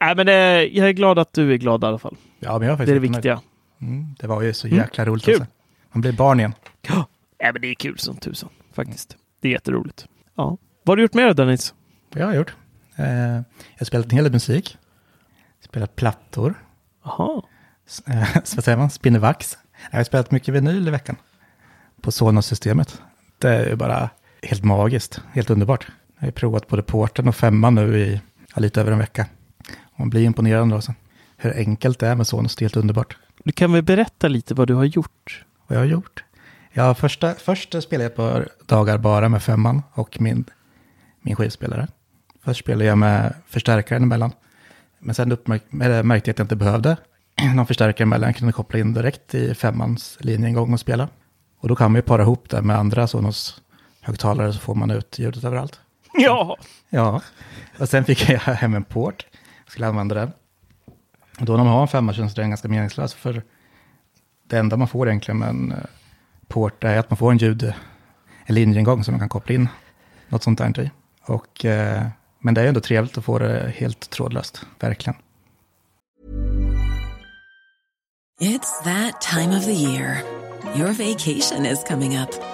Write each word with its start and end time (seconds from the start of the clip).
Nej, 0.00 0.16
men 0.16 0.28
eh, 0.28 0.34
jag 0.78 0.88
är 0.88 0.92
glad 0.92 1.18
att 1.18 1.32
du 1.32 1.52
är 1.52 1.56
glad 1.56 1.84
i 1.84 1.86
alla 1.86 1.98
fall. 1.98 2.16
Ja, 2.40 2.58
men 2.58 2.68
jag 2.68 2.80
är 2.80 2.86
Det 2.86 2.92
är 2.92 2.94
det 2.94 3.00
viktiga. 3.00 3.40
Mm, 3.80 4.14
det 4.18 4.26
var 4.26 4.42
ju 4.42 4.52
så 4.54 4.66
Mm, 4.66 4.78
jäkla 4.78 5.04
roligt. 5.04 5.24
kul. 5.24 5.34
Alltså. 5.34 5.50
Man 5.92 6.00
blir 6.00 6.12
barn 6.12 6.40
igen. 6.40 6.54
Ja, 6.88 7.52
men 7.52 7.60
det 7.62 7.68
är 7.68 7.74
kul 7.74 7.98
som 7.98 8.16
tusan 8.16 8.48
faktiskt. 8.72 9.16
Det 9.40 9.48
är 9.48 9.52
jätteroligt. 9.52 10.06
Ja. 10.34 10.56
Vad 10.84 10.92
har 10.92 10.96
du 10.96 11.02
gjort 11.02 11.14
mer 11.14 11.34
Dennis? 11.34 11.74
Vad 12.12 12.22
jag 12.22 12.26
har 12.26 12.34
gjort. 12.34 12.54
Eh, 12.96 13.06
jag 13.06 13.44
har 13.78 13.84
spelat 13.84 14.06
en 14.06 14.10
hel 14.12 14.24
del 14.24 14.32
musik. 14.32 14.78
Spelat 15.64 15.96
plattor. 15.96 16.54
Jaha. 17.04 17.42
Eh, 18.06 18.28
vad 18.34 18.64
säger 18.64 18.78
man? 18.78 18.90
Spinnevax. 18.90 19.58
Jag 19.90 19.98
har 19.98 20.04
spelat 20.04 20.30
mycket 20.30 20.54
vinyl 20.54 20.88
i 20.88 20.90
veckan. 20.90 21.16
På 22.00 22.10
Sonos-systemet. 22.12 23.02
Det 23.38 23.48
är 23.70 23.76
bara 23.76 24.10
helt 24.44 24.64
magiskt. 24.64 25.20
Helt 25.32 25.50
underbart. 25.50 25.86
Jag 26.18 26.26
har 26.26 26.32
provat 26.32 26.68
både 26.68 26.82
porten 26.82 27.28
och 27.28 27.36
femman 27.36 27.74
nu 27.74 27.98
i 27.98 28.20
ja, 28.54 28.60
lite 28.60 28.80
över 28.80 28.92
en 28.92 28.98
vecka. 28.98 29.26
Man 29.96 30.10
blir 30.10 30.24
imponerad 30.24 30.68
då. 30.68 30.80
Hur 31.36 31.56
enkelt 31.56 31.98
det 31.98 32.06
är 32.06 32.14
med 32.14 32.26
Sonos. 32.26 32.56
Det 32.56 32.62
är 32.62 32.64
helt 32.64 32.76
underbart. 32.76 33.16
Du 33.44 33.52
kan 33.52 33.72
väl 33.72 33.82
berätta 33.82 34.28
lite 34.28 34.54
vad 34.54 34.68
du 34.68 34.74
har 34.74 34.84
gjort? 34.84 35.44
Vad 35.66 35.76
jag 35.76 35.80
har 35.82 35.86
gjort? 35.86 36.24
Ja, 36.72 36.94
första, 36.94 37.34
först 37.34 37.82
spelade 37.82 38.04
jag 38.04 38.10
ett 38.10 38.16
par 38.16 38.48
dagar 38.66 38.98
bara 38.98 39.28
med 39.28 39.42
femman 39.42 39.82
och 39.92 40.20
min, 40.20 40.44
min 41.22 41.36
skivspelare. 41.36 41.88
Först 42.44 42.60
spelade 42.60 42.84
jag 42.84 42.98
med 42.98 43.34
förstärkaren 43.46 44.02
emellan. 44.02 44.32
Men 44.98 45.14
sen 45.14 45.28
märkte 45.28 46.28
jag 46.28 46.32
att 46.32 46.38
jag 46.38 46.44
inte 46.44 46.56
behövde 46.56 46.96
någon 47.54 47.66
förstärkare 47.66 48.02
emellan. 48.02 48.28
Jag 48.28 48.36
kunde 48.36 48.52
koppla 48.52 48.78
in 48.78 48.94
direkt 48.94 49.34
i 49.34 49.54
femmans 49.54 50.18
linjeingång 50.20 50.72
och 50.72 50.80
spela. 50.80 51.08
Och 51.60 51.68
då 51.68 51.76
kan 51.76 51.92
man 51.92 51.98
ju 51.98 52.02
para 52.02 52.22
ihop 52.22 52.50
det 52.50 52.62
med 52.62 52.78
andra 52.78 53.06
Sonos 53.06 53.60
högtalare 54.04 54.52
så 54.52 54.58
får 54.58 54.74
man 54.74 54.90
ut 54.90 55.18
ljudet 55.18 55.44
överallt. 55.44 55.80
Ja, 56.18 56.56
Ja, 56.88 57.20
och 57.78 57.88
sen 57.88 58.04
fick 58.04 58.28
jag 58.28 58.38
hem 58.38 58.74
en 58.74 58.84
port. 58.84 59.26
Jag 59.64 59.72
skulle 59.72 59.86
använda 59.86 60.14
den. 60.14 60.32
Och 61.40 61.46
då 61.46 61.56
när 61.56 61.64
man 61.64 61.72
har 61.72 61.82
en 61.82 61.88
femma 61.88 62.12
känns 62.12 62.34
det 62.34 62.48
ganska 62.48 62.68
meningslöst. 62.68 63.14
För 63.14 63.42
det 64.48 64.58
enda 64.58 64.76
man 64.76 64.88
får 64.88 65.08
egentligen 65.08 65.38
med 65.38 65.48
en 65.48 65.72
eh, 65.72 65.78
port 66.48 66.84
är 66.84 66.98
att 66.98 67.10
man 67.10 67.16
får 67.16 67.30
en 67.32 67.38
ljud, 67.38 67.74
en 68.46 68.54
linjeingång 68.54 69.04
som 69.04 69.12
man 69.12 69.18
kan 69.20 69.28
koppla 69.28 69.54
in 69.54 69.68
något 70.28 70.42
sånt 70.42 70.58
där 70.58 70.80
i. 70.80 70.90
Och, 71.22 71.64
eh, 71.64 72.06
men 72.38 72.54
det 72.54 72.60
är 72.60 72.66
ändå 72.66 72.80
trevligt 72.80 73.18
att 73.18 73.24
få 73.24 73.38
det 73.38 73.72
helt 73.76 74.10
trådlöst, 74.10 74.66
verkligen. 74.80 75.16
It's 78.40 78.82
that 78.84 79.20
time 79.20 79.58
of 79.58 79.64
the 79.64 79.72
year. 79.72 80.22
Your 80.76 80.92
vacation 80.92 81.66
is 81.66 81.84
coming 81.88 82.18
up. 82.18 82.53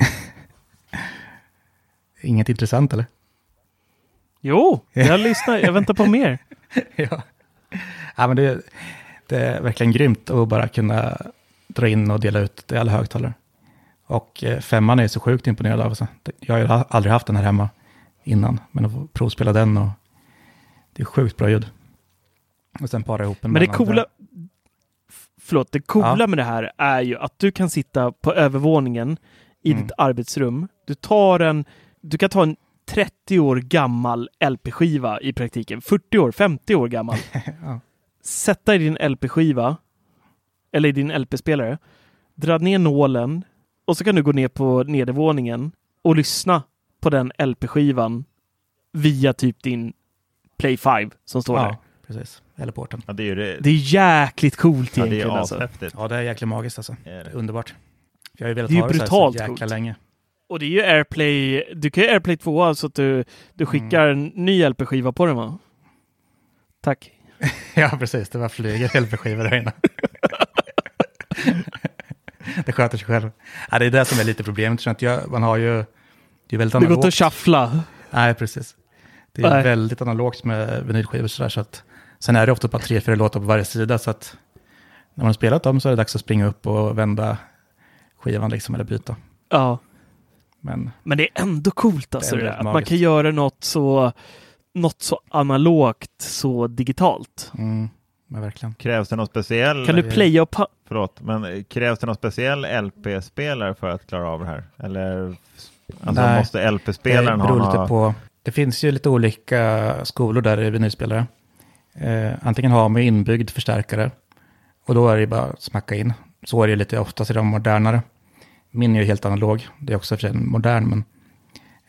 Inget 2.22 2.48
intressant 2.48 2.92
eller? 2.92 3.06
jo, 4.40 4.80
jag 4.92 5.20
lyssnar. 5.20 5.58
Jag 5.58 5.72
väntar 5.72 5.94
på 5.94 6.06
mer. 6.06 6.38
ja. 6.96 7.22
ja, 8.16 8.26
men 8.26 8.36
det, 8.36 8.60
det 9.26 9.36
är 9.36 9.60
verkligen 9.60 9.92
grymt 9.92 10.30
att 10.30 10.48
bara 10.48 10.68
kunna 10.68 11.18
dra 11.68 11.88
in 11.88 12.10
och 12.10 12.20
dela 12.20 12.38
ut 12.38 12.64
det 12.66 12.74
i 12.74 12.78
alla 12.78 12.92
högtalare. 12.92 13.34
Och 14.06 14.44
eh, 14.44 14.60
femman 14.60 14.98
är 14.98 15.08
så 15.08 15.20
sjukt 15.20 15.46
imponerad 15.46 15.80
av. 15.80 15.86
Alltså. 15.86 16.06
Jag 16.40 16.54
har 16.54 16.60
ju 16.60 16.84
aldrig 16.88 17.12
haft 17.12 17.26
den 17.26 17.36
här 17.36 17.42
hemma 17.42 17.68
innan, 18.24 18.60
men 18.70 18.84
att 18.84 18.92
få 18.92 19.06
provspela 19.12 19.52
den 19.52 19.76
och 19.76 19.88
det 20.92 21.02
är 21.02 21.06
sjukt 21.06 21.36
bra 21.36 21.50
ljud. 21.50 21.70
Och 22.80 22.90
sen 22.90 23.02
para 23.02 23.24
ihop 23.24 23.44
en 23.44 23.52
Men 23.52 23.60
det 23.60 23.66
coola, 23.66 24.06
förlåt, 25.40 25.72
det 25.72 25.80
coola 25.80 26.16
Ja. 26.18 26.26
med 26.26 26.38
det 26.38 26.44
här 26.44 26.72
är 26.78 27.00
ju 27.00 27.18
att 27.18 27.38
du 27.38 27.52
kan 27.52 27.70
sitta 27.70 28.12
på 28.12 28.34
övervåningen 28.34 29.16
i 29.62 29.72
Mm. 29.72 29.82
ditt 29.82 29.92
arbetsrum. 29.98 30.68
Du 30.86 30.94
tar 30.94 31.40
en, 31.40 31.64
du 32.00 32.18
kan 32.18 32.30
ta 32.30 32.42
en 32.42 32.56
30 32.86 33.38
år 33.40 33.56
gammal 33.56 34.28
LP-skiva 34.50 35.20
i 35.20 35.32
praktiken, 35.32 35.80
40 35.80 36.18
år, 36.18 36.32
50 36.32 36.74
år 36.74 36.88
gammal. 36.88 37.16
Ja. 37.62 37.80
Sätta 38.22 38.74
i 38.74 38.78
din 38.78 38.96
LP-skiva, 39.00 39.76
eller 40.72 40.88
i 40.88 40.92
din 40.92 41.10
LP-spelare, 41.22 41.78
dra 42.34 42.58
ner 42.58 42.78
nålen 42.78 43.44
och 43.84 43.96
så 43.96 44.04
kan 44.04 44.14
du 44.14 44.22
gå 44.22 44.32
ner 44.32 44.48
på 44.48 44.82
nedervåningen 44.82 45.72
och 46.02 46.16
lyssna 46.16 46.62
på 47.00 47.10
den 47.10 47.32
LP-skivan 47.38 48.24
via 48.92 49.32
typ 49.32 49.62
din 49.62 49.92
Play 50.58 50.76
5 50.76 51.10
som 51.24 51.42
står 51.42 51.56
där. 51.56 51.64
Ja, 51.64 51.76
precis. 52.06 52.42
Eller 52.56 52.72
porten. 52.72 53.02
Ja, 53.06 53.12
det 53.12 53.22
är 53.22 53.24
ju 53.26 53.34
det. 53.34 53.56
Det 53.60 53.70
är 53.70 53.74
jäkligt 53.94 54.56
coolt 54.56 54.96
ja, 54.96 55.04
det 55.04 55.08
är 55.10 55.12
egentligen. 55.14 55.38
alltså. 55.38 55.68
Ja, 55.98 56.08
det 56.08 56.16
är 56.16 56.22
jäkligt 56.22 56.48
magiskt 56.48 56.78
alltså. 56.78 56.96
Det 57.04 57.10
är 57.10 57.24
det. 57.24 57.30
Underbart. 57.30 57.74
Jag 58.40 58.46
har 58.46 58.48
ju 58.48 58.54
velat 58.54 58.68
Det 58.70 58.74
är 58.74 58.76
ju 58.76 58.82
ha 58.82 58.88
det 58.88 58.94
så, 58.94 59.00
här 59.02 59.08
brutalt 59.08 59.36
så 59.36 59.42
jäkla 59.42 59.56
coolt. 59.56 59.70
länge. 59.70 59.94
Och 60.48 60.58
det 60.58 60.66
är 60.66 60.70
ju 60.70 60.82
AirPlay, 60.82 61.64
du 61.74 61.90
kan 61.90 62.04
ju 62.04 62.10
AirPlay 62.10 62.36
2 62.36 62.74
så 62.74 62.86
att 62.86 62.94
du, 62.94 63.24
du 63.54 63.66
skickar 63.66 64.06
en 64.08 64.24
ny 64.34 64.68
LP-skiva 64.68 65.12
på 65.12 65.26
den 65.26 65.36
va? 65.36 65.58
Tack. 66.82 67.10
Ja, 67.74 67.90
precis. 67.98 68.28
Det 68.28 68.38
var 68.38 68.48
flyger 68.48 69.00
LP-skivor 69.00 69.44
där 69.44 69.54
inne. 69.54 69.72
det 72.66 72.72
sköter 72.72 72.98
sig 72.98 73.06
själv. 73.06 73.30
Ja, 73.70 73.78
det 73.78 73.86
är 73.86 73.90
det 73.90 74.04
som 74.04 74.20
är 74.20 74.24
lite 74.24 74.44
problemet. 74.44 74.80
så 74.80 74.90
att 74.90 75.02
jag, 75.02 75.30
man 75.30 75.42
har 75.42 75.56
ju... 75.56 75.84
Det 76.48 76.56
är 76.56 76.58
väldigt 76.58 76.72
Det 76.72 76.78
går 76.78 76.82
inte 76.82 76.86
analogt. 76.86 77.04
att 77.06 77.14
shuffla. 77.14 77.80
Nej, 78.10 78.34
precis. 78.34 78.76
Det 79.32 79.42
är 79.42 79.50
Nej. 79.50 79.62
väldigt 79.62 80.02
analogt 80.02 80.44
med 80.44 80.84
vinylskivor 80.86 81.28
sådär. 81.28 81.48
Så 81.48 81.60
att, 81.60 81.82
sen 82.18 82.36
är 82.36 82.46
det 82.46 82.52
ofta 82.52 82.68
bara 82.68 82.82
tre, 82.82 83.00
fyra 83.00 83.14
låtar 83.16 83.40
på 83.40 83.46
varje 83.46 83.64
sida. 83.64 83.98
Så 83.98 84.10
att 84.10 84.36
när 85.14 85.22
man 85.22 85.26
har 85.26 85.32
spelat 85.32 85.62
dem 85.62 85.80
så 85.80 85.88
är 85.88 85.90
det 85.90 85.96
dags 85.96 86.14
att 86.14 86.20
springa 86.20 86.46
upp 86.46 86.66
och 86.66 86.98
vända 86.98 87.36
skivan 88.20 88.50
liksom, 88.50 88.74
eller 88.74 88.84
byta. 88.84 89.16
Ja. 89.48 89.78
Men 90.60 90.90
Men 91.02 91.18
det 91.18 91.24
är 91.24 91.42
ändå 91.42 91.70
coolt 91.70 92.14
alltså 92.14 92.36
Det 92.36 92.42
är 92.42 92.44
det. 92.44 92.54
Att 92.56 92.64
man 92.64 92.84
kan 92.84 92.96
göra 92.96 93.30
något 93.30 93.64
så, 93.64 94.12
något 94.74 95.02
så 95.02 95.20
analogt, 95.30 96.10
så 96.22 96.66
digitalt. 96.66 97.52
mm, 97.58 97.88
men 98.26 98.40
verkligen. 98.40 98.74
Krävs 98.74 99.08
det 99.08 99.16
någon 99.16 99.26
speciell... 99.26 99.86
Kan 99.86 99.96
du 99.96 100.02
playa 100.02 100.42
och 100.42 100.56
Förlåt, 100.88 101.20
men 101.20 101.64
krävs 101.64 101.98
det 101.98 102.06
någon 102.06 102.16
speciell 102.16 102.66
LP-spelare 102.84 103.74
för 103.74 103.88
att 103.88 104.06
klara 104.06 104.28
av 104.28 104.40
det 104.40 104.46
här? 104.46 104.64
Eller 104.76 105.36
alltså, 106.04 106.22
Nej, 106.22 106.38
måste 106.38 106.70
LP-spelaren 106.70 107.40
ha 107.40 107.54
några... 107.56 107.88
på. 107.88 108.14
Det 108.42 108.52
finns 108.52 108.84
ju 108.84 108.92
lite 108.92 109.08
olika 109.08 109.94
skolor 110.04 110.42
där 110.42 110.60
i 110.62 110.70
vinylspelare. 110.70 111.26
Eh, 111.94 112.32
antingen 112.42 112.70
har 112.70 112.88
man 112.88 113.02
inbyggd 113.02 113.50
förstärkare 113.50 114.10
och 114.86 114.94
då 114.94 115.08
är 115.08 115.16
det 115.16 115.26
bara 115.26 115.42
att 115.42 115.62
smacka 115.62 115.94
in. 115.94 116.12
Så 116.44 116.62
är 116.62 116.68
det 116.68 116.76
lite 116.76 116.98
oftast 116.98 117.30
i 117.30 117.34
de 117.34 117.46
modernare. 117.46 118.02
Min 118.70 118.96
är 118.96 119.00
ju 119.00 119.06
helt 119.06 119.24
analog. 119.24 119.68
Det 119.78 119.92
är 119.92 119.96
också 119.96 120.16
för 120.16 120.20
sig 120.20 120.32
modern, 120.32 120.84
men 120.88 121.04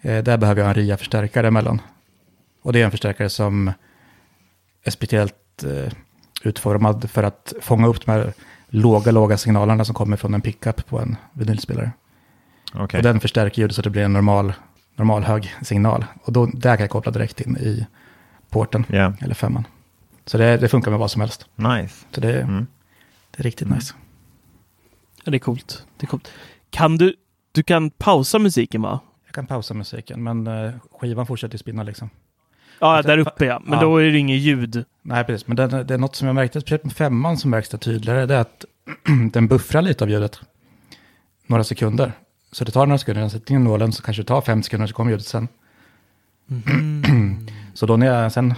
eh, 0.02 0.24
där 0.24 0.38
behöver 0.38 0.62
jag 0.62 0.70
en 0.70 0.76
RIA-förstärkare 0.76 1.48
emellan. 1.48 1.82
Och 2.62 2.74
det 2.74 2.82
är 2.82 2.86
en 2.86 2.92
förstärkare 2.92 3.30
som 3.30 3.72
är 4.84 4.92
speciellt 4.92 5.64
eh, 5.64 5.94
utformad 6.44 7.10
för 7.10 7.24
att 7.24 7.54
fånga 7.62 7.88
upp 7.88 8.06
de 8.06 8.12
här 8.12 8.34
låga, 8.68 9.12
låga 9.12 9.38
signalerna 9.38 9.86
som 9.86 9.96
kommer 9.96 10.18
från 10.18 10.34
en 10.34 10.42
pickup 10.42 10.86
på 10.88 11.00
en 11.00 11.16
vinylspelare. 11.34 11.92
Okej. 12.74 12.98
Och 12.98 13.04
den 13.04 13.20
förstärker 13.20 13.62
ljudet 13.62 13.76
så 13.76 13.82
att 13.82 13.84
det 13.84 13.90
blir 13.90 14.04
en 14.04 14.14
normal, 14.14 14.54
normal 14.96 15.24
hög 15.24 15.56
signal. 15.62 16.06
Och 16.24 16.34
då, 16.34 16.46
där 16.46 16.76
kan 16.76 16.84
jag 16.84 16.90
koppla 16.90 17.12
direkt 17.12 17.42
in 17.42 17.58
i 17.58 17.86
porten, 18.50 18.86
Ja, 18.90 19.14
eller 19.22 19.36
femman. 19.36 19.68
Så 20.26 20.38
det, 20.38 20.58
det 20.58 20.68
funkar 20.68 20.92
med 20.92 21.00
vad 21.00 21.12
som 21.12 21.22
helst. 21.22 21.46
nice. 21.56 22.06
Så 22.12 22.22
det, 22.22 22.42
Mm. 22.42 22.68
det 23.32 23.40
är 23.40 23.44
riktigt 23.44 23.70
nice. 23.70 23.94
Ja, 25.24 25.32
det 25.32 25.38
är 25.38 25.40
coolt. 25.40 25.86
Det 25.98 26.06
är 26.06 26.08
coolt. 26.08 26.32
Kan 26.70 26.98
du, 26.98 27.16
du 27.52 27.64
kan 27.64 27.90
pausa 27.90 28.40
musiken 28.40 28.82
va? 28.82 29.00
Jag 29.26 29.36
kan 29.36 29.48
pausa 29.48 29.74
musiken, 29.74 30.24
men 30.24 30.48
eh, 30.48 30.72
skivan 31.00 31.28
fortsätter 31.28 31.58
spinna 31.58 31.84
liksom. 31.84 32.10
Ja, 32.80 33.02
där 33.02 33.18
uppe 33.18 33.46
ja. 33.46 33.62
Men 33.66 33.74
ja. 33.74 33.82
då 33.82 33.98
är 33.98 34.12
det 34.12 34.18
inget 34.18 34.40
ljud. 34.40 34.86
Nej, 35.02 35.24
precis. 35.24 35.48
Men 35.48 35.56
det, 35.56 35.84
det 35.84 35.94
är 35.94 35.98
något 35.98 36.16
som 36.16 36.28
jag 36.28 36.36
märkte, 36.36 36.62
speciellt 36.62 36.84
med 36.84 36.94
femman 36.94 37.38
som 37.38 37.52
märks 37.52 37.70
det 37.70 37.78
tydligare, 37.78 38.26
det 38.26 38.36
är 38.36 38.40
att 38.40 38.66
den 39.34 39.48
buffrar 39.48 39.82
lite 39.82 40.04
av 40.04 40.10
ljudet. 40.10 40.42
Några 41.48 41.64
sekunder. 41.64 42.12
Så 42.52 42.64
det 42.64 42.72
tar 42.72 42.86
några 42.86 42.98
sekunder, 42.98 43.22
den 43.22 43.30
sätter 43.30 43.54
in 43.54 43.64
nålen, 43.64 43.92
så 43.92 44.04
kanske 44.04 44.24
det 44.24 44.28
tar 44.28 44.42
fem 44.42 44.64
sekunder, 44.64 44.88
så 44.88 44.94
kommer 44.94 45.12
ljudet 45.12 45.28
sen. 45.28 45.48
så 47.74 47.86
då 47.86 47.98
när 47.98 48.08
jag 48.08 48.32
sen 48.32 48.54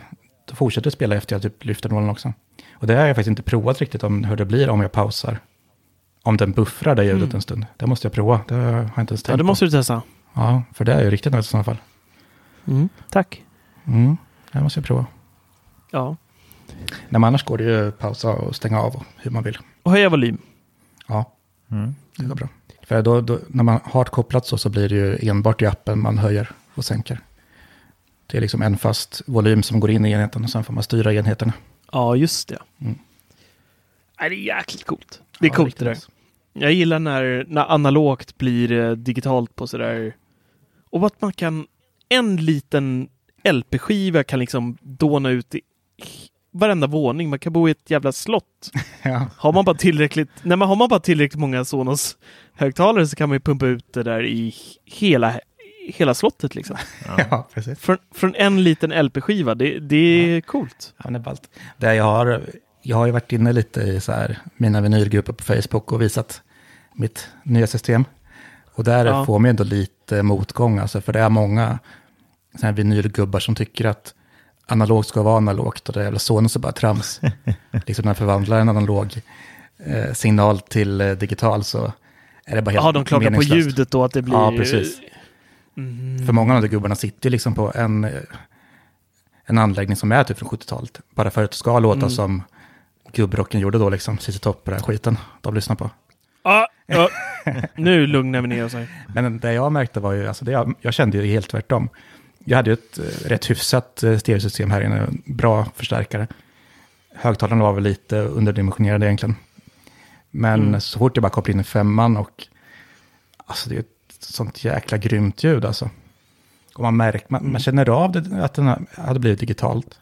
då 0.45 0.55
fortsätter 0.55 0.89
spela 0.89 1.15
efter 1.15 1.35
jag 1.35 1.41
typ 1.41 1.65
lyfter 1.65 1.89
nålen 1.89 2.09
också. 2.09 2.33
Och 2.73 2.87
det 2.87 2.95
har 2.95 3.07
jag 3.07 3.15
faktiskt 3.15 3.29
inte 3.29 3.43
provat 3.43 3.79
riktigt 3.79 4.03
om 4.03 4.23
hur 4.23 4.35
det 4.35 4.45
blir 4.45 4.69
om 4.69 4.81
jag 4.81 4.91
pausar. 4.91 5.39
Om 6.25 6.37
den 6.37 6.51
buffrar 6.51 6.95
det 6.95 7.03
ljudet 7.05 7.33
en 7.33 7.41
stund. 7.41 7.65
Det 7.77 7.87
måste 7.87 8.05
jag 8.07 8.13
prova, 8.13 8.41
det 8.47 8.55
har 8.55 8.61
jag 8.71 8.83
inte 8.83 8.97
ens 8.97 9.07
tänkt 9.23 9.27
Ja, 9.27 9.37
det 9.37 9.43
på. 9.43 9.47
måste 9.47 9.65
du 9.65 9.71
testa. 9.71 10.01
Ja, 10.33 10.63
för 10.73 10.85
det 10.85 10.93
är 10.93 11.03
ju 11.03 11.09
riktigt 11.09 11.33
nice 11.33 11.39
i 11.39 11.43
sådana 11.43 11.63
fall. 11.63 11.77
Mm. 12.67 12.89
Tack. 13.09 13.43
Mm, 13.85 14.17
det 14.51 14.61
måste 14.61 14.79
jag 14.79 14.85
prova. 14.85 15.05
Ja. 15.91 16.17
Nej, 16.67 16.85
men 17.09 17.23
annars 17.23 17.43
går 17.43 17.57
det 17.57 17.63
ju 17.63 17.87
att 17.87 17.99
pausa 17.99 18.29
och 18.29 18.55
stänga 18.55 18.79
av 18.81 19.03
hur 19.17 19.31
man 19.31 19.43
vill. 19.43 19.57
Och 19.83 19.91
höja 19.91 20.09
volym. 20.09 20.37
Ja, 21.07 21.31
Mm. 21.71 21.95
det 22.17 22.25
går 22.25 22.35
bra. 22.35 22.47
För 22.83 23.01
då, 23.01 23.21
då, 23.21 23.39
när 23.47 23.63
man 23.63 23.79
har 23.83 24.03
kopplat 24.05 24.45
så, 24.45 24.57
så 24.57 24.69
blir 24.69 24.89
det 24.89 24.95
ju 24.95 25.29
enbart 25.29 25.61
i 25.61 25.65
appen 25.65 25.99
man 26.01 26.17
höjer 26.17 26.51
och 26.75 26.85
sänker. 26.85 27.19
Det 28.27 28.37
är 28.37 28.41
liksom 28.41 28.61
en 28.61 28.77
fast 28.77 29.21
volym 29.27 29.63
som 29.63 29.79
går 29.79 29.91
in 29.91 30.05
i 30.05 30.11
enheten 30.11 30.43
och 30.43 30.49
sen 30.49 30.63
får 30.63 30.73
man 30.73 30.83
styra 30.83 31.13
enheterna. 31.13 31.53
Ja, 31.91 32.15
just 32.15 32.47
det. 32.47 32.57
Mm. 32.81 32.99
Nej, 34.19 34.29
det 34.29 34.35
är 34.35 34.57
jäkligt 34.57 34.85
coolt. 34.85 35.21
Det 35.39 35.45
är 35.45 35.49
Ja, 35.49 35.55
coolt 35.55 35.77
det 35.77 35.85
där. 35.85 35.91
riktigt. 35.91 36.12
Jag 36.53 36.73
gillar 36.73 36.99
när, 36.99 37.45
när 37.47 37.71
analogt 37.71 38.37
blir 38.37 38.71
eh, 38.71 38.91
digitalt 38.91 39.55
på 39.55 39.67
sådär. 39.67 40.15
Och 40.89 41.05
att 41.05 41.21
man 41.21 41.33
kan, 41.33 41.67
en 42.09 42.35
liten 42.35 43.09
LP-skiva 43.43 44.23
kan 44.23 44.39
liksom 44.39 44.77
dåna 44.81 45.29
ut 45.29 45.55
i 45.55 45.61
varenda 46.51 46.87
våning. 46.87 47.29
Man 47.29 47.39
kan 47.39 47.53
bo 47.53 47.67
i 47.67 47.71
ett 47.71 47.89
jävla 47.89 48.11
slott. 48.11 48.71
Ja. 49.05 49.27
Har 49.37 49.53
man 49.53 49.65
bara 49.65 49.75
tillräckligt, 49.75 50.29
nej, 50.43 50.57
men 50.57 50.67
har 50.67 50.75
man 50.75 50.89
bara 50.89 50.99
tillräckligt 50.99 51.39
många 51.39 51.65
Sonos 51.65 52.17
högtalare 52.53 53.07
så 53.07 53.15
kan 53.15 53.29
man 53.29 53.35
ju 53.35 53.39
pumpa 53.39 53.65
ut 53.65 53.93
det 53.93 54.03
där 54.03 54.25
i 54.25 54.55
hela, 54.85 55.39
hela 55.87 56.13
slottet 56.13 56.55
liksom. 56.55 56.77
Ja. 57.17 57.47
precis. 57.53 57.79
Från, 57.79 57.97
från 58.15 58.35
en 58.35 58.63
liten 58.63 59.05
LP-skiva, 59.05 59.55
det, 59.55 59.79
det 59.79 59.95
är 59.95 60.41
coolt. 60.41 60.93
Ja, 61.03 61.09
det 61.09 61.17
är 61.17 61.19
ballt. 61.19 61.49
Det 61.77 61.95
jag, 61.95 62.03
har, 62.03 62.41
jag 62.83 62.97
har 62.97 63.05
ju 63.05 63.11
varit 63.11 63.31
inne 63.31 63.53
lite 63.53 63.81
i 63.81 63.99
så 63.99 64.11
här, 64.11 64.39
mina 64.57 64.81
vinylgrupper 64.81 65.33
på 65.33 65.43
Facebook 65.43 65.91
och 65.91 66.01
visat 66.01 66.41
mitt 66.93 67.27
nya 67.43 67.67
system. 67.67 68.05
Och 68.75 68.83
där 68.83 69.05
Ja. 69.05 69.25
får 69.25 69.39
man 69.39 69.45
ju 69.45 69.49
ändå 69.49 69.63
lite 69.63 70.23
motgång, 70.23 70.79
alltså, 70.79 71.01
för 71.01 71.13
det 71.13 71.19
är 71.19 71.29
många 71.29 71.79
så 72.59 72.65
här 72.65 72.73
vinylgubbar 72.73 73.39
som 73.39 73.55
tycker 73.55 73.85
att 73.85 74.13
analogt 74.67 75.07
ska 75.07 75.21
vara 75.21 75.37
analogt 75.37 75.87
och 75.89 75.93
det 75.93 75.99
är 75.99 76.03
jävla 76.03 76.19
Sonos 76.19 76.55
är 76.55 76.59
bara 76.59 76.71
trams. 76.71 77.21
liksom 77.85 78.03
när 78.03 78.07
man 78.09 78.15
förvandlar 78.15 78.59
en 78.59 78.69
analog 78.69 79.21
eh, 79.85 80.13
signal 80.13 80.59
till 80.59 81.01
eh, 81.01 81.11
digital 81.11 81.63
så 81.63 81.93
är 82.45 82.55
det 82.55 82.61
bara 82.61 82.71
helt 82.71 82.83
Ja, 82.85 82.91
de 82.91 83.05
klagar 83.05 83.31
på 83.31 83.43
ljudet 83.43 83.91
då 83.91 84.03
att 84.03 84.11
det 84.13 84.21
blir... 84.21 84.33
Ja, 84.33 84.51
precis. 84.57 84.99
Mm. 85.77 86.25
För 86.25 86.33
många 86.33 86.55
av 86.55 86.61
de 86.61 86.67
gubbarna 86.67 86.95
sitter 86.95 87.29
ju 87.29 87.31
liksom 87.31 87.55
på 87.55 87.71
en, 87.75 88.03
eh, 88.03 88.11
en 89.45 89.57
anläggning 89.57 89.95
som 89.95 90.11
är 90.11 90.23
typ 90.23 90.37
från 90.37 90.49
70-talet. 90.49 90.99
Bara 91.15 91.31
för 91.31 91.43
att 91.43 91.51
det 91.51 91.57
ska 91.57 91.79
låta 91.79 91.97
Mm. 91.97 92.09
som 92.09 92.43
gubbrocken 93.13 93.59
gjorde 93.59 93.77
då, 93.77 93.89
liksom. 93.89 94.17
Den 94.63 94.73
här 94.73 94.79
skiten 94.79 95.17
de 95.41 95.53
lyssnar 95.53 95.75
på. 95.75 95.89
Ah, 96.43 96.65
ja. 96.85 97.09
Nu 97.75 98.07
lugnar 98.07 98.41
vi 98.41 98.47
ner 98.47 98.65
oss 98.65 98.73
här. 98.73 98.87
Men 99.15 99.39
det 99.39 99.53
jag 99.53 99.71
märkte 99.71 99.99
var 99.99 100.13
ju, 100.13 100.27
alltså 100.27 100.45
det 100.45 100.51
jag, 100.51 100.73
jag 100.81 100.93
kände 100.93 101.17
ju 101.17 101.25
helt 101.25 101.49
tvärtom. 101.49 101.89
Jag 102.45 102.57
hade 102.57 102.69
ju 102.69 102.73
ett 102.73 102.97
eh, 102.97 103.27
rätt 103.29 103.49
hyfsat 103.49 104.03
eh, 104.03 104.17
stereosystem 104.17 104.71
här 104.71 104.81
inne, 104.81 105.07
bra 105.25 105.65
förstärkare. 105.75 106.27
Högtalarna 107.15 107.63
var 107.63 107.73
väl 107.73 107.83
lite 107.83 108.17
underdimensionerade 108.19 109.05
egentligen. 109.05 109.35
Men 110.31 110.61
Mm. 110.67 110.81
så 110.81 110.99
fort 110.99 111.17
jag 111.17 111.21
bara 111.21 111.29
kopplade 111.29 111.57
in 111.57 111.63
femman 111.63 112.17
och 112.17 112.47
alltså 113.45 113.69
det 113.69 113.75
är 113.75 113.79
ett 113.79 113.85
sånt 114.19 114.63
jäkla 114.63 114.97
grymt 114.97 115.43
ljud 115.43 115.65
alltså. 115.65 115.89
Och 116.75 116.81
man 116.83 116.97
märker, 116.97 117.25
man, 117.29 117.41
Mm. 117.41 117.51
man 117.51 117.61
känner 117.61 117.89
av 117.89 118.11
det, 118.11 118.43
att 118.45 118.53
den 118.53 118.87
hade 118.97 119.19
blivit 119.19 119.39
digitalt. 119.39 119.99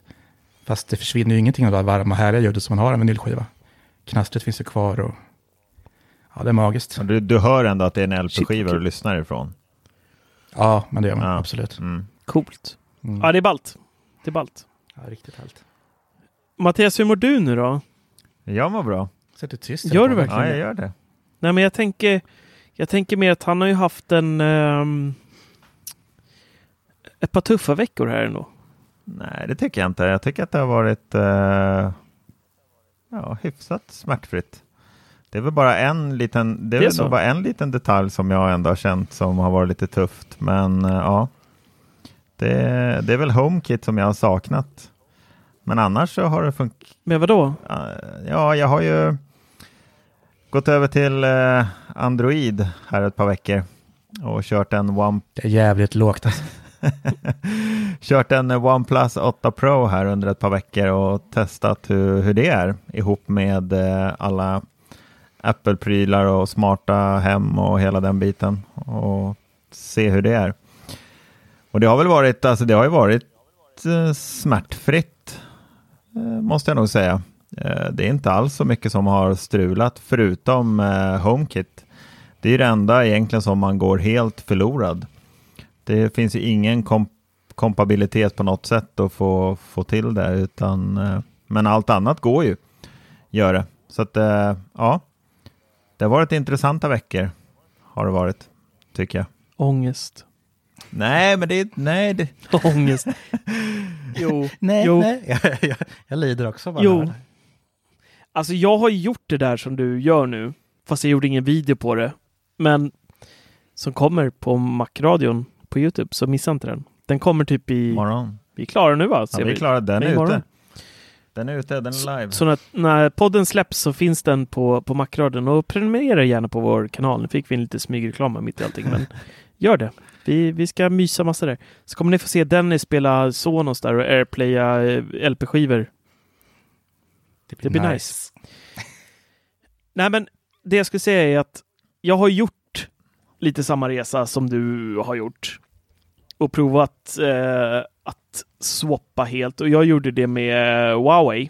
Fast 0.64 0.88
det 0.88 0.98
försvinner 0.98 1.36
ju 1.36 1.40
ingenting 1.40 1.66
av 1.66 1.72
det 1.72 1.78
här 1.78 1.84
varma 1.84 2.16
härliga 2.16 2.42
ljudet 2.42 2.64
som 2.64 2.76
man 2.76 2.86
har 2.86 2.94
en 2.94 3.00
vinylskiva. 3.00 3.46
Knastret 4.06 4.44
finns 4.44 4.62
ju 4.62 4.66
kvar 4.66 5.00
och 5.00 5.16
ja, 6.36 6.44
det 6.44 6.50
är 6.50 6.54
magiskt. 6.54 7.00
Du, 7.04 7.20
du 7.20 7.40
hör 7.40 7.66
ändå 7.66 7.86
att 7.86 7.94
det 7.94 8.02
är 8.04 8.08
en 8.08 8.26
LP-skiva 8.26 8.72
du 8.74 8.80
lyssnar 8.80 9.22
ifrån. 9.22 9.54
Ja, 10.56 10.86
men 10.90 11.04
det 11.04 11.10
gör 11.10 11.16
man 11.16 11.26
Ja. 11.26 11.38
absolut. 11.38 11.80
Mm. 11.80 12.08
Coolt. 12.26 12.78
Mm. 13.04 13.22
Ja, 13.22 13.32
det 13.32 13.38
är 13.38 13.42
ballt. 13.42 13.78
Det 14.24 14.30
är 14.30 14.32
ballt. 14.32 14.66
Ja, 14.96 15.02
riktigt 15.08 15.36
härligt. 15.36 15.66
Mattias, 16.58 17.00
hur 17.00 17.06
mår 17.06 17.16
du 17.16 17.40
nu 17.40 17.56
då? 17.56 17.82
Jag 18.44 18.72
mår 18.72 18.84
bra. 18.84 19.10
Så 19.36 19.48
du 19.48 19.58
tyst 19.58 19.86
Gör 19.94 20.10
du 20.10 20.16
verkligen? 20.16 20.42
Ja, 20.42 20.50
jag 20.50 20.58
gör 20.58 20.74
det. 20.74 20.92
Nej, 21.40 21.54
men 21.54 21.64
jag 21.64 21.74
tänker, 21.74 22.22
jag 22.74 22.90
tänker 22.90 23.18
mer 23.18 23.32
att 23.32 23.44
han 23.44 23.62
har 23.62 23.68
ju 23.68 23.74
haft 23.74 24.12
en... 24.12 24.42
ehm, 24.42 25.14
ett 27.20 27.32
par 27.32 27.42
tuffa 27.42 27.76
veckor 27.76 28.08
här 28.08 28.24
ändå. 28.24 28.50
Nej, 29.18 29.46
det 29.48 29.56
tycker 29.56 29.82
jag 29.82 29.90
inte. 29.90 30.04
Jag 30.04 30.22
tycker 30.22 30.44
att 30.44 30.52
det 30.52 30.60
har 30.60 30.68
varit 30.68 31.16
eh, 31.16 31.92
ja, 33.12 33.38
hyfsat 33.42 33.84
smärtfritt. 33.88 34.64
Det 35.30 35.38
är 35.38 35.42
väl 35.42 35.54
bara 35.54 35.78
en 35.78 36.18
liten, 36.18 36.70
det 36.70 36.78
är 36.78 36.82
Det 36.82 36.88
är 36.88 37.02
väl 37.02 37.10
bara 37.10 37.24
en 37.24 37.44
liten 37.44 37.72
detalj 37.72 38.10
som 38.10 38.32
jag 38.32 38.54
ändå 38.54 38.70
har 38.70 38.76
känt 38.76 39.14
som 39.14 39.38
har 39.38 39.52
varit 39.52 39.70
lite 39.70 39.88
tufft. 39.88 40.42
Men 40.42 40.86
eh, 40.86 40.92
ja, 40.92 41.28
det, 42.36 42.48
det 43.04 43.14
är 43.14 43.18
väl 43.18 43.32
HomeKit 43.32 43.86
som 43.86 43.98
jag 43.98 44.06
har 44.06 44.14
saknat. 44.14 44.92
Men 45.64 45.80
annars 45.80 46.16
så 46.16 46.26
har 46.26 46.44
det 46.44 46.52
funkat. 46.52 46.90
Men 47.04 47.20
vadå? 47.20 47.54
Ja, 48.28 48.56
jag 48.56 48.68
har 48.68 48.82
ju 48.82 49.18
gått 50.50 50.68
över 50.68 50.88
till 50.88 51.24
eh, 51.24 51.66
Android 51.88 52.68
här 52.88 53.02
ett 53.02 53.16
par 53.16 53.28
veckor 53.28 53.64
och 54.24 54.44
kört 54.44 54.74
en 54.74 54.90
One 54.90 55.22
Det 55.34 55.46
är 55.46 55.50
jävligt 55.50 55.96
lågt 55.96 56.26
alltså. 56.26 56.44
kört 58.00 58.32
en 58.32 58.52
OnePlus 58.52 59.18
8 59.18 59.52
Pro 59.52 59.86
här 59.86 60.06
under 60.06 60.28
ett 60.28 60.40
par 60.40 60.50
veckor 60.50 60.88
och 60.88 61.22
testat 61.34 61.90
hur, 61.90 62.22
hur 62.22 62.34
det 62.34 62.48
är 62.48 62.76
ihop 62.94 63.22
med 63.26 63.74
eh, 63.74 64.14
alla 64.20 64.62
Apple-prylar 65.42 66.26
och 66.26 66.50
smarta 66.50 66.94
hem 67.18 67.60
och 67.60 67.82
hela 67.82 68.00
den 68.00 68.20
biten 68.20 68.62
och 68.76 69.36
se 69.72 70.10
hur 70.10 70.22
det 70.22 70.34
är. 70.34 70.54
Och 71.72 71.80
det 71.80 71.88
har 71.88 71.98
väl 71.98 72.08
varit, 72.08 72.46
alltså 72.46 72.66
det 72.66 72.74
har 72.74 72.84
ju 72.84 72.90
varit 72.90 73.26
eh, 73.86 74.14
smärtfritt 74.14 75.40
eh, 76.16 76.22
måste 76.22 76.72
jag 76.72 76.76
nog 76.76 76.90
säga. 76.90 77.22
Det 77.92 78.06
är 78.06 78.10
inte 78.10 78.32
alls 78.32 78.56
så 78.56 78.66
mycket 78.66 78.92
som 78.92 79.08
har 79.08 79.36
strulat 79.36 80.00
förutom 80.00 80.80
HomeKit. 81.24 81.86
Det 82.42 82.50
är 82.50 82.58
det 82.58 82.66
enda 82.66 83.06
egentligen 83.06 83.42
som 83.42 83.60
man 83.60 83.78
går 83.78 83.98
helt 83.98 84.42
förlorad. 84.42 85.06
Det 85.84 86.16
finns 86.16 86.36
ju 86.36 86.40
ingen 86.40 86.84
komp 86.84 87.10
kompabilitet 87.62 88.36
på 88.36 88.44
något 88.44 88.66
sätt 88.66 89.00
att 89.00 89.14
få, 89.14 89.56
få 89.56 89.84
till 89.84 90.14
det, 90.14 90.34
utan, 90.34 90.98
eh, 90.98 91.20
men 91.48 91.68
allt 91.68 91.90
annat 91.90 92.20
går 92.20 92.44
ju. 92.44 92.56
Gör 93.30 93.54
det. 93.54 93.66
Så 93.88 94.02
att, 94.02 94.18
eh, 94.18 94.56
ja, 94.78 95.00
det 95.98 96.06
har 96.06 96.10
varit 96.10 96.32
intressanta 96.32 96.88
veckor, 96.88 97.30
har 97.82 98.06
det 98.06 98.12
varit, 98.12 98.50
tycker 98.94 99.18
jag. 99.18 99.26
Ångest. 99.58 100.26
Nej, 100.90 101.38
men 101.38 101.50
det 101.50 101.56
är, 101.60 101.70
nej, 101.76 102.14
det, 102.14 102.28
Ångest. 102.64 103.08
jo. 104.16 104.50
Nej, 104.60 104.84
jo. 104.86 105.00
nej. 105.02 105.24
Jag, 105.44 105.58
jag, 105.62 105.78
jag 106.08 106.20
lider 106.20 106.48
också 106.48 106.72
bara. 106.72 106.84
Jo. 106.84 107.00
här. 107.00 107.14
Alltså 108.34 108.54
jag 108.54 108.78
har 108.78 108.90
gjort 108.90 109.24
det 109.28 109.38
där 109.38 109.58
som 109.58 109.76
du 109.76 110.02
gör 110.02 110.26
nu, 110.28 110.54
fast 110.88 111.04
jag 111.04 111.12
gjorde 111.12 111.28
ingen 111.28 111.44
video 111.44 111.76
på 111.76 111.96
det. 111.96 112.14
Men 112.58 112.92
som 113.76 113.94
kommer 113.94 114.30
på 114.30 114.58
Macradion 114.58 115.46
på 115.70 115.80
Youtube, 115.80 116.10
så 116.12 116.28
missa 116.28 116.52
inte 116.52 116.68
den. 116.68 116.84
Den 117.12 117.20
kommer 117.20 117.46
typ 117.46 117.72
i... 117.72 117.94
morgon. 117.94 118.40
Vi 118.56 118.62
är 118.62 118.66
klara 118.66 118.96
nu 118.96 119.08
va? 119.08 119.20
Ja, 119.20 119.28
Ser 119.28 119.46
vi 119.46 119.52
är 119.52 119.56
klara, 119.56 119.82
den 119.82 120.04
är 120.04 120.12
imorgon. 120.12 120.36
ute. 120.36 120.44
Den 121.34 121.50
är 121.50 121.58
ute, 121.58 121.82
den 121.82 121.94
är 121.94 122.20
live. 122.20 122.32
Så 122.32 122.46
när, 122.46 122.60
när 122.72 123.10
podden 123.10 123.46
släpps 123.46 123.78
så 123.78 123.94
finns 123.94 124.24
den 124.24 124.46
på, 124.46 124.82
på 124.82 124.94
Macradion 124.94 125.48
och 125.48 125.68
prenumerera 125.68 126.24
gärna 126.24 126.48
på 126.48 126.60
vår 126.60 126.88
kanal. 126.88 127.22
Nu 127.22 127.28
fick 127.28 127.52
vi 127.52 127.56
en 127.56 127.62
lite 127.62 127.80
smygreklam 127.80 128.46
mitt 128.46 128.62
i 128.62 128.64
allting, 128.64 128.86
men 128.90 129.06
gör 129.58 129.78
det. 129.78 129.92
Vi, 130.26 130.52
vi 130.52 130.68
ska 130.68 130.90
mysa 130.90 131.24
massa 131.24 131.46
där. 131.46 131.58
Så 131.86 131.96
kommer 131.96 132.12
ni 132.12 132.18
få 132.18 132.28
se 132.28 132.44
Dennis 132.44 132.82
spela 132.82 133.32
Sonos 133.32 133.82
där 133.82 133.94
och 133.94 134.04
airplaya 134.04 134.84
eh, 134.84 135.30
LP-skivor. 135.30 135.92
Det 137.50 137.70
blir 137.70 137.92
nice. 137.92 138.34
Nej, 139.94 140.10
men 140.10 140.28
det 140.64 140.78
jag 140.78 140.86
skulle 140.86 141.00
säga 141.00 141.24
är 141.24 141.40
att 141.40 141.62
jag 142.02 142.18
har 142.18 142.28
gjort 142.28 142.88
lite 143.40 143.64
samma 143.64 143.90
resa 143.90 144.26
som 144.28 144.50
du 144.50 144.98
har 144.98 145.16
gjort 145.16 145.60
och 146.42 146.52
provat 146.52 147.18
eh, 147.22 147.78
att 148.04 148.44
swappa 148.60 149.24
helt 149.24 149.62
och 149.62 149.70
jag 149.70 149.86
gjorde 149.86 150.12
det 150.12 150.28
med 150.28 150.88
Huawei 150.96 151.50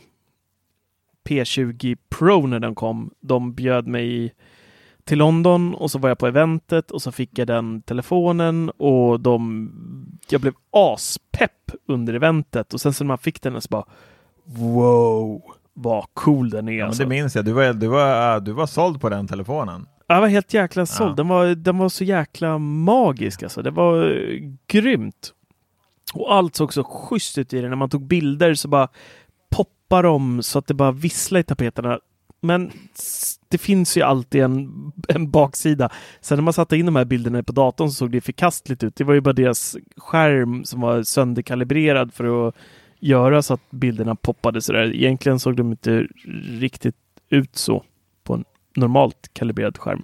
P20 1.29 1.97
Pro 2.09 2.47
när 2.47 2.59
den 2.59 2.75
kom. 2.75 3.11
De 3.19 3.53
bjöd 3.53 3.87
mig 3.87 4.33
till 5.03 5.17
London 5.17 5.73
och 5.73 5.91
så 5.91 5.99
var 5.99 6.09
jag 6.09 6.17
på 6.17 6.27
eventet 6.27 6.91
och 6.91 7.01
så 7.01 7.11
fick 7.11 7.39
jag 7.39 7.47
den 7.47 7.81
telefonen 7.81 8.69
och 8.69 9.19
de, 9.19 9.71
jag 10.29 10.41
blev 10.41 10.53
aspepp 10.71 11.71
under 11.87 12.13
eventet 12.13 12.73
och 12.73 12.81
sen 12.81 12.93
så 12.93 13.03
när 13.03 13.07
man 13.07 13.17
fick 13.17 13.41
den 13.41 13.61
så 13.61 13.67
bara 13.69 13.85
wow 14.45 15.41
vad 15.73 16.05
cool 16.13 16.49
den 16.49 16.69
är. 16.69 16.73
Ja, 16.73 16.85
alltså. 16.85 17.03
det 17.03 17.09
minns 17.09 17.35
jag, 17.35 17.45
du 17.45 17.51
var, 17.51 17.73
du, 17.73 17.87
var, 17.87 18.39
du 18.39 18.51
var 18.51 18.67
såld 18.67 19.01
på 19.01 19.09
den 19.09 19.27
telefonen. 19.27 19.85
Jag 20.13 20.21
var 20.21 20.27
helt 20.27 20.53
jäkla 20.53 20.85
såld. 20.85 21.11
Ja. 21.11 21.15
Den, 21.15 21.27
var, 21.27 21.45
den 21.47 21.77
var 21.77 21.89
så 21.89 22.03
jäkla 22.03 22.57
magisk 22.57 23.43
alltså. 23.43 23.61
Det 23.61 23.71
var 23.71 24.09
eh, 24.09 24.39
grymt. 24.67 25.33
Och 26.13 26.33
allt 26.33 26.55
såg 26.55 26.73
så 26.73 26.83
schysst 26.83 27.37
ut 27.37 27.53
i 27.53 27.61
den. 27.61 27.69
När 27.69 27.77
man 27.77 27.89
tog 27.89 28.07
bilder 28.07 28.53
så 28.53 28.67
bara 28.67 28.87
poppar 29.49 30.03
de 30.03 30.43
så 30.43 30.59
att 30.59 30.67
det 30.67 30.73
bara 30.73 30.91
visslar 30.91 31.39
i 31.39 31.43
tapeterna. 31.43 31.99
Men 32.41 32.71
det 33.49 33.57
finns 33.57 33.97
ju 33.97 34.01
alltid 34.01 34.41
en, 34.41 34.91
en 35.07 35.31
baksida. 35.31 35.89
Sen 36.21 36.37
när 36.37 36.43
man 36.43 36.53
satte 36.53 36.77
in 36.77 36.85
de 36.85 36.95
här 36.95 37.05
bilderna 37.05 37.43
på 37.43 37.51
datorn 37.51 37.89
så 37.89 37.93
såg 37.93 38.11
det 38.11 38.21
förkastligt 38.21 38.83
ut. 38.83 38.95
Det 38.95 39.03
var 39.03 39.13
ju 39.13 39.21
bara 39.21 39.33
deras 39.33 39.77
skärm 39.97 40.63
som 40.63 40.81
var 40.81 41.03
sönderkalibrerad 41.03 42.13
för 42.13 42.47
att 42.47 42.55
göra 42.99 43.41
så 43.41 43.53
att 43.53 43.71
bilderna 43.71 44.15
poppade 44.15 44.61
sådär. 44.61 44.95
Egentligen 44.95 45.39
såg 45.39 45.55
de 45.55 45.71
inte 45.71 46.07
riktigt 46.59 46.95
ut 47.29 47.55
så 47.55 47.83
normalt 48.75 49.29
kalibrerad 49.33 49.77
skärm. 49.77 50.03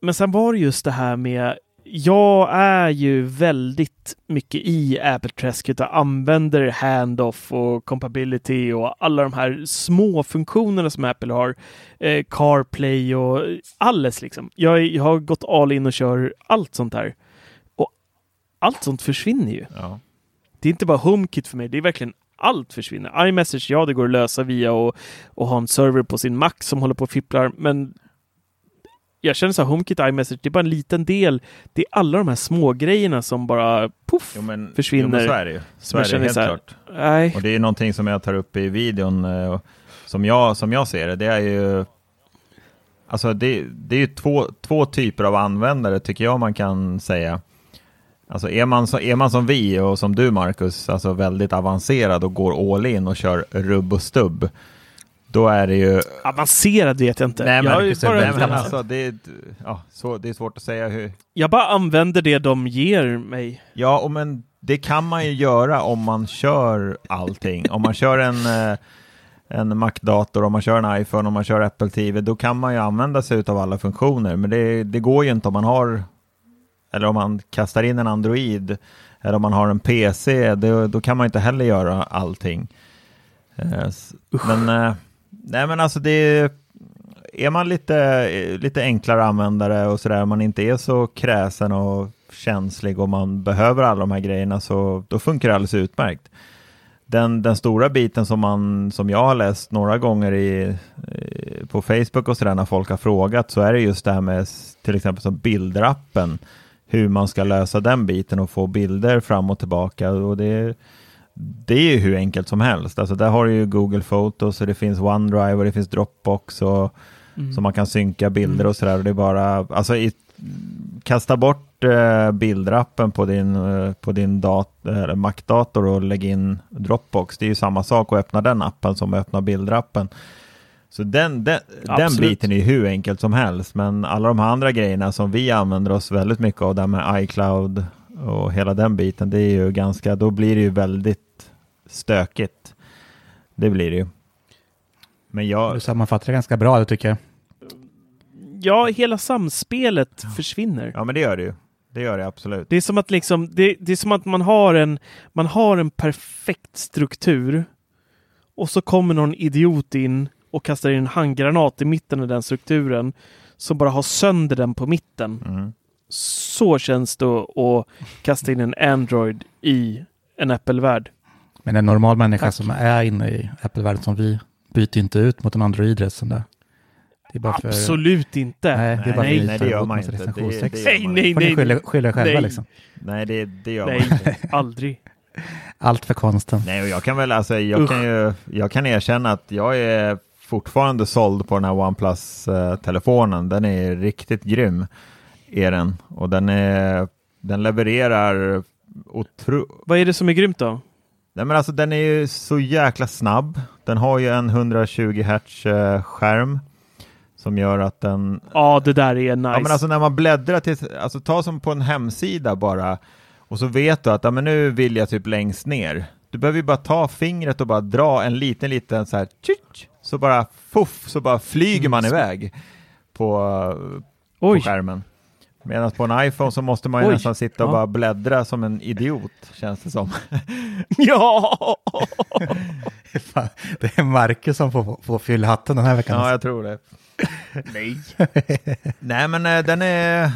Men 0.00 0.14
sen 0.14 0.30
var 0.30 0.52
det 0.52 0.58
just 0.58 0.84
det 0.84 0.90
här 0.90 1.16
med 1.16 1.58
jag 1.86 2.48
är 2.52 2.88
ju 2.88 3.22
väldigt 3.22 4.16
mycket 4.26 4.60
i 4.64 5.00
Apple-träsket 5.00 5.80
och 5.80 5.96
använder 5.96 6.70
handoff 6.70 7.52
och 7.52 7.84
compatibility 7.84 8.72
och 8.72 9.04
alla 9.04 9.22
de 9.22 9.32
här 9.32 9.62
små 9.66 10.22
funktionerna 10.22 10.90
som 10.90 11.04
Apple 11.04 11.32
har. 11.32 11.54
Eh, 12.00 12.24
CarPlay 12.30 13.14
och 13.14 13.40
alles 13.78 14.22
liksom. 14.22 14.50
Jag, 14.54 14.86
jag 14.86 15.02
har 15.02 15.18
gått 15.18 15.44
all 15.44 15.72
in 15.72 15.86
och 15.86 15.92
kör 15.92 16.34
allt 16.46 16.74
sånt 16.74 16.94
här. 16.94 17.14
Och 17.76 17.90
allt 18.58 18.82
sånt 18.82 19.02
försvinner 19.02 19.52
ju. 19.52 19.66
Ja. 19.74 20.00
Det 20.60 20.68
är 20.68 20.70
inte 20.70 20.86
bara 20.86 20.98
HomeKit 20.98 21.48
för 21.48 21.56
mig, 21.56 21.68
det 21.68 21.78
är 21.78 21.82
verkligen 21.82 22.12
allt 22.44 22.72
försvinner. 22.72 23.26
iMessage, 23.26 23.70
ja, 23.70 23.86
det 23.86 23.94
går 23.94 24.04
att 24.04 24.10
lösa 24.10 24.42
via 24.42 24.72
och, 24.72 24.96
och 25.28 25.46
ha 25.46 25.58
en 25.58 25.68
server 25.68 26.02
på 26.02 26.18
sin 26.18 26.36
Mac 26.36 26.52
som 26.60 26.80
håller 26.80 26.94
på 26.94 27.04
och 27.04 27.10
fipplar, 27.10 27.52
men 27.56 27.94
jag 29.20 29.36
känner 29.36 29.52
så 29.52 29.62
här, 29.62 29.68
HomeKit 29.68 30.00
iMessage, 30.00 30.38
det 30.42 30.48
är 30.48 30.50
bara 30.50 30.60
en 30.60 30.70
liten 30.70 31.04
del. 31.04 31.42
Det 31.72 31.82
är 31.82 31.86
alla 31.90 32.18
de 32.18 32.28
här 32.28 32.34
små 32.34 32.72
grejerna 32.72 33.22
som 33.22 33.46
bara 33.46 33.90
poff 34.06 34.32
Jo, 34.36 34.42
men, 34.42 34.72
försvinner. 34.74 35.04
Jo, 35.04 35.08
men 35.08 35.26
så 35.26 35.32
är 35.32 35.44
det 35.44 35.52
ju. 35.52 35.60
Så 35.78 35.98
är 35.98 36.08
det 36.10 36.18
helt 36.18 36.36
här, 36.36 36.46
klart. 36.46 36.74
Nej. 36.92 37.32
Och 37.36 37.42
det 37.42 37.54
är 37.54 37.58
någonting 37.58 37.94
som 37.94 38.06
jag 38.06 38.22
tar 38.22 38.34
upp 38.34 38.56
i 38.56 38.68
videon, 38.68 39.24
eh, 39.24 39.60
som, 40.06 40.24
jag, 40.24 40.56
som 40.56 40.72
jag 40.72 40.88
ser 40.88 41.08
det, 41.08 41.16
det 41.16 41.26
är 41.26 41.40
ju 41.40 41.84
Alltså 43.06 43.32
det, 43.32 43.64
det 43.70 43.96
är 43.96 44.00
ju 44.00 44.06
två, 44.06 44.46
två 44.60 44.86
typer 44.86 45.24
av 45.24 45.34
användare 45.34 46.00
tycker 46.00 46.24
jag 46.24 46.40
man 46.40 46.54
kan 46.54 47.00
säga. 47.00 47.40
Alltså 48.34 48.50
är 48.50 48.66
man, 48.66 48.86
så, 48.86 49.00
är 49.00 49.16
man 49.16 49.30
som 49.30 49.46
vi 49.46 49.78
och 49.80 49.98
som 49.98 50.14
du 50.14 50.30
Marcus, 50.30 50.88
alltså 50.88 51.12
väldigt 51.12 51.52
avancerad 51.52 52.24
och 52.24 52.34
går 52.34 52.74
all 52.74 52.86
in 52.86 53.06
och 53.06 53.16
kör 53.16 53.44
rubb 53.50 53.92
och 53.92 54.02
stubb, 54.02 54.48
då 55.26 55.48
är 55.48 55.66
det 55.66 55.76
ju... 55.76 56.02
Avancerad 56.24 56.98
vet 56.98 57.20
jag 57.20 57.28
inte. 57.28 57.44
Nej, 57.44 57.62
men, 57.62 57.72
jag, 57.72 57.82
nej, 57.82 57.96
bara, 58.02 58.46
men 58.46 58.52
alltså, 58.52 58.82
det, 58.82 59.06
är, 59.06 59.14
ja, 59.64 59.82
så, 59.90 60.18
det 60.18 60.28
är 60.28 60.32
svårt 60.32 60.56
att 60.56 60.62
säga 60.62 60.88
hur... 60.88 61.12
jag 61.34 61.50
bara 61.50 61.66
använder 61.66 62.22
det 62.22 62.38
de 62.38 62.66
ger 62.66 63.18
mig. 63.18 63.62
Ja, 63.72 63.98
och 63.98 64.10
men 64.10 64.42
det 64.60 64.76
kan 64.76 65.04
man 65.04 65.24
ju 65.24 65.32
göra 65.32 65.82
om 65.82 65.98
man 65.98 66.26
kör 66.26 66.98
allting. 67.08 67.70
Om 67.70 67.82
man 67.82 67.94
kör 67.94 68.18
en, 68.18 68.70
eh, 68.70 68.78
en 69.48 69.78
Mac-dator, 69.78 70.44
om 70.44 70.52
man 70.52 70.62
kör 70.62 70.82
en 70.82 71.00
iPhone, 71.02 71.28
om 71.28 71.34
man 71.34 71.44
kör 71.44 71.60
Apple 71.60 71.90
TV, 71.90 72.20
då 72.20 72.36
kan 72.36 72.56
man 72.56 72.72
ju 72.72 72.80
använda 72.80 73.22
sig 73.22 73.44
av 73.46 73.58
alla 73.58 73.78
funktioner. 73.78 74.36
Men 74.36 74.50
det, 74.50 74.84
det 74.84 75.00
går 75.00 75.24
ju 75.24 75.30
inte 75.30 75.48
om 75.48 75.54
man 75.54 75.64
har, 75.64 76.02
eller 76.94 77.06
om 77.06 77.14
man 77.14 77.40
kastar 77.50 77.82
in 77.82 77.98
en 77.98 78.06
Android, 78.06 78.76
eller 79.20 79.34
om 79.34 79.42
man 79.42 79.52
har 79.52 79.68
en 79.68 79.80
PC, 79.80 80.54
då, 80.54 80.86
då 80.86 81.00
kan 81.00 81.16
man 81.16 81.24
inte 81.24 81.38
heller 81.38 81.64
göra 81.64 82.02
allting. 82.02 82.68
Eh, 83.56 83.88
Men, 84.46 84.68
eh, 84.68 84.94
nej 85.30 85.66
men 85.66 85.80
alltså 85.80 86.00
det 86.00 86.50
är 87.32 87.50
man 87.50 87.68
lite, 87.68 88.28
lite 88.58 88.82
enklare 88.82 89.24
användare 89.24 89.86
och 89.86 90.00
sådär, 90.00 90.24
man 90.24 90.40
inte 90.40 90.62
är 90.62 90.76
så 90.76 91.06
kräsen 91.06 91.72
och 91.72 92.10
känslig 92.32 92.98
och 92.98 93.08
man 93.08 93.42
behöver 93.42 93.82
alla 93.82 94.00
de 94.00 94.10
här 94.10 94.20
grejerna 94.20 94.60
så 94.60 95.04
då 95.08 95.18
funkar 95.18 95.48
det 95.48 95.54
alldeles 95.54 95.74
utmärkt. 95.74 96.30
Den, 97.06 97.42
den 97.42 97.56
stora 97.56 97.88
biten 97.88 98.26
som, 98.26 98.40
man, 98.40 98.90
som 98.92 99.10
jag 99.10 99.24
har 99.24 99.34
läst 99.34 99.72
några 99.72 99.98
gånger 99.98 100.32
i, 100.32 100.76
eh, 101.08 101.66
på 101.66 101.82
Facebook 101.82 102.28
och 102.28 102.36
sådär 102.36 102.54
när 102.54 102.64
folk 102.64 102.90
har 102.90 102.96
frågat 102.96 103.50
så 103.50 103.60
är 103.60 103.72
det 103.72 103.80
just 103.80 104.04
det 104.04 104.12
här 104.12 104.20
med 104.20 104.46
till 104.82 104.94
exempel 104.94 105.22
som 105.22 105.36
bilderappen, 105.36 106.38
hur 106.86 107.08
man 107.08 107.28
ska 107.28 107.44
lösa 107.44 107.80
den 107.80 108.06
biten 108.06 108.38
och 108.38 108.50
få 108.50 108.66
bilder 108.66 109.20
fram 109.20 109.50
och 109.50 109.58
tillbaka. 109.58 110.10
Och 110.10 110.36
det, 110.36 110.74
det 111.34 111.74
är 111.74 111.92
ju 111.92 111.98
hur 111.98 112.16
enkelt 112.16 112.48
som 112.48 112.60
helst. 112.60 112.98
Alltså 112.98 113.14
där 113.14 113.28
har 113.28 113.44
du 113.44 113.54
ju 113.54 113.66
Google 113.66 114.02
Photos 114.02 114.60
och 114.60 114.66
det 114.66 114.74
finns 114.74 115.00
OneDrive 115.00 115.54
och 115.54 115.64
det 115.64 115.72
finns 115.72 115.88
Dropbox 115.88 116.62
och 116.62 116.94
så 117.54 117.60
man 117.60 117.72
kan 117.72 117.86
synka 117.86 118.30
bilder 118.30 118.66
och 118.66 118.76
sådär. 118.76 118.98
Och 118.98 119.04
det 119.04 119.10
är 119.10 119.14
bara, 119.14 119.56
alltså 119.56 119.96
i, 119.96 120.12
kasta 121.02 121.36
bort 121.36 121.84
eh, 121.84 122.32
bildrappen 122.32 123.10
på 123.10 123.24
din, 123.24 123.56
eh, 123.56 123.92
på 123.92 124.12
din 124.12 124.40
dat, 124.40 124.86
eller 124.86 125.14
Mac-dator 125.14 125.86
och 125.86 126.02
lägg 126.02 126.24
in 126.24 126.58
Dropbox. 126.70 127.38
Det 127.38 127.44
är 127.44 127.48
ju 127.48 127.54
samma 127.54 127.82
sak 127.82 128.12
att 128.12 128.18
öppna 128.18 128.40
den 128.40 128.62
appen 128.62 128.96
som 128.96 129.14
att 129.14 129.20
öppna 129.20 129.42
bildrappen. 129.42 130.08
Så 130.96 131.02
den, 131.02 131.44
den, 131.44 131.60
den 131.82 132.16
biten 132.16 132.52
är 132.52 132.56
ju 132.56 132.62
hur 132.62 132.86
enkelt 132.86 133.20
som 133.20 133.32
helst. 133.32 133.74
Men 133.74 134.04
alla 134.04 134.28
de 134.28 134.38
här 134.38 134.48
andra 134.48 134.72
grejerna 134.72 135.12
som 135.12 135.30
vi 135.30 135.50
använder 135.50 135.92
oss 135.92 136.10
väldigt 136.10 136.38
mycket 136.38 136.62
av, 136.62 136.74
där 136.74 136.86
med 136.86 137.24
iCloud 137.24 137.84
och 138.26 138.52
hela 138.52 138.74
den 138.74 138.96
biten, 138.96 139.30
det 139.30 139.38
är 139.38 139.50
ju 139.50 139.70
ganska, 139.70 140.16
då 140.16 140.30
blir 140.30 140.56
det 140.56 140.62
ju 140.62 140.70
väldigt 140.70 141.50
stökigt. 141.86 142.74
Det 143.54 143.70
blir 143.70 143.90
det 143.90 143.96
ju. 143.96 144.06
Men 145.30 145.48
jag, 145.48 145.74
Du 145.74 145.80
sammanfattar 145.80 146.26
det 146.26 146.32
ganska 146.32 146.56
bra, 146.56 146.78
det 146.78 146.84
tycker 146.84 147.08
jag. 147.08 147.16
Ja, 148.60 148.86
hela 148.86 149.18
samspelet 149.18 150.24
försvinner. 150.36 150.92
ja 150.94 151.04
men 151.04 151.14
det 151.14 151.20
gör 151.20 151.36
det 151.36 151.42
ju. 151.42 151.54
Det 151.92 152.00
gör 152.00 152.18
det 152.18 152.26
absolut. 152.26 152.70
Det 152.70 152.76
är 152.76 152.80
som 152.80 152.98
att 152.98 153.10
liksom, 153.10 153.48
det, 153.54 153.76
det 153.80 153.92
är 153.92 153.96
som 153.96 154.12
att 154.12 154.24
man 154.24 154.40
har 154.40 154.74
en, 154.74 154.98
man 155.32 155.46
har 155.46 155.76
en 155.76 155.90
perfekt 155.90 156.76
struktur 156.76 157.64
och 158.56 158.70
så 158.70 158.80
kommer 158.80 159.14
någon 159.14 159.34
idiot 159.34 159.94
in 159.94 160.28
och 160.54 160.64
kastar 160.64 160.90
in 160.90 160.98
en 160.98 161.06
handgranat 161.06 161.82
i 161.82 161.84
mitten 161.84 162.20
av 162.20 162.28
den 162.28 162.42
strukturen 162.42 163.12
som 163.56 163.78
bara 163.78 163.90
har 163.90 164.02
sönder 164.02 164.56
den 164.56 164.74
på 164.74 164.86
mitten. 164.86 165.42
Mm. 165.46 165.72
Så 166.08 166.78
känns 166.78 167.16
det 167.16 167.26
att 167.26 167.86
kasta 168.22 168.52
in 168.52 168.60
en 168.60 168.74
Android 168.80 169.44
i 169.60 170.04
en 170.38 170.50
Apple-värld. 170.50 171.10
Men 171.62 171.76
en 171.76 171.86
normal 171.86 172.16
människa 172.16 172.46
Tack. 172.46 172.54
som 172.54 172.70
är 172.70 173.02
inne 173.02 173.28
i 173.28 173.50
Apple-världen 173.62 174.02
som 174.02 174.14
vi 174.14 174.38
byter 174.74 174.98
inte 174.98 175.18
ut 175.18 175.44
mot 175.44 175.54
en 175.54 175.62
Android-resten 175.62 176.28
där. 176.28 176.42
Det 177.32 177.38
är 177.38 177.40
bara 177.40 177.60
för... 177.60 177.68
Absolut 177.68 178.36
inte. 178.36 178.76
Nej, 178.76 178.96
det 179.04 179.10
är 179.10 179.14
bara 179.16 179.22
Nej, 179.22 179.46
nej, 179.46 179.54
att 179.54 179.60
det 179.60 179.68
gör 179.68 179.84
man 179.84 179.98
inte. 179.98 180.10
Det- 180.10 180.18
det 180.18 180.40
gör 180.40 180.84
Nej, 180.84 181.04
man 181.04 181.14
nej, 181.14 181.30
inte. 181.30 181.40
får 181.40 181.40
ni 181.40 181.64
nej. 181.64 181.80
skylla, 181.84 182.08
er 182.08 182.12
själva 182.12 182.32
Nej. 182.32 182.42
liksom. 182.42 182.64
Nej, 182.94 183.26
det, 183.26 183.44
det 183.44 183.72
gör 183.72 183.86
man 183.86 183.94
inte. 183.94 184.18
Nej, 184.24 184.38
aldrig. 184.52 185.00
Allt 185.78 186.04
för 186.04 186.14
konsten. 186.14 186.62
Nej, 186.66 186.82
och 186.82 186.88
jag 186.88 187.02
kan 187.02 187.16
väl, 187.16 187.32
alltså, 187.32 187.58
jag 187.58 187.80
Usch. 187.80 187.90
kan 187.90 188.02
ju, 188.02 188.32
jag 188.52 188.70
kan 188.70 188.86
erkänna 188.86 189.32
att 189.32 189.44
jag 189.48 189.76
är 189.78 190.18
fortfarande 190.54 191.06
såld 191.06 191.48
på 191.48 191.54
den 191.54 191.64
här 191.64 191.72
OnePlus-telefonen. 191.72 193.48
Den 193.48 193.64
är 193.64 193.96
riktigt 193.96 194.42
grym, 194.42 194.86
är 195.50 195.70
den. 195.70 195.96
Och 196.08 196.30
den, 196.30 196.48
är, 196.48 197.08
den 197.40 197.62
levererar 197.62 198.62
otro... 199.06 199.66
Vad 199.86 199.98
är 199.98 200.04
det 200.04 200.12
som 200.12 200.28
är 200.28 200.32
grymt 200.32 200.58
då? 200.58 200.80
Nej, 201.34 201.44
men 201.44 201.56
alltså 201.56 201.72
den 201.72 201.92
är 201.92 201.96
ju 201.96 202.26
så 202.26 202.58
jäkla 202.58 203.06
snabb. 203.06 203.60
Den 203.84 203.98
har 203.98 204.18
ju 204.18 204.28
en 204.28 204.50
120 204.50 205.22
Hz 205.22 205.66
eh, 205.66 206.02
skärm 206.02 206.58
som 207.36 207.58
gör 207.58 207.78
att 207.78 208.00
den 208.00 208.40
Ja, 208.52 208.82
det 208.84 208.92
där 208.92 209.18
är 209.18 209.36
nice. 209.36 209.48
Ja, 209.48 209.60
men 209.60 209.72
alltså 209.72 209.86
när 209.86 209.98
man 209.98 210.16
bläddrar 210.16 210.60
till, 210.60 210.76
alltså 211.00 211.20
ta 211.20 211.42
som 211.42 211.60
på 211.60 211.72
en 211.72 211.80
hemsida 211.80 212.56
bara 212.56 212.98
och 213.38 213.58
så 213.58 213.66
vet 213.66 214.04
du 214.04 214.10
att 214.10 214.24
ja, 214.24 214.30
men 214.30 214.44
nu 214.44 214.70
vill 214.70 214.96
jag 214.96 215.08
typ 215.08 215.26
längst 215.26 215.66
ner. 215.66 216.06
Du 216.30 216.38
behöver 216.38 216.56
ju 216.56 216.62
bara 216.62 216.76
ta 216.76 217.08
fingret 217.08 217.60
och 217.60 217.66
bara 217.66 217.80
dra 217.80 218.22
en 218.24 218.38
liten, 218.38 218.70
liten 218.70 219.06
så 219.06 219.16
här, 219.16 219.28
tjut, 219.46 219.88
så 220.14 220.18
bara 220.18 220.46
fuff, 220.68 221.08
så 221.08 221.20
bara 221.20 221.38
flyger 221.38 221.88
man 221.88 222.04
iväg 222.04 222.54
på, 223.12 223.38
på 224.40 224.60
skärmen. 224.60 225.02
Medan 225.62 225.90
på 225.90 226.04
en 226.04 226.26
iPhone 226.28 226.52
så 226.52 226.62
måste 226.62 226.88
man 226.88 227.02
ju 227.02 227.08
Oj. 227.08 227.14
nästan 227.14 227.34
sitta 227.34 227.64
och 227.64 227.68
Ja. 227.68 227.72
bara 227.72 227.86
bläddra 227.86 228.44
som 228.44 228.64
en 228.64 228.80
idiot, 228.80 229.32
känns 229.54 229.80
det 229.82 229.90
som. 229.90 230.10
ja! 230.88 231.58
Fan, 233.32 233.48
Det 233.80 233.98
är 233.98 234.02
Marcus 234.02 234.56
som 234.56 234.72
får, 234.72 234.98
får 235.02 235.18
fylla 235.18 235.46
hatten 235.46 235.76
den 235.76 235.84
här 235.84 235.96
veckan. 235.96 236.20
Ja, 236.20 236.30
jag 236.30 236.40
tror 236.42 236.62
det. 236.62 236.78
Nej. 237.72 237.96
Nej, 238.98 239.28
men 239.28 239.46
eh, 239.46 239.64
den 239.64 239.82
är, 239.82 240.32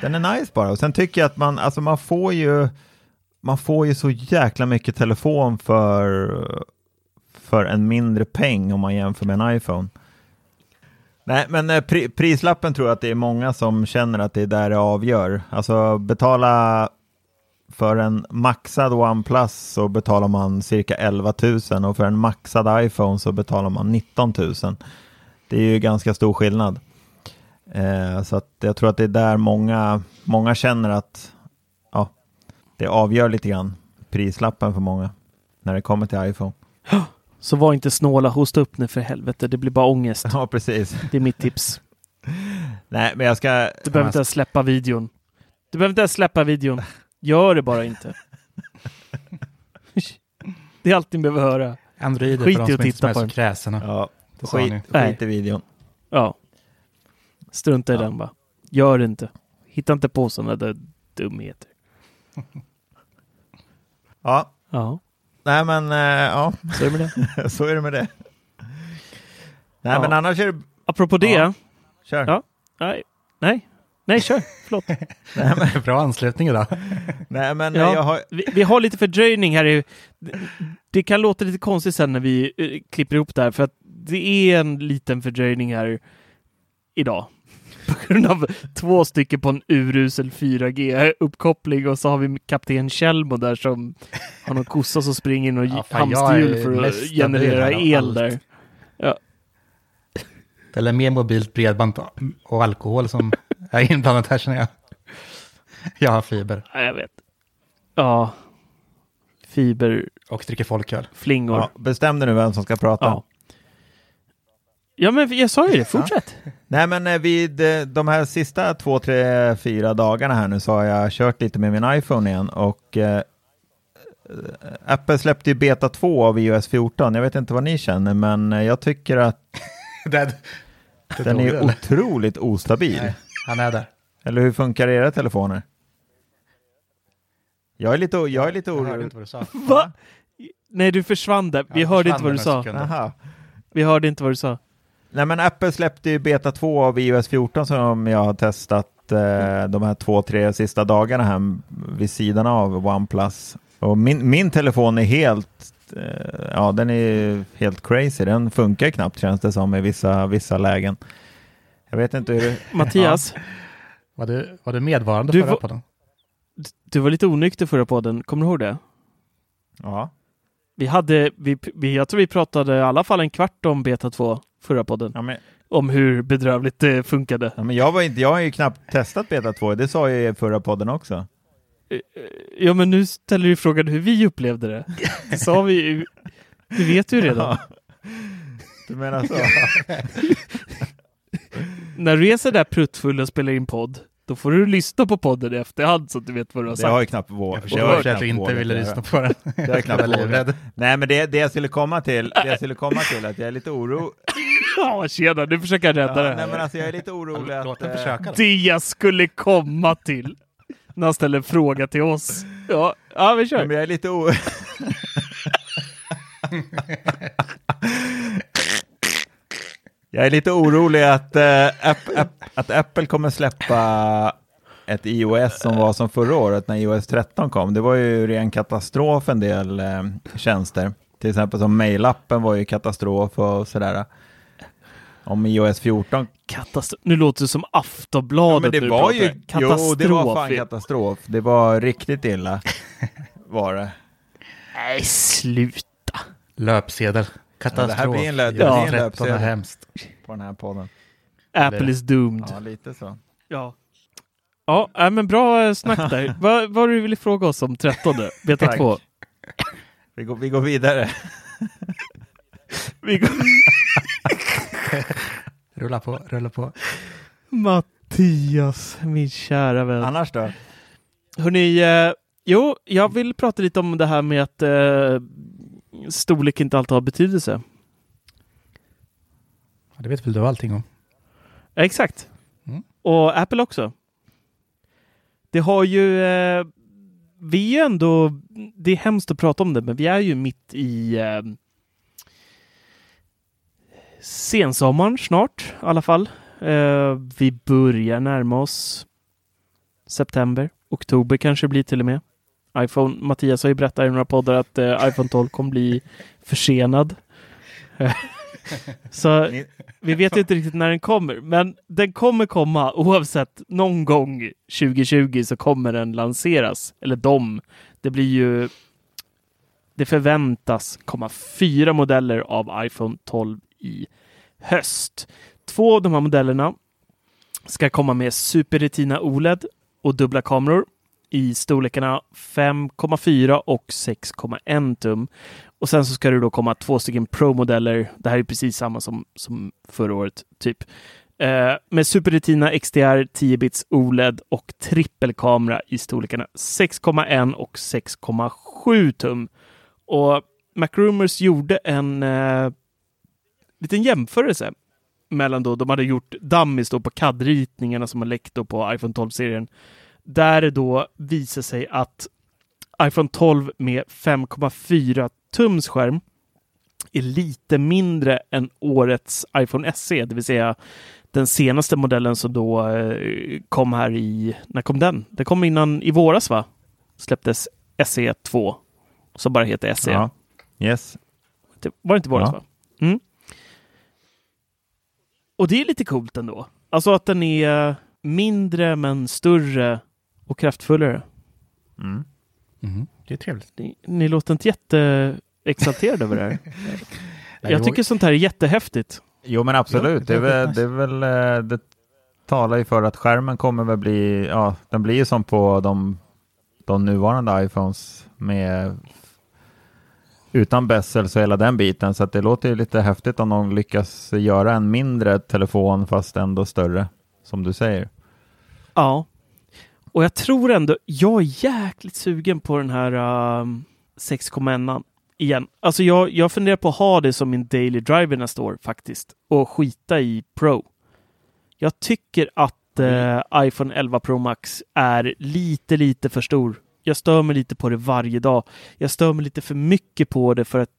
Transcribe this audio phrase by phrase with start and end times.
[0.00, 0.70] den är nice bara.
[0.70, 2.68] Och sen tycker jag att man, alltså man får ju,
[3.40, 6.64] man får ju så jäkla mycket telefon för,
[7.46, 9.88] för en mindre peng om man jämför med en iPhone.
[11.24, 14.42] Nej, men eh, pri, prislappen tror jag att det är många som känner att det
[14.42, 15.42] är där det avgör.
[15.50, 16.88] Alltså betala
[17.68, 21.34] för en maxad OnePlus så betalar man cirka 11
[21.70, 24.54] 000 och för en maxad iPhone så betalar man 19 000.
[25.48, 26.80] Det är ju ganska stor skillnad.
[27.72, 31.32] Eh, så att jag tror att det är där många, många känner att
[31.92, 32.08] ja,
[32.76, 33.74] det avgör lite grann
[34.10, 35.10] prislappen för många
[35.62, 36.52] när det kommer till iPhone.
[37.46, 39.48] Så var inte snåla, hosta upp nu för helvete.
[39.48, 40.26] Det blir bara ångest.
[40.32, 40.96] Ja, precis.
[41.10, 41.80] Det är mitt tips.
[42.88, 43.70] Nej, men jag ska...
[43.84, 45.08] Du behöver inte ens släppa videon.
[45.70, 46.82] Du behöver inte ens släppa videon.
[47.20, 48.14] Gör det bara inte.
[50.82, 51.76] Det är allt ni behöver höra.
[51.98, 53.28] Android är Skit för de som inte titta är på så den.
[53.28, 53.82] kräsna.
[53.84, 54.08] Ja,
[54.42, 55.60] skit, skit i videon.
[56.10, 56.34] Ja.
[57.50, 58.02] Strunta i Ja.
[58.02, 58.30] den bara.
[58.70, 59.28] Gör det inte.
[59.66, 60.76] Hitta inte på sådana där
[61.14, 61.68] dumheter.
[64.22, 64.98] Ja, Ja,
[65.46, 67.50] nej men eh, ja, så är det med det.
[67.50, 68.06] så är det med det.
[69.82, 70.00] Nej Ja.
[70.00, 71.30] men annars är det, Apropå det.
[71.30, 71.52] Ja.
[72.04, 72.24] kör.
[72.26, 72.42] Ja.
[72.80, 73.02] Nej,
[73.40, 73.68] nej,
[74.04, 74.42] nej, kör.
[74.68, 74.84] Förlåt.
[75.84, 76.66] Bra anslutning idag.
[77.28, 77.94] Nej men eh, Ja.
[77.94, 79.64] jag har, Vi, vi har lite fördröjning här.
[79.64, 79.84] Det,
[80.90, 83.72] det kan låta lite konstigt sen när vi eh, klipper ihop det här för att
[83.82, 85.98] det är en liten fördröjning här
[86.94, 87.26] idag.
[87.86, 93.36] På grund av två stycken på en urusel 4G-uppkoppling och så har vi kapten Kjellmo
[93.36, 93.94] där som
[94.46, 98.38] har någon kossa som springer in och Ja, hamsterhjul är för att generera el där.
[100.74, 101.98] Eller mer mobilt bredband
[102.44, 103.32] och alkohol som
[103.70, 104.68] är inblandat här känner jag.
[105.98, 107.10] Jag har fiber Ja, jag vet.
[107.94, 108.32] Ja.
[109.46, 110.08] Fiberflingor.
[110.30, 111.08] och dricker folköl.
[111.24, 113.04] ja, bestäm dig nu vem som ska prata.
[113.04, 113.24] Ja.
[114.98, 115.84] Ja, men jag sa ju det.
[115.84, 116.36] Fortsätt.
[116.66, 120.72] Nej men eh, vid eh, de här sista två, tre, fyra dagarna här nu så
[120.72, 123.22] har jag kört lite med min iPhone igen och eh, eh,
[124.86, 127.14] Apple släppte ju beta 2 av iOS 14.
[127.14, 129.40] Jag vet inte vad ni känner men jag tycker att
[130.04, 132.98] den tog är otroligt ostabil.
[133.02, 133.14] Nej,
[133.46, 133.84] han är där.
[134.24, 135.62] Eller hur funkar era telefoner?
[137.76, 139.04] Jag är lite, jag är lite Jag hörde orolig.
[139.04, 139.46] inte vad du sa.
[139.52, 139.92] Va?
[140.70, 141.64] Nej, du försvann där.
[141.74, 142.64] Vi Ja, hörde inte vad du sa.
[142.68, 143.12] Aha.
[143.74, 144.58] Vi hörde inte vad du sa.
[145.16, 149.64] Nej men Apple släppte ju beta 2 av iOS 14 som jag har testat eh,
[149.68, 151.56] de här två, tre sista dagarna här
[151.98, 153.56] vid sidan av OnePlus.
[153.78, 158.24] Och min, min telefon är helt, eh, ja den är helt crazy.
[158.24, 160.96] Den funkar knappt känns det som i vissa, vissa lägen.
[161.90, 162.56] Jag vet inte hur det...
[162.72, 163.34] Mattias,
[164.14, 165.82] Var du, var du medvarande Du förra var- podden?
[166.84, 168.22] du var lite onykter förra podden.
[168.22, 168.76] Kommer du ihåg det?
[169.82, 170.10] Ja.
[170.76, 174.10] Vi hade, vi, vi, jag tror vi pratade i alla fall en kvart om Beta
[174.10, 175.12] 2 förra podden.
[175.14, 175.36] Ja, men,
[175.68, 177.52] Om hur bedrövligt det funkade.
[177.56, 180.32] ja, men jag, var inte, jag har ju knappt testat beta 2, det sa jag
[180.32, 181.26] i förra podden också.
[182.58, 184.84] Ja, men nu ställer du frågan hur vi upplevde det.
[185.30, 186.04] Det sa vi ju.
[186.68, 187.58] Vi vet ju redan.
[187.60, 187.76] Ja.
[188.88, 189.34] Du menar så?
[191.96, 193.98] När du är så där pruttfull och spelar in podd,
[194.28, 196.76] då får du lyssna på podden i efterhand så att du vet vad du har
[196.76, 197.00] Det har sagt.
[197.00, 197.62] jag knappt Jag vågat.
[197.62, 199.34] förstår det har jag att knappt du inte vågat ville lyssna på den.
[199.56, 200.18] Det har jag knappt vågat.
[200.20, 200.54] livrädd.
[200.74, 203.48] Nej, men det, det jag skulle komma till, det jag skulle komma till att jag
[203.48, 204.12] är lite oro...
[204.78, 207.54] Ja, tjena, nu försöker jag rädda Ja, det nej, men alltså jag är lite orolig
[207.64, 207.88] Låt att...
[207.88, 208.32] eh, försöka då.
[208.36, 210.36] Det jag skulle komma till.
[210.94, 212.44] När han ställer en fråga till oss.
[212.68, 213.66] Ja, ja vi kör.
[213.66, 214.30] men jag är lite o...
[220.16, 224.32] jag är lite orolig att, eh, app, app, att Apple kommer släppa
[224.86, 227.74] ett iOS som var som förra året när iOS 13 kom.
[227.74, 230.02] Det var ju ren katastrof en del eh,
[230.36, 230.92] tjänster.
[231.20, 234.04] Till exempel som mailappen var ju katastrof och sådär.
[235.24, 237.00] Om iOS 14 Katastrof.
[237.04, 240.56] Nu låter det som Ja, Aftonbladet men det var ju, jo, det var fan Katastrof.
[240.58, 241.18] katastrof.
[241.26, 242.60] Det var riktigt illa.
[243.48, 243.90] Var det.
[244.74, 246.20] Nej, sluta.
[246.56, 247.26] Löpsedel.
[247.58, 247.80] Katastrof.
[247.80, 249.38] Ja, det här blir en lö- det blir en Ja, 13 är löpsedel.
[249.38, 249.88] hemskt.
[250.26, 250.88] På den här podden.
[251.52, 252.44] Apple is doomed.
[252.50, 253.18] Ja, lite så.
[253.48, 253.74] Ja.
[254.66, 256.34] Ja, äh, men bra eh, snack där.
[256.40, 258.14] Vad var du ville fråga oss om 13?
[258.46, 258.76] Beta Tack.
[258.76, 258.98] 2?
[260.14, 261.10] Vi går, vi går vidare.
[263.02, 263.28] Vi går...
[265.74, 266.72] Rulla på, rulla på.
[267.48, 270.04] Mattias, min kära vän.
[270.04, 270.52] Annars då?
[271.38, 272.12] Hörrni, eh,
[272.44, 275.20] jo, jag vill prata lite om det här med att eh,
[276.08, 277.60] storlek inte alltid har betydelse.
[279.96, 280.82] Ja, Det vet väl du allting om?
[281.74, 282.28] Ja, exakt.
[282.66, 282.82] Mm.
[283.02, 283.92] Och Apple också.
[285.50, 286.22] Det har ju...
[286.24, 286.66] Eh,
[287.40, 288.40] vi är ju ändå...
[288.76, 291.42] Det är hemskt att prata om det, men vi är ju mitt i eh,
[294.20, 296.28] sensommaren snart i alla fall.
[296.60, 299.06] Eh, vi börjar närma oss
[300.06, 300.70] september.
[300.88, 302.20] Oktober kanske blir till och med
[302.76, 306.00] iPhone, Mattias har ju berättat i några poddar att eh, iPhone 12 kommer bli
[306.42, 307.14] försenad.
[309.10, 309.50] Så
[310.00, 313.62] vi vet inte riktigt när den kommer, men den kommer komma oavsett.
[313.68, 314.50] Någon gång
[314.80, 316.94] 2020 så kommer den lanseras.
[317.00, 317.60] Eller de.
[318.00, 318.68] Det blir ju...
[319.94, 324.06] Det förväntas komma fyra modeller av iPhone 12 i
[324.58, 325.28] höst.
[325.64, 326.74] Två av de här modellerna
[327.66, 329.64] ska komma med Super Retina OLED
[330.02, 330.86] och dubbla kameror
[331.30, 335.28] i storlekarna 5,4 och 6,1 tum.
[335.78, 338.10] Och sen så ska det då komma två stycken Pro-modeller.
[338.16, 340.84] Det här är precis samma som, som förra året, typ.
[341.38, 349.48] Eh, med Super Retina XDR 10-bits OLED och trippelkamera i storlekarna 6,1 och 6,7 tum.
[350.06, 350.42] Och
[350.74, 352.70] MacRumors gjorde en eh,
[353.80, 354.72] liten jämförelse
[355.28, 359.12] mellan då, de hade gjort dummies då på CAD-ritningarna som har läckt då på iPhone
[359.12, 359.68] 12-serien.
[360.26, 362.26] Där det då visar sig att
[363.02, 366.20] iPhone 12 med 5,4 tums skärm
[367.12, 370.74] är lite mindre än årets iPhone SE, det vill säga
[371.30, 375.24] den senaste modellen som då eh, kom här i, när kom den?
[375.30, 376.64] Den kom innan i våras va?
[377.16, 377.68] Släpptes
[378.04, 378.76] SE 2
[379.34, 380.10] som bara heter SE.
[380.10, 380.30] Ja.
[380.78, 381.16] Yes.
[381.80, 382.58] Det var det inte i våras Ja.
[382.58, 382.64] va?
[383.00, 383.20] Mm.
[385.58, 386.66] Och det är lite coolt ändå.
[386.90, 390.00] Alltså att den är mindre men större
[390.46, 391.22] och kraftfullare.
[391.98, 392.24] Mm.
[392.80, 393.72] Mhm, Det är trevligt.
[393.78, 396.58] Ni, ni låter inte jätteexalterade över det här.
[397.62, 399.22] Nej, Jag tycker sånt här är jättehäftigt.
[399.44, 401.78] Jo men absolut, det är väl, det är väl eh, det
[402.46, 406.18] talar ju för att skärmen kommer väl bli, ja den blir ju som på de,
[406.86, 408.96] de nuvarande iPhones med
[410.52, 413.72] utan bezels och hela den biten så att det låter ju lite häftigt om de
[413.72, 417.08] lyckas göra en mindre telefon fast ändå större
[417.44, 418.08] som du säger.
[418.94, 419.26] Ja.
[420.16, 423.12] Och jag tror ändå, jag är jäkligt sugen på den här
[423.60, 423.84] um,
[424.18, 425.02] 6,1
[425.38, 425.66] igen.
[425.80, 429.32] Alltså jag, jag funderar på att ha det som min daily driver nästa år faktiskt
[429.50, 430.84] och skita i Pro.
[431.78, 436.80] Jag tycker att eh, iPhone 11 Pro Max är lite, lite för stor.
[437.02, 438.62] Jag stör mig lite på det varje dag.
[438.98, 440.90] Jag stör mig lite för mycket på det för att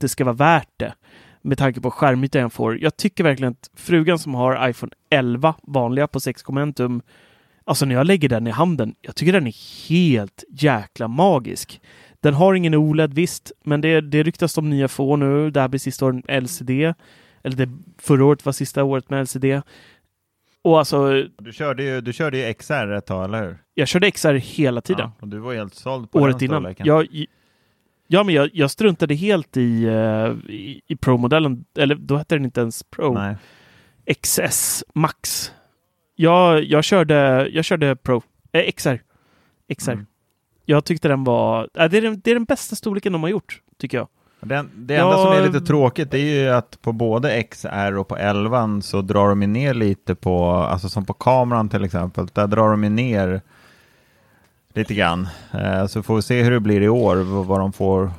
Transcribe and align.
det 0.00 0.08
ska 0.08 0.24
vara 0.24 0.34
värt 0.34 0.72
det. 0.76 0.94
Med 1.42 1.58
tanke 1.58 1.80
på 1.80 1.90
skärmytan 1.90 2.42
jag 2.42 2.52
får. 2.52 2.82
Jag 2.82 2.96
tycker 2.96 3.24
verkligen 3.24 3.52
att 3.52 3.70
frugan 3.74 4.18
som 4.18 4.34
har 4.34 4.68
iPhone 4.68 4.92
11 5.10 5.54
vanliga 5.62 6.06
på 6.06 6.18
6,1 6.18 6.72
tum 6.72 7.02
Alltså 7.68 7.86
när 7.86 7.94
jag 7.94 8.06
lägger 8.06 8.28
den 8.28 8.46
i 8.46 8.50
handen, 8.50 8.94
jag 9.00 9.16
tycker 9.16 9.32
den 9.32 9.46
är 9.46 9.88
helt 9.88 10.44
jäkla 10.50 11.08
magisk. 11.08 11.80
Den 12.20 12.34
har 12.34 12.54
ingen 12.54 12.74
OLED 12.74 13.14
visst, 13.14 13.52
men 13.64 13.80
det, 13.80 14.00
det 14.00 14.22
ryktas 14.22 14.58
om 14.58 14.70
nya 14.70 14.88
få 14.88 15.16
nu. 15.16 15.50
Det 15.50 15.60
här 15.60 15.68
blir 15.68 15.80
sista 15.80 16.06
året 16.06 16.26
med 16.26 16.42
LCD. 16.42 16.70
Eller 17.42 17.56
det, 17.56 17.68
förra 17.98 18.24
året 18.24 18.44
var 18.44 18.52
sista 18.52 18.84
året 18.84 19.10
med 19.10 19.22
LCD. 19.22 19.44
Och 20.62 20.78
alltså, 20.78 21.22
Du 21.38 21.52
körde 21.52 21.82
ju, 21.82 22.00
du 22.00 22.12
körde 22.12 22.38
ju 22.38 22.54
XR 22.54 22.92
ett 22.92 23.06
tag, 23.06 23.24
eller 23.24 23.42
hur? 23.42 23.58
jag 23.74 23.88
körde 23.88 24.10
XR 24.10 24.34
hela 24.34 24.80
tiden. 24.80 25.10
Ja, 25.18 25.22
och 25.22 25.28
du 25.28 25.38
var 25.38 25.54
helt 25.54 25.74
såld 25.74 26.10
på 26.10 26.18
året 26.18 26.38
den 26.38 26.50
innan. 26.50 26.74
Jag, 26.78 27.26
ja, 28.06 28.22
men 28.24 28.34
jag, 28.34 28.50
jag 28.52 28.70
struntade 28.70 29.14
helt 29.14 29.56
i, 29.56 29.84
eh, 29.84 30.52
i, 30.54 30.80
i 30.86 30.96
Pro-modellen. 30.96 31.64
Eller 31.78 31.94
då 31.94 32.16
hette 32.16 32.34
den 32.34 32.44
inte 32.44 32.60
ens 32.60 32.82
Pro. 32.82 33.14
Nej. 33.14 33.36
XS 34.22 34.84
Max. 34.94 35.52
Jag, 36.16 36.64
jag, 36.64 36.84
körde, 36.84 37.48
jag 37.52 37.64
körde 37.64 37.96
Pro. 37.96 38.22
Eh, 38.52 38.72
XR. 38.72 38.96
XR. 39.78 39.92
Mm. 39.92 40.06
Jag 40.64 40.84
tyckte 40.84 41.08
den 41.08 41.24
var... 41.24 41.68
Äh, 41.74 41.90
det, 41.90 41.96
är 41.96 42.02
den, 42.02 42.20
det 42.24 42.30
är 42.30 42.34
den 42.34 42.44
bästa 42.44 42.76
storleken 42.76 43.12
de 43.12 43.22
har 43.22 43.30
gjort, 43.30 43.60
tycker 43.78 43.98
jag. 43.98 44.08
Den, 44.40 44.70
det 44.74 44.94
Ja, 44.94 45.04
enda 45.04 45.16
som 45.16 45.32
är 45.32 45.52
lite 45.52 45.66
tråkigt 45.66 46.14
är 46.14 46.18
ju 46.18 46.48
att 46.48 46.82
på 46.82 46.92
både 46.92 47.42
XR 47.42 47.96
och 47.96 48.08
på 48.08 48.16
11 48.16 48.80
så 48.82 49.02
drar 49.02 49.28
de 49.28 49.40
ner 49.40 49.74
lite 49.74 50.14
på, 50.14 50.50
alltså 50.50 50.88
som 50.88 51.04
på 51.04 51.12
kameran 51.12 51.68
till 51.68 51.84
exempel, 51.84 52.26
där 52.32 52.46
drar 52.46 52.70
de 52.70 52.80
ner 52.80 53.40
lite 54.74 54.94
grann. 54.94 55.28
Eh, 55.54 55.86
så 55.86 56.02
får 56.02 56.16
vi 56.16 56.22
se 56.22 56.42
hur 56.42 56.50
det 56.50 56.60
blir 56.60 56.80
i 56.80 56.88
år, 56.88 57.16
vad 57.16 57.46
vad 57.46 57.60
de 57.60 57.72
får, 57.72 58.10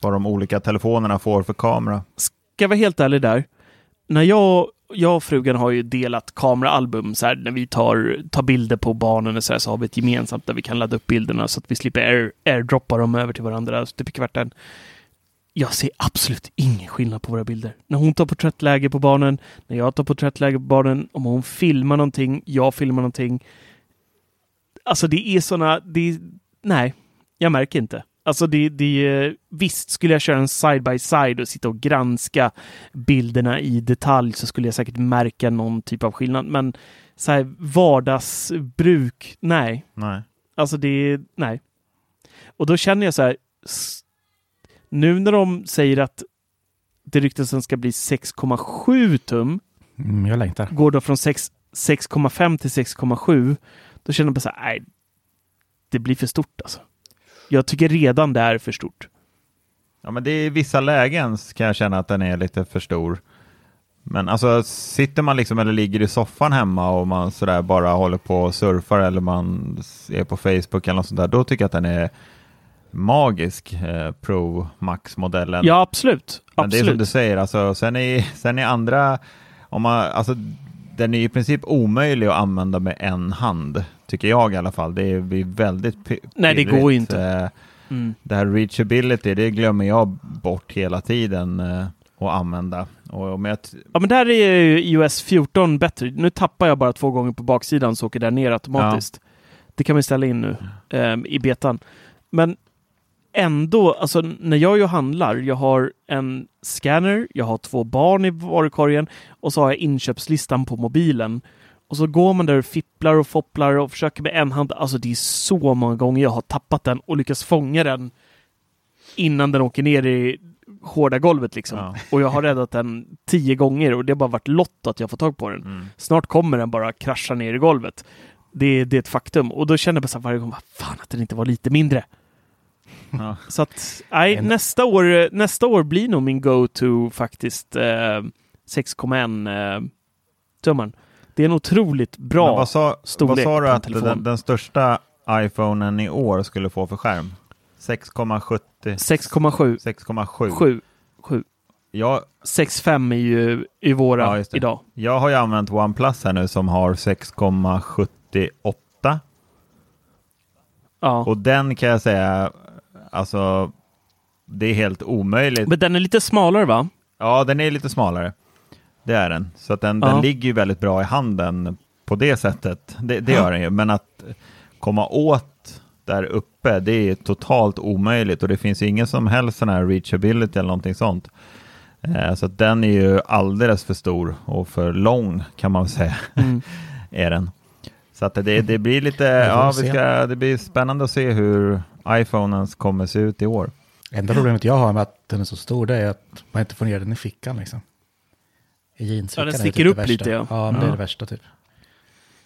vad 0.00 0.12
de 0.12 0.26
olika 0.26 0.60
telefonerna 0.60 1.18
får 1.18 1.42
för 1.42 1.54
kamera. 1.54 2.02
Ska 2.16 2.34
jag 2.58 2.68
vara 2.68 2.78
helt 2.78 3.00
ärlig 3.00 3.22
där. 3.22 3.44
När 4.08 4.22
jag, 4.22 4.66
jag 4.88 5.16
och 5.16 5.24
frugan 5.24 5.56
har 5.56 5.70
ju 5.70 5.82
delat 5.82 6.34
kameraalbum 6.34 7.14
så 7.14 7.26
här, 7.26 7.36
när 7.36 7.50
vi 7.50 7.66
tar, 7.66 8.22
tar 8.30 8.42
bilder 8.42 8.76
på 8.76 8.94
barnen 8.94 9.36
och 9.36 9.44
så, 9.44 9.52
här, 9.52 9.58
så 9.58 9.70
har 9.70 9.78
vi 9.78 9.86
ett 9.86 9.96
gemensamt 9.96 10.46
där 10.46 10.54
vi 10.54 10.62
kan 10.62 10.78
ladda 10.78 10.96
upp 10.96 11.06
bilderna 11.06 11.48
så 11.48 11.60
att 11.60 11.70
vi 11.70 11.74
slipper 11.74 12.00
air, 12.00 12.32
airdroppa 12.44 12.98
dem 12.98 13.14
över 13.14 13.32
till 13.32 13.42
varandra 13.42 13.86
typ 13.86 14.08
i 14.08 14.12
kvarten. 14.12 14.54
Jag 15.52 15.74
ser 15.74 15.90
absolut 15.96 16.52
ingen 16.56 16.88
skillnad 16.88 17.22
på 17.22 17.32
våra 17.32 17.44
bilder. 17.44 17.76
När 17.86 17.98
hon 17.98 18.14
tar 18.14 18.26
porträttläge 18.26 18.90
på 18.90 18.98
barnen, 18.98 19.38
när 19.66 19.76
jag 19.76 19.94
tar 19.94 20.04
porträttläge 20.04 20.56
på 20.56 20.64
barnen, 20.64 21.08
om 21.12 21.24
hon 21.24 21.42
filmar 21.42 21.96
någonting, 21.96 22.42
jag 22.44 22.74
filmar 22.74 23.02
någonting. 23.02 23.44
Alltså 24.84 25.08
det 25.08 25.28
är 25.28 25.40
såna, 25.40 25.80
det 25.80 26.10
är, 26.10 26.18
nej, 26.62 26.94
jag 27.38 27.52
märker 27.52 27.78
inte. 27.78 28.02
Alltså 28.26 28.46
det, 28.46 28.68
det, 28.68 29.34
visst 29.50 29.90
skulle 29.90 30.14
jag 30.14 30.20
köra 30.20 30.38
en 30.38 30.48
side 30.48 30.82
by 30.82 30.98
side 30.98 31.40
och 31.40 31.48
sitta 31.48 31.68
och 31.68 31.80
granska 31.80 32.50
bilderna 32.92 33.60
i 33.60 33.80
detalj 33.80 34.32
så 34.32 34.46
skulle 34.46 34.66
jag 34.66 34.74
säkert 34.74 34.96
märka 34.96 35.50
någon 35.50 35.82
typ 35.82 36.02
av 36.02 36.12
skillnad. 36.12 36.46
Men 36.46 36.72
så 37.16 37.32
här 37.32 37.54
vardagsbruk, 37.58 39.36
nej. 39.40 39.86
Nej. 39.94 40.22
Alltså 40.56 40.76
det, 40.76 41.20
nej. 41.36 41.60
Och 42.56 42.66
då 42.66 42.76
känner 42.76 43.06
jag 43.06 43.14
så 43.14 43.22
här, 43.22 43.36
nu 44.88 45.20
när 45.20 45.32
de 45.32 45.66
säger 45.66 45.96
att 45.96 46.22
det 47.04 47.20
ryktas 47.20 47.64
ska 47.64 47.76
bli 47.76 47.90
6,7 47.90 49.18
tum, 49.18 49.60
Mm, 49.98 50.26
jag 50.26 50.38
längtar. 50.38 50.68
går 50.70 50.90
då 50.90 51.00
från 51.00 51.16
6 51.16 51.52
6,5 51.72 52.58
till 52.58 52.70
6,7, 52.70 53.56
då 54.02 54.12
känner 54.12 54.28
jag 54.28 54.34
bara 54.34 54.40
så 54.40 54.48
här, 54.48 54.62
nej, 54.62 54.84
det 55.88 55.98
blir 55.98 56.14
för 56.14 56.26
stort 56.26 56.60
alltså. 56.62 56.80
Jag 57.48 57.66
tycker 57.66 57.88
redan 57.88 58.32
det 58.32 58.40
är 58.40 58.58
för 58.58 58.72
stort. 58.72 59.08
Ja, 60.02 60.10
men 60.10 60.24
det 60.24 60.30
är 60.30 60.46
i 60.46 60.50
vissa 60.50 60.80
lägen 60.80 61.36
kan 61.54 61.66
jag 61.66 61.76
känna 61.76 61.98
att 61.98 62.08
den 62.08 62.22
är 62.22 62.36
lite 62.36 62.64
för 62.64 62.80
stor. 62.80 63.20
Men 64.02 64.28
alltså 64.28 64.62
sitter 64.62 65.22
man 65.22 65.36
liksom 65.36 65.58
eller 65.58 65.72
ligger 65.72 66.02
i 66.02 66.08
soffan 66.08 66.52
hemma 66.52 66.90
och 66.90 67.06
man 67.06 67.30
sådär 67.30 67.62
bara 67.62 67.90
håller 67.90 68.18
på 68.18 68.42
och 68.42 68.54
surfar 68.54 68.98
eller 68.98 69.20
man 69.20 69.78
är 70.08 70.24
på 70.24 70.36
Facebook 70.36 70.88
eller 70.88 70.94
något 70.94 71.06
sånt 71.06 71.20
där, 71.20 71.28
då 71.28 71.44
tycker 71.44 71.62
jag 71.62 71.66
att 71.66 71.72
den 71.72 71.84
är 71.84 72.10
magisk, 72.90 73.72
eh, 73.72 74.12
Pro 74.12 74.68
Max-modellen. 74.78 75.64
Ja, 75.64 75.80
absolut. 75.80 76.42
Men 76.56 76.70
det 76.70 76.76
är 76.76 76.78
som 76.78 76.84
absolut. 76.84 76.98
du 76.98 77.06
säger, 77.06 77.36
alltså, 77.36 77.74
sen, 77.74 77.96
är, 77.96 78.20
sen 78.20 78.58
är 78.58 78.66
andra, 78.66 79.18
om 79.60 79.82
man, 79.82 80.06
alltså, 80.06 80.34
den 80.96 81.14
är 81.14 81.18
i 81.18 81.28
princip 81.28 81.60
omöjlig 81.64 82.26
att 82.26 82.38
använda 82.38 82.78
med 82.78 82.96
en 82.98 83.32
hand, 83.32 83.84
tycker 84.06 84.28
jag 84.28 84.52
i 84.52 84.56
alla 84.56 84.72
fall. 84.72 84.94
Det 84.94 85.02
är- 85.02 85.20
blir 85.20 85.44
väldigt 85.44 85.96
Nej, 86.34 86.54
det 86.54 86.64
går 86.64 86.92
ju 86.92 86.98
inte. 86.98 87.20
Eh, 87.22 87.48
Mm. 87.90 88.14
det 88.22 88.34
här 88.34 88.46
reachability, 88.46 89.34
det 89.34 89.50
glömmer 89.50 89.84
jag 89.84 90.08
bort 90.42 90.72
hela 90.72 91.00
tiden 91.00 91.60
eh, 91.60 91.86
att 92.18 92.30
använda. 92.40 92.86
Och 93.10 93.48
jag 93.48 93.62
t- 93.62 93.76
Ja, 93.94 94.00
men 94.00 94.08
där 94.08 94.30
är 94.30 94.60
ju 94.62 94.78
iOS 94.84 95.22
14 95.22 95.78
bättre. 95.78 96.10
Nu 96.16 96.30
tappar 96.30 96.66
jag 96.68 96.78
bara 96.78 96.92
två 96.92 97.10
gånger 97.10 97.32
på 97.32 97.42
baksidan 97.42 97.96
så 97.96 98.06
åker 98.06 98.20
det 98.20 98.30
ner 98.30 98.50
automatiskt. 98.50 99.20
Det 99.74 99.84
kan 99.84 99.96
vi 99.96 100.02
ställa 100.02 100.26
in 100.26 100.40
nu 100.40 100.56
ehm, 100.90 101.26
i 101.26 101.38
betan. 101.38 101.78
Men 102.30 102.56
ändå, 103.32 103.92
alltså 103.92 104.20
när 104.40 104.56
jag 104.56 104.78
ju 104.78 104.84
handlar, 104.86 105.36
jag 105.36 105.54
har 105.54 105.92
en 106.08 106.46
scanner, 106.62 107.28
jag 107.34 107.44
har 107.44 107.58
två 107.58 107.84
barn 107.84 108.24
i 108.24 108.30
varukorgen 108.30 109.06
och 109.40 109.52
så 109.52 109.60
har 109.60 109.68
jag 109.68 109.76
inköpslistan 109.76 110.64
på 110.64 110.76
mobilen. 110.76 111.40
Och 111.88 111.96
så 111.96 112.06
går 112.06 112.34
man 112.34 112.46
där 112.46 112.58
och 112.58 112.64
fipplar 112.64 113.14
och 113.14 113.26
fopplar 113.26 113.74
och 113.74 113.90
försöker 113.90 114.22
med 114.22 114.32
en 114.34 114.52
hand. 114.52 114.72
Alltså 114.72 114.98
det 114.98 115.10
är 115.10 115.14
så 115.14 115.74
många 115.74 115.96
gånger 115.96 116.22
jag 116.22 116.30
har 116.30 116.40
tappat 116.40 116.84
den 116.84 117.00
och 117.00 117.16
lyckats 117.16 117.44
fånga 117.44 117.84
den 117.84 118.10
innan 119.16 119.52
den 119.52 119.62
åker 119.62 119.82
ner 119.82 120.06
i 120.06 120.38
hårda 120.82 121.18
golvet 121.18 121.56
liksom. 121.56 121.78
Ja. 121.78 121.94
Och 122.10 122.20
jag 122.20 122.28
har 122.28 122.42
räddat 122.42 122.70
den 122.70 123.06
tio 123.26 123.54
gånger 123.54 123.94
och 123.94 124.04
det 124.04 124.10
har 124.12 124.16
bara 124.16 124.30
varit 124.30 124.48
lott 124.48 124.86
att 124.86 125.00
jag 125.00 125.10
får 125.10 125.16
tag 125.16 125.36
på 125.36 125.50
den. 125.50 125.62
Mm. 125.62 125.86
Snart 125.96 126.26
kommer 126.26 126.58
den 126.58 126.70
bara 126.70 126.92
krascha 126.92 127.34
ner 127.34 127.54
i 127.54 127.58
golvet. 127.58 128.04
Det, 128.52 128.84
det 128.84 128.96
är 128.96 129.00
ett 129.00 129.08
faktum. 129.08 129.52
Och 129.52 129.66
då 129.66 129.76
känner 129.76 130.00
jag 130.02 130.10
bara 130.10 130.18
varje 130.18 130.38
gång, 130.38 130.50
vad 130.50 130.62
fan 130.62 130.96
att 131.02 131.10
den 131.10 131.20
inte 131.20 131.34
var 131.34 131.46
lite 131.46 131.70
mindre. 131.70 132.04
Ja. 133.10 133.36
Så 133.48 133.62
att, 133.62 134.02
nej, 134.10 134.36
En- 134.36 134.44
nästa, 134.44 134.84
år, 134.84 135.34
nästa 135.34 135.66
år 135.66 135.82
blir 135.82 136.08
nog 136.08 136.22
min 136.22 136.40
go-to 136.40 137.10
faktiskt 137.10 137.76
eh, 137.76 137.80
6,1 137.82 139.76
eh, 139.76 139.80
tummen. 140.62 140.92
Det 141.36 141.42
är 141.42 141.46
en 141.46 141.52
otroligt 141.52 142.18
bra 142.18 142.46
Men 142.46 142.54
vad 142.56 142.68
sa, 142.68 142.84
vad 142.86 142.98
storlek 143.08 143.44
sa 143.44 143.60
du 143.60 143.68
att 143.68 143.82
den, 143.82 144.22
den 144.22 144.38
största 144.38 144.98
iPhonen 145.30 146.00
i 146.00 146.08
år 146.10 146.42
skulle 146.42 146.70
få 146.70 146.86
för 146.86 146.96
skärm? 146.96 147.32
6,70? 147.80 148.58
6,7. 148.84 149.78
6,7? 149.78 150.50
7. 150.50 150.80
7. 151.22 151.44
Jag, 151.90 152.20
6.5 152.44 153.12
är 153.14 153.18
ju 153.18 153.66
i 153.80 153.92
våra 153.92 154.38
Ja, 154.38 154.44
idag. 154.52 154.80
jag 154.94 155.18
har 155.20 155.28
ju 155.28 155.34
använt 155.34 155.70
OnePlus 155.70 156.24
här 156.24 156.32
nu 156.32 156.48
som 156.48 156.68
har 156.68 156.94
6,78 156.94 159.18
Ja. 161.00 161.24
och 161.24 161.38
den 161.38 161.76
kan 161.76 161.88
jag 161.88 162.02
säga, 162.02 162.52
alltså 163.10 163.72
det 164.46 164.66
är 164.66 164.74
helt 164.74 165.02
omöjligt. 165.02 165.68
Men 165.68 165.78
den 165.78 165.96
är 165.96 166.00
lite 166.00 166.20
smalare 166.20 166.64
va? 166.64 166.88
Ja, 167.18 167.44
den 167.44 167.60
är 167.60 167.70
lite 167.70 167.88
smalare. 167.88 168.32
Det 169.06 169.14
är 169.14 169.30
den. 169.30 169.50
Så 169.56 169.72
att 169.72 169.80
den, 169.80 170.00
Ja. 170.00 170.08
den 170.08 170.20
ligger 170.20 170.42
ju 170.42 170.52
väldigt 170.52 170.80
bra 170.80 171.00
i 171.00 171.04
handen 171.04 171.76
på 172.06 172.16
det 172.16 172.36
sättet. 172.36 172.96
Det, 173.00 173.20
det 173.20 173.32
gör 173.32 173.52
den 173.52 173.60
ju. 173.60 173.70
Men 173.70 173.90
att 173.90 174.24
komma 174.80 175.06
åt 175.06 175.80
där 176.04 176.24
uppe, 176.24 176.80
det 176.80 176.92
är 176.92 177.14
totalt 177.14 177.78
omöjligt 177.78 178.42
och 178.42 178.48
det 178.48 178.56
finns 178.56 178.82
ju 178.82 178.86
ingen 178.86 179.06
som 179.06 179.26
helst 179.26 179.58
sån 179.58 179.68
här 179.68 179.86
reachability 179.86 180.58
eller 180.58 180.66
någonting 180.68 180.94
sånt. 180.94 181.28
Eh, 182.02 182.34
så 182.34 182.46
att 182.46 182.58
den 182.58 182.84
är 182.84 182.92
ju 182.92 183.20
alldeles 183.26 183.84
för 183.84 183.94
stor 183.94 184.34
och 184.44 184.68
för 184.68 184.92
lång 184.92 185.44
kan 185.56 185.72
man 185.72 185.88
säga. 185.88 186.16
Mm. 186.34 186.62
är 187.10 187.30
den. 187.30 187.50
Så 188.12 188.24
att 188.24 188.34
det, 188.34 188.60
det 188.60 188.78
blir 188.78 189.00
lite, 189.00 189.24
ja, 189.24 189.72
vi 189.80 189.88
ska, 189.88 190.26
det 190.26 190.36
blir 190.36 190.56
spännande 190.56 191.04
att 191.04 191.10
se 191.10 191.30
hur 191.30 191.82
iPhonen 192.08 192.66
kommer 192.66 193.06
se 193.06 193.18
ut 193.18 193.42
i 193.42 193.46
år. 193.46 193.70
Enda 194.12 194.34
problemet 194.34 194.64
jag 194.64 194.76
har 194.76 194.92
med 194.92 195.02
att 195.02 195.14
den 195.26 195.40
är 195.40 195.44
så 195.44 195.56
stor 195.56 195.86
det 195.86 195.96
är 195.96 196.08
att 196.08 196.44
man 196.52 196.60
inte 196.60 196.74
får 196.74 196.84
ner 196.84 196.98
den 196.98 197.12
i 197.12 197.16
fickan 197.16 197.56
liksom. 197.56 197.80
Jeansfickan. 198.96 199.46
Ja, 199.46 199.52
den 199.52 199.60
sticker 199.60 199.84
typ 199.84 199.98
upp 199.98 200.08
lite, 200.08 200.30
ja. 200.30 200.46
Ja, 200.50 200.74
det 200.80 200.86
är 200.86 200.90
det 200.90 200.96
värsta 200.96 201.26
typ. 201.26 201.40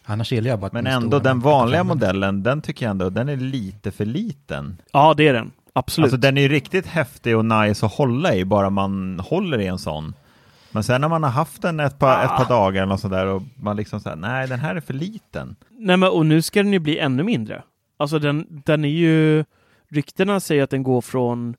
Annars 0.04 0.32
gillar 0.32 0.50
jag 0.50 0.60
bara 0.60 0.66
att 0.66 0.72
Men 0.72 0.86
ändå 0.86 1.18
den 1.18 1.40
vanliga 1.40 1.84
modellen, 1.84 2.42
den 2.42 2.62
tycker 2.62 2.86
jag 2.86 2.90
ändå, 2.90 3.10
den 3.10 3.28
är 3.28 3.36
lite 3.36 3.90
för 3.90 4.04
liten. 4.04 4.80
Ja, 4.92 5.14
det 5.14 5.28
är 5.28 5.32
den. 5.32 5.50
Absolut. 5.72 6.04
Alltså 6.04 6.16
den 6.16 6.38
är 6.38 6.42
ju 6.42 6.48
riktigt 6.48 6.86
häftig 6.86 7.36
och 7.36 7.44
nice 7.44 7.86
att 7.86 7.92
hålla 7.92 8.34
i, 8.34 8.44
bara 8.44 8.70
man 8.70 9.20
håller 9.20 9.58
i 9.58 9.66
en 9.66 9.78
sån. 9.78 10.14
Men 10.70 10.84
sen 10.84 11.00
när 11.00 11.08
man 11.08 11.22
har 11.22 11.30
haft 11.30 11.62
den 11.62 11.80
ett 11.80 11.98
par, 11.98 12.24
ett 12.24 12.36
par 12.36 12.48
dagar 12.48 12.82
eller 12.82 12.96
sådär 12.96 13.26
och 13.26 13.42
man 13.54 13.76
liksom 13.76 14.00
säger 14.00 14.16
nej 14.16 14.48
den 14.48 14.60
här 14.60 14.76
är 14.76 14.80
för 14.80 14.94
liten. 14.94 15.56
Nej, 15.70 15.96
men 15.96 16.08
och 16.08 16.26
nu 16.26 16.42
ska 16.42 16.62
den 16.62 16.72
ju 16.72 16.78
bli 16.78 16.98
ännu 16.98 17.22
mindre. 17.22 17.62
Alltså 17.96 18.18
den, 18.18 18.46
den 18.64 18.84
är 18.84 18.88
ju... 18.88 19.44
Ryktena 19.88 20.40
säger 20.40 20.62
att 20.62 20.70
den 20.70 20.82
går 20.82 21.00
från... 21.00 21.56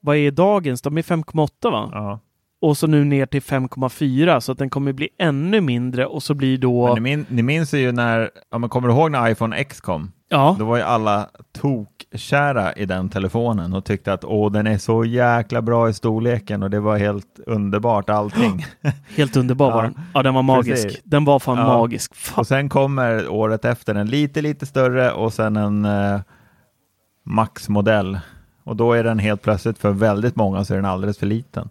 Vad 0.00 0.16
är 0.16 0.30
dagens? 0.30 0.82
De 0.82 0.98
är 0.98 1.02
5,8 1.02 1.70
va? 1.70 1.90
Ja. 1.92 2.20
Och 2.60 2.76
så 2.76 2.86
nu 2.86 3.04
ner 3.04 3.26
till 3.26 3.40
5,4 3.42 4.40
så 4.40 4.52
att 4.52 4.58
den 4.58 4.70
kommer 4.70 4.92
bli 4.92 5.08
ännu 5.18 5.60
mindre 5.60 6.06
och 6.06 6.22
så 6.22 6.34
blir 6.34 6.58
då... 6.58 6.94
Ni, 6.94 7.00
min, 7.00 7.26
ni 7.28 7.42
minns 7.42 7.74
ju 7.74 7.92
när, 7.92 8.30
ja, 8.50 8.58
men 8.58 8.70
kommer 8.70 8.88
du 8.88 8.94
ihåg 8.94 9.10
när 9.10 9.30
iPhone 9.30 9.56
X 9.56 9.80
kom? 9.80 10.12
Ja, 10.30 10.56
Då 10.58 10.64
var 10.64 10.76
ju 10.76 10.82
alla 10.82 11.28
tokkära 11.60 12.72
i 12.72 12.86
den 12.86 13.08
telefonen 13.08 13.74
och 13.74 13.84
tyckte 13.84 14.12
att 14.12 14.24
åh 14.24 14.52
den 14.52 14.66
är 14.66 14.78
så 14.78 15.04
jäkla 15.04 15.62
bra 15.62 15.88
i 15.88 15.92
storleken 15.94 16.62
och 16.62 16.70
det 16.70 16.80
var 16.80 16.98
helt 16.98 17.40
underbart 17.46 18.10
allting. 18.10 18.66
helt 19.16 19.36
underbar 19.36 19.70
var 19.72 19.82
den. 19.82 19.94
Ja, 20.14 20.22
den 20.22 20.34
var 20.34 20.42
magisk. 20.42 20.82
precis. 20.84 21.00
Den 21.04 21.24
var 21.24 21.38
fan 21.38 21.58
Ja. 21.58 21.64
magisk. 21.66 22.14
Fan. 22.14 22.40
Och 22.40 22.46
sen 22.46 22.68
kommer 22.68 23.28
året 23.28 23.64
efter 23.64 23.94
en 23.94 24.10
lite, 24.10 24.42
lite 24.42 24.66
större 24.66 25.12
och 25.12 25.32
sen 25.32 25.56
en 25.56 25.84
eh, 25.84 26.20
Max-modell. 27.24 28.18
Och 28.64 28.76
då 28.76 28.92
är 28.92 29.04
den 29.04 29.18
helt 29.18 29.42
plötsligt 29.42 29.78
för 29.78 29.90
väldigt 29.90 30.36
många 30.36 30.64
så 30.64 30.72
är 30.74 30.78
den 30.78 30.84
alldeles 30.86 31.18
för 31.18 31.26
liten. 31.26 31.68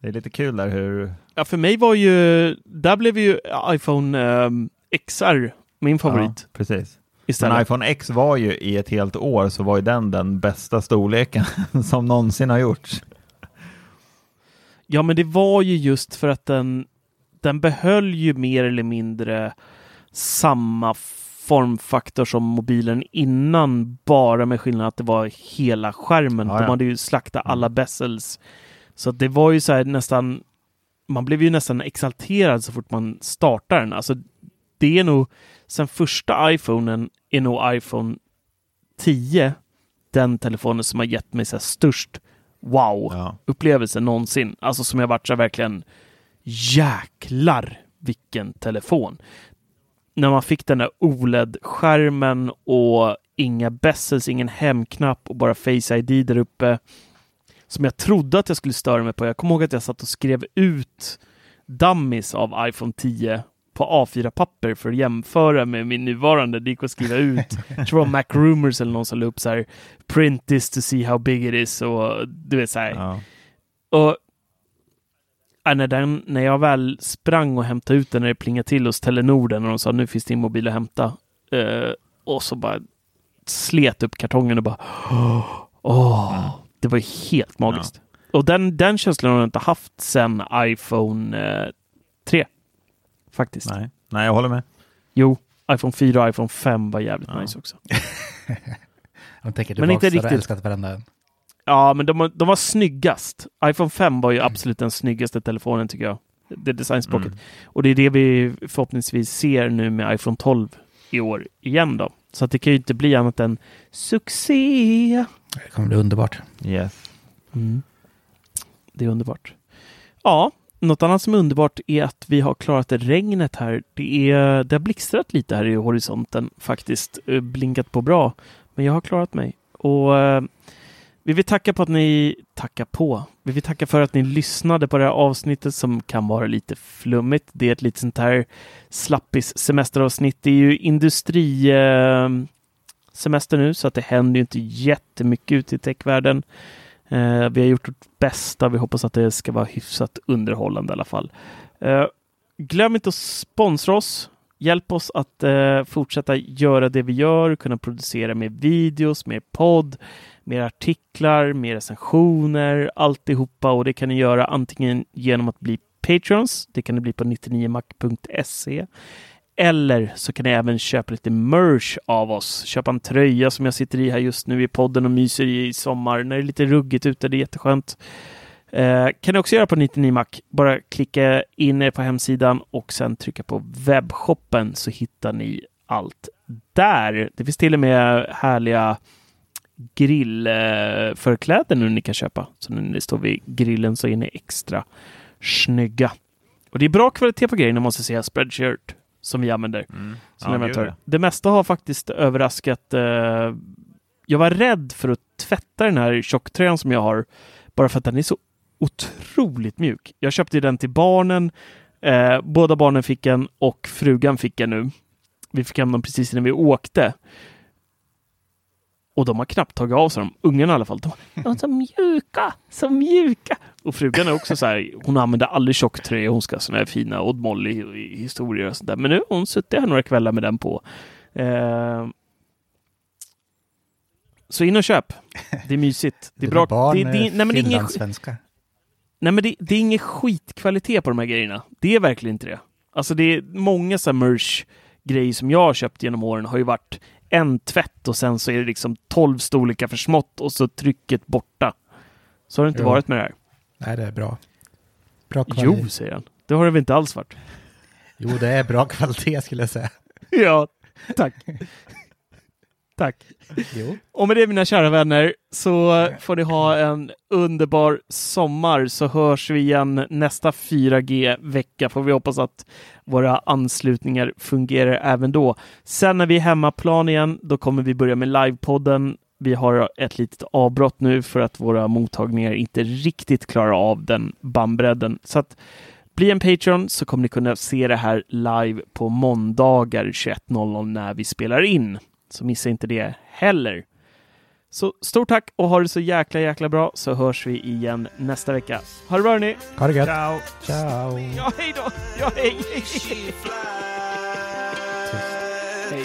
Det 0.00 0.08
är 0.08 0.12
lite 0.12 0.30
kul 0.30 0.56
där 0.56 0.68
hur... 0.68 1.12
Ja, 1.34 1.44
för 1.44 1.56
mig 1.56 1.76
var 1.76 1.94
ju... 1.94 2.54
Där 2.64 2.96
blev 2.96 3.18
ju 3.18 3.38
iPhone 3.70 4.18
ehm, 4.22 4.70
XR 5.06 5.50
min 5.80 5.98
favorit 5.98 6.40
Ja, 6.42 6.48
precis. 6.52 6.98
istället. 7.26 7.54
Men 7.54 7.62
iPhone 7.62 7.86
X 7.86 8.10
var 8.10 8.36
ju 8.36 8.52
i 8.56 8.76
ett 8.76 8.88
helt 8.88 9.16
år 9.16 9.48
så 9.48 9.62
var 9.62 9.76
ju 9.76 9.82
den 9.82 10.10
den 10.10 10.40
bästa 10.40 10.82
storleken 10.82 11.44
som 11.84 12.06
någonsin 12.06 12.50
har 12.50 12.58
gjorts. 12.58 13.02
Ja, 14.86 15.02
men 15.02 15.16
det 15.16 15.24
var 15.24 15.62
ju 15.62 15.76
just 15.76 16.14
för 16.14 16.28
att 16.28 16.46
den, 16.46 16.86
den 17.40 17.60
behöll 17.60 18.14
ju 18.14 18.34
mer 18.34 18.64
eller 18.64 18.82
mindre 18.82 19.52
samma 20.12 20.94
formfaktor 21.46 22.24
som 22.24 22.42
mobilen 22.42 23.02
innan, 23.12 23.98
bara 24.04 24.46
med 24.46 24.60
skillnad 24.60 24.86
att 24.86 24.96
det 24.96 25.04
var 25.04 25.30
hela 25.56 25.92
skärmen. 25.92 26.48
Ja, 26.48 26.54
De 26.54 26.62
ja. 26.62 26.68
hade 26.70 26.84
ju 26.84 26.96
slaktat 26.96 27.42
alla 27.44 27.68
bezels. 27.68 28.40
Så 28.98 29.10
det 29.10 29.28
var 29.28 29.50
ju 29.50 29.60
så 29.60 29.72
här 29.72 29.84
nästan, 29.84 30.42
man 31.08 31.24
blev 31.24 31.42
ju 31.42 31.50
nästan 31.50 31.80
exalterad 31.80 32.64
så 32.64 32.72
fort 32.72 32.90
man 32.90 33.18
startar 33.20 33.80
den. 33.80 33.92
Alltså, 33.92 34.14
det 34.78 34.98
är 34.98 35.04
nog, 35.04 35.30
sen 35.66 35.88
första 35.88 36.52
iPhonen 36.52 37.10
är 37.30 37.40
nog 37.40 37.74
iPhone 37.74 38.16
10 38.98 39.54
den 40.10 40.38
telefonen 40.38 40.84
som 40.84 40.98
har 40.98 41.06
gett 41.06 41.32
mig 41.32 41.44
så 41.44 41.56
här 41.56 41.60
störst 41.60 42.20
wow 42.60 43.12
Ja. 43.14 43.38
upplevelse 43.44 44.00
någonsin. 44.00 44.56
Alltså 44.60 44.84
som 44.84 45.00
jag 45.00 45.06
varit 45.06 45.26
så 45.26 45.32
här 45.32 45.38
verkligen 45.38 45.84
jäklar 46.76 47.80
vilken 47.98 48.52
telefon. 48.52 49.18
När 50.14 50.30
man 50.30 50.42
fick 50.42 50.66
den 50.66 50.78
där 50.78 50.90
OLED-skärmen 50.98 52.52
och 52.64 53.16
inga 53.36 53.70
bezels, 53.70 54.28
ingen 54.28 54.48
hemknapp 54.48 55.30
och 55.30 55.36
bara 55.36 55.54
Face 55.54 55.96
ID 55.96 56.26
där 56.26 56.36
uppe. 56.36 56.78
Som 57.68 57.84
jag 57.84 57.96
trodde 57.96 58.38
att 58.38 58.48
jag 58.48 58.56
skulle 58.56 58.74
störa 58.74 59.02
mig 59.02 59.12
på. 59.12 59.26
Jag 59.26 59.36
kommer 59.36 59.54
ihåg 59.54 59.64
att 59.64 59.72
jag 59.72 59.82
satt 59.82 60.02
och 60.02 60.08
skrev 60.08 60.44
ut 60.54 61.18
dummies 61.66 62.34
av 62.34 62.68
iPhone 62.68 62.92
10 62.96 63.42
på 63.74 63.84
A4-papper 63.84 64.74
för 64.74 64.88
att 64.88 64.96
jämföra 64.96 65.64
med 65.64 65.86
min 65.86 66.04
nuvarande. 66.04 66.60
Det 66.60 66.70
gick 66.70 66.82
att 66.82 66.90
skriva 66.90 67.16
ut. 67.16 67.58
Jag 67.76 67.86
tror 67.86 67.98
det 67.98 68.04
var 68.04 68.12
Mac 68.12 68.24
Rumors 68.28 68.80
eller 68.80 68.92
någon 68.92 69.06
som 69.06 69.18
la 69.18 69.26
upp 69.26 69.40
så 69.40 69.48
här 69.48 69.66
print 70.06 70.46
this 70.46 70.70
to 70.70 70.80
see 70.80 71.02
how 71.02 71.18
big 71.18 71.46
it 71.46 71.54
is 71.54 71.82
och 71.82 72.28
du 72.28 72.56
vet 72.56 72.70
så 72.70 72.78
här. 72.78 72.94
Ja. 72.94 73.20
Och 73.90 74.16
när, 75.74 75.86
den, 75.86 76.22
när 76.26 76.40
jag 76.40 76.58
väl 76.58 76.98
sprang 77.00 77.58
och 77.58 77.64
hämtade 77.64 77.98
ut 77.98 78.10
den 78.10 78.22
när 78.22 78.28
det 78.28 78.34
plingade 78.34 78.68
till 78.68 78.86
hos 78.86 79.00
Telenorden 79.00 79.62
och 79.64 79.68
de 79.68 79.78
sa 79.78 79.92
nu 79.92 80.06
finns 80.06 80.24
din 80.24 80.40
mobil 80.40 80.68
att 80.68 80.74
hämta. 80.74 81.04
Eh, 81.52 81.92
och 82.24 82.42
så 82.42 82.56
bara 82.56 82.78
slet 83.46 84.02
upp 84.02 84.16
kartongen 84.16 84.58
och 84.58 84.64
bara 84.64 84.76
åh, 85.82 86.54
det 86.80 86.88
var 86.88 86.98
ju 86.98 87.04
helt 87.30 87.58
magiskt. 87.58 88.00
Och 88.32 88.44
den, 88.44 88.76
den 88.76 88.98
känslan 88.98 89.32
har 89.32 89.38
jag 89.38 89.46
inte 89.46 89.58
haft 89.58 90.00
sedan 90.00 90.42
iPhone 90.54 91.38
eh, 91.64 91.70
3. 92.24 92.44
Faktiskt. 93.32 93.70
Nej. 93.70 93.90
Nej, 94.08 94.26
jag 94.26 94.32
håller 94.34 94.48
med. 94.48 94.62
Jo, 95.14 95.36
iPhone 95.72 95.92
4 95.92 96.22
och 96.22 96.28
iPhone 96.28 96.48
5 96.48 96.90
var 96.90 97.00
jävligt 97.00 97.28
Ja. 97.28 97.40
nice 97.40 97.58
också. 97.58 97.76
Jag 99.42 99.54
tänker 99.54 99.80
Men 99.80 99.90
inte 99.90 100.10
tillbaka, 100.10 100.16
jag 100.16 100.22
har 100.22 100.36
riktigt. 100.36 100.50
älskat 100.50 100.64
varenda 100.64 100.94
en. 100.94 101.02
Ja, 101.64 101.94
men 101.94 102.06
de, 102.06 102.18
var- 102.18 102.32
de 102.34 102.48
var 102.48 102.56
snyggast. 102.56 103.46
iPhone 103.64 103.90
5 103.90 104.20
var 104.20 104.30
ju 104.30 104.40
absolut 104.40 104.78
den 104.78 104.90
snyggaste 104.90 105.40
telefonen 105.40 105.88
tycker 105.88 106.04
jag. 106.04 106.18
Det 106.48 106.72
designspråket. 106.72 107.26
Mm. 107.26 107.38
Och 107.66 107.82
det 107.82 107.88
är 107.88 107.94
det 107.94 108.10
vi 108.10 108.54
förhoppningsvis 108.68 109.30
ser 109.30 109.68
nu 109.70 109.90
med 109.90 110.14
iPhone 110.14 110.36
12 110.36 110.68
i 111.10 111.20
år 111.20 111.46
igen 111.60 111.96
då. 111.96 112.12
Så 112.32 112.44
att 112.44 112.50
det 112.50 112.58
kan 112.58 112.72
ju 112.72 112.76
inte 112.76 112.94
bli 112.94 113.14
annat 113.14 113.40
än 113.40 113.58
succé. 113.90 115.24
Det 115.54 115.70
kommer 115.72 115.88
bli 115.88 115.96
underbart. 115.96 116.38
Yes. 116.64 117.10
Mm. 117.52 117.82
Det 118.92 119.04
är 119.04 119.08
underbart. 119.08 119.54
Ja, 120.22 120.50
något 120.80 121.02
annat 121.02 121.22
som 121.22 121.34
är 121.34 121.38
underbart 121.38 121.80
är 121.86 122.02
att 122.02 122.24
vi 122.28 122.40
har 122.40 122.54
klarat 122.54 122.92
regnet 122.92 123.56
här. 123.56 123.82
Det, 123.94 124.30
är, 124.30 124.64
det 124.64 124.74
har 124.74 124.80
blixtrat 124.80 125.32
lite 125.32 125.56
här 125.56 125.64
i 125.64 125.74
horisonten 125.74 126.50
faktiskt. 126.58 127.18
Eh, 127.26 127.40
Blinkat 127.40 127.92
på 127.92 128.02
bra. 128.02 128.32
Men 128.74 128.84
jag 128.84 128.92
har 128.92 129.00
klarat 129.00 129.34
mig. 129.34 129.56
Och 129.72 130.18
eh, 130.18 130.42
vi 131.22 131.32
vill 131.32 131.44
tacka 131.44 131.72
på 131.72 131.82
att 131.82 131.88
ni 131.88 132.36
tackar 132.54 132.84
på. 132.84 133.22
Vi 133.42 133.52
vill 133.52 133.62
tacka 133.62 133.86
för 133.86 134.00
att 134.00 134.14
ni 134.14 134.22
lyssnade 134.22 134.88
på 134.88 134.98
det 134.98 135.04
här 135.04 135.10
avsnittet 135.10 135.74
som 135.74 136.00
kan 136.02 136.28
vara 136.28 136.46
lite 136.46 136.76
flummigt. 136.76 137.48
Det 137.52 137.68
är 137.68 137.72
ett 137.72 137.82
litet 137.82 138.00
sånt 138.00 138.18
här 138.18 138.44
slappis 138.88 139.58
semesteravsnitt. 139.58 140.36
Det 140.40 140.50
är 140.50 140.54
ju 140.54 140.76
industri 140.76 141.70
eh, 141.70 142.28
semester 143.18 143.58
nu 143.58 143.74
så 143.74 143.88
att 143.88 143.94
det 143.94 144.04
händer 144.04 144.38
ju 144.38 144.40
inte 144.40 144.58
jättemycket 144.58 145.56
ute 145.56 145.74
i 145.74 145.78
techvärlden. 145.78 146.42
Eh, 147.08 147.48
vi 147.50 147.60
har 147.60 147.68
gjort 147.68 147.88
vårt 147.88 148.18
bästa. 148.18 148.68
Vi 148.68 148.78
hoppas 148.78 149.04
att 149.04 149.12
det 149.12 149.30
ska 149.30 149.52
vara 149.52 149.64
hyfsat 149.64 150.18
underhållande 150.26 150.92
i 150.92 150.94
alla 150.94 151.04
fall. 151.04 151.32
Eh, 151.80 152.06
glöm 152.58 152.94
inte 152.94 153.08
att 153.08 153.14
sponsra 153.14 153.96
oss. 153.96 154.30
Hjälp 154.58 154.92
oss 154.92 155.10
att 155.14 155.42
eh, 155.42 155.84
fortsätta 155.84 156.36
göra 156.36 156.88
det 156.88 157.02
vi 157.02 157.12
gör, 157.12 157.56
kunna 157.56 157.76
producera 157.76 158.34
mer 158.34 158.48
videos, 158.48 159.26
mer 159.26 159.40
podd, 159.52 159.96
mer 160.44 160.60
artiklar, 160.60 161.52
mer 161.52 161.74
recensioner, 161.74 162.90
alltihopa 162.96 163.70
och 163.70 163.84
det 163.84 163.92
kan 163.92 164.08
ni 164.08 164.16
göra 164.16 164.44
antingen 164.44 165.04
genom 165.12 165.48
att 165.48 165.60
bli 165.60 165.78
Patreons. 166.00 166.68
Det 166.72 166.82
kan 166.82 166.94
ni 166.94 167.00
bli 167.00 167.12
på 167.12 167.24
99mac.se 167.24 168.86
eller 169.58 170.12
så 170.16 170.32
kan 170.32 170.44
ni 170.44 170.50
även 170.50 170.78
köpa 170.78 171.12
lite 171.12 171.30
merch 171.30 171.96
av 172.06 172.30
oss. 172.30 172.64
Köpa 172.64 172.90
en 172.90 173.00
tröja 173.00 173.50
som 173.50 173.64
jag 173.64 173.74
sitter 173.74 174.00
i 174.00 174.10
här 174.10 174.18
just 174.18 174.46
nu 174.46 174.62
i 174.62 174.68
podden 174.68 175.04
och 175.04 175.10
myser 175.10 175.44
i 175.44 175.66
i 175.66 175.72
sommar 175.72 176.24
när 176.24 176.36
det 176.36 176.42
är 176.42 176.46
lite 176.46 176.64
ruggigt 176.64 177.06
ute. 177.06 177.28
Det 177.28 177.36
är 177.36 177.38
jätteskönt. 177.38 177.98
Eh, 178.70 179.08
kan 179.20 179.32
ni 179.32 179.38
också 179.38 179.56
göra 179.56 179.66
på 179.66 179.76
99mac. 179.76 180.26
Bara 180.48 180.80
klicka 180.80 181.42
in 181.56 181.82
er 181.82 181.90
på 181.90 182.02
hemsidan 182.02 182.60
och 182.70 182.92
sen 182.92 183.16
trycka 183.16 183.42
på 183.42 183.62
webbshoppen 183.86 184.74
så 184.74 184.90
hittar 184.90 185.32
ni 185.32 185.64
allt 185.86 186.28
där. 186.72 187.30
Det 187.34 187.44
finns 187.44 187.56
till 187.56 187.74
och 187.74 187.80
med 187.80 188.26
härliga 188.30 188.96
grillförkläden 189.94 191.80
nu 191.80 191.88
ni 191.88 192.00
kan 192.00 192.14
köpa. 192.14 192.48
Så 192.58 192.72
när 192.72 192.82
ni 192.82 193.00
står 193.00 193.18
vid 193.18 193.42
grillen 193.46 193.96
så 193.96 194.08
är 194.08 194.16
ni 194.16 194.30
extra 194.32 194.84
snygga. 195.40 196.12
Och 196.70 196.78
det 196.78 196.84
är 196.84 196.88
bra 196.88 197.10
kvalitet 197.10 197.48
på 197.48 197.56
grejerna 197.56 197.80
måste 197.80 198.00
jag 198.00 198.06
säga. 198.06 198.22
Spreadshirt 198.22 198.94
som 199.28 199.40
vi 199.40 199.50
använder. 199.50 199.86
Mm. 199.90 200.16
Som 200.36 200.52
Ja, 200.52 200.66
gud, 200.66 200.92
Det 201.04 201.18
mesta 201.18 201.50
har 201.50 201.64
faktiskt 201.64 202.10
överraskat. 202.10 202.94
Eh, 202.94 203.54
jag 204.26 204.38
var 204.38 204.50
rädd 204.50 204.92
för 204.96 205.08
att 205.08 205.18
tvätta 205.40 205.84
den 205.84 205.98
här 205.98 206.22
tjocktröjan 206.22 206.78
som 206.78 206.92
jag 206.92 207.00
har. 207.00 207.24
Bara 207.74 207.88
för 207.88 207.98
att 207.98 208.04
den 208.04 208.16
är 208.16 208.22
så 208.22 208.36
otroligt 208.78 209.78
mjuk. 209.78 210.12
Jag 210.18 210.32
köpte 210.32 210.60
den 210.60 210.78
till 210.78 210.90
barnen. 210.90 211.50
Eh, 212.00 212.40
båda 212.42 212.76
barnen 212.76 213.02
fick 213.02 213.26
en 213.26 213.48
och 213.58 213.88
frugan 213.88 214.38
fick 214.38 214.60
en 214.60 214.70
nu. 214.70 214.90
Vi 215.52 215.64
fick 215.64 215.78
hem 215.78 215.92
dem 215.92 216.02
precis 216.02 216.32
innan 216.32 216.44
vi 216.44 216.52
åkte. 216.52 217.14
Och 219.18 219.24
de 219.24 219.38
har 219.38 219.44
knappt 219.44 219.74
tagit 219.74 219.94
av 219.94 220.08
sig 220.08 220.20
dem. 220.20 220.34
Ungarna 220.40 220.72
i 220.72 220.74
alla 220.74 220.84
fall. 220.84 220.98
De, 220.98 221.12
de 221.34 221.52
är 221.52 221.56
så 221.56 221.68
mjuka, 221.68 222.54
så 222.70 222.90
mjuka. 222.90 223.56
Och 223.82 223.94
frugan 223.94 224.28
är 224.28 224.34
också 224.34 224.56
så 224.56 224.66
här, 224.66 224.92
hon 225.04 225.16
använder 225.16 225.46
aldrig 225.46 225.76
tjocktröja. 225.76 226.30
Hon 226.30 226.42
ska 226.42 226.56
ha 226.56 226.60
såna 226.60 226.78
här 226.78 226.84
fina 226.84 227.22
Odd 227.22 227.36
Molly-historier 227.36 228.66
och 228.66 228.76
sånt 228.76 228.86
där. 228.86 228.96
Men 228.96 229.10
nu 229.10 229.16
har 229.16 229.36
hon 229.36 229.46
suttit 229.46 229.80
här 229.80 229.86
några 229.86 230.02
kvällar 230.02 230.32
med 230.32 230.42
den 230.42 230.58
på. 230.58 230.82
Eh, 231.32 232.08
så 234.48 234.64
in 234.64 234.76
och 234.76 234.84
köp. 234.84 235.12
Det 235.68 235.74
är 235.74 235.78
mysigt. 235.78 236.32
Det 236.34 236.46
är 236.46 236.50
bra. 236.50 236.66
Barn, 236.66 236.96
det, 236.96 237.04
det, 237.04 237.12
nej, 237.12 237.32
men 237.32 237.48
det 237.48 237.58
är 237.58 237.66
ingen. 237.66 237.86
Nej, 239.18 239.32
men 239.32 239.44
det, 239.44 239.54
det 239.58 239.74
är 239.74 239.80
ingen 239.80 239.98
skitkvalitet 239.98 241.04
på 241.04 241.10
de 241.10 241.18
här 241.18 241.26
grejerna. 241.26 241.62
Det 241.80 241.94
är 241.94 242.00
verkligen 242.00 242.34
inte 242.34 242.46
det. 242.46 242.60
Alltså 242.92 243.14
det 243.14 243.22
är 243.34 243.42
många 243.42 243.98
så 243.98 244.10
här 244.10 244.14
merch-grejer 244.14 245.32
som 245.32 245.50
jag 245.50 245.60
har 245.60 245.74
köpt 245.74 246.02
genom 246.02 246.22
åren 246.24 246.46
har 246.46 246.58
ju 246.58 246.64
varit 246.64 247.00
en 247.30 247.58
tvätt 247.58 248.08
och 248.08 248.16
sen 248.16 248.38
så 248.38 248.50
är 248.50 248.58
det 248.58 248.64
liksom 248.64 248.96
12 249.08 249.38
storlekar 249.38 249.86
för 249.86 249.96
smått 249.96 250.40
och 250.40 250.52
så 250.52 250.68
trycket 250.68 251.26
borta. 251.26 251.74
Så 252.48 252.60
har 252.62 252.66
det 252.66 252.68
inte 252.68 252.82
Jo. 252.82 252.88
varit 252.88 253.08
med 253.08 253.18
det 253.18 253.22
här. 253.22 253.34
Nej, 253.78 253.96
det 253.96 254.02
är 254.02 254.12
bra. 254.12 254.38
Bra 255.28 255.44
kvalitet. 255.44 255.80
Jo, 255.82 255.88
säger 255.88 256.12
han. 256.12 256.22
Det 256.46 256.54
har 256.54 256.64
det 256.64 256.70
väl 256.70 256.78
inte 256.78 256.94
alls 256.94 257.16
varit. 257.16 257.36
Jo, 258.16 258.30
det 258.40 258.48
är 258.48 258.64
bra 258.64 258.84
kvalitet 258.84 259.40
skulle 259.42 259.62
jag 259.62 259.70
säga. 259.70 259.90
ja, 260.30 260.66
tack. 261.16 261.34
tack. 262.98 263.16
Jo. 263.76 263.96
Och 264.12 264.28
med 264.28 264.36
det 264.36 264.46
mina 264.46 264.64
kära 264.64 264.90
vänner 264.90 265.34
så 265.52 266.08
får 266.20 266.36
ni 266.36 266.42
ha 266.42 266.76
en 266.76 267.10
underbar 267.30 268.00
sommar 268.08 268.86
så 268.86 269.06
hörs 269.06 269.50
vi 269.50 269.60
igen 269.60 270.06
nästa 270.10 270.50
4G-vecka. 270.50 271.88
Får 271.88 272.02
vi 272.02 272.12
hoppas 272.12 272.38
att 272.38 272.66
våra 273.04 273.38
anslutningar 273.38 274.32
fungerar 274.36 275.00
även 275.02 275.32
då. 275.32 275.54
Sen 275.84 276.18
när 276.18 276.26
vi 276.26 276.36
är 276.36 276.40
hemmaplan 276.40 277.08
igen, 277.08 277.38
då 277.42 277.58
kommer 277.58 277.82
vi 277.82 277.94
börja 277.94 278.16
med 278.16 278.28
livepodden. 278.28 279.16
Vi 279.40 279.54
har 279.54 279.88
ett 279.96 280.18
litet 280.18 280.42
avbrott 280.52 281.00
nu 281.00 281.22
för 281.22 281.40
att 281.40 281.60
våra 281.60 281.88
mottagningar 281.88 282.52
inte 282.52 282.82
riktigt 282.82 283.46
klarar 283.46 283.90
av 283.90 284.04
den 284.04 284.32
bandbredden. 284.40 285.18
Så 285.24 285.38
att 285.38 285.56
bli 286.16 286.30
en 286.30 286.40
Patreon 286.40 286.88
så 286.88 287.04
kommer 287.04 287.22
ni 287.22 287.28
kunna 287.28 287.56
se 287.56 287.88
det 287.88 287.96
här 287.96 288.22
live 288.28 288.82
på 288.92 289.08
måndagar 289.08 290.04
21.00 290.04 290.86
när 290.86 291.14
vi 291.14 291.24
spelar 291.24 291.62
in. 291.62 291.98
Så 292.30 292.44
missa 292.44 292.68
inte 292.68 292.86
det 292.86 293.14
heller. 293.30 293.84
Så 294.70 294.92
stort 295.02 295.28
tack 295.28 295.50
och 295.56 295.68
ha 295.68 295.80
det 295.80 295.88
så 295.88 296.00
jäkla 296.00 296.40
jäkla 296.40 296.68
bra 296.68 296.90
så 296.94 297.14
hörs 297.14 297.46
vi 297.46 297.60
igen 297.60 298.08
nästa 298.16 298.52
vecka. 298.52 298.80
Ha 299.08 299.16
det 299.16 299.22
bra 299.22 299.32
hörni! 299.32 299.56
Ha 299.76 299.86
det 299.86 299.92
gött. 299.92 300.06
Ciao! 300.06 300.38
Ciao. 300.62 301.18
Ja, 301.18 301.52
hej 301.58 301.72
då! 301.76 301.90
Ja, 302.20 302.30
hej! 302.36 302.56
hej. 305.90 306.04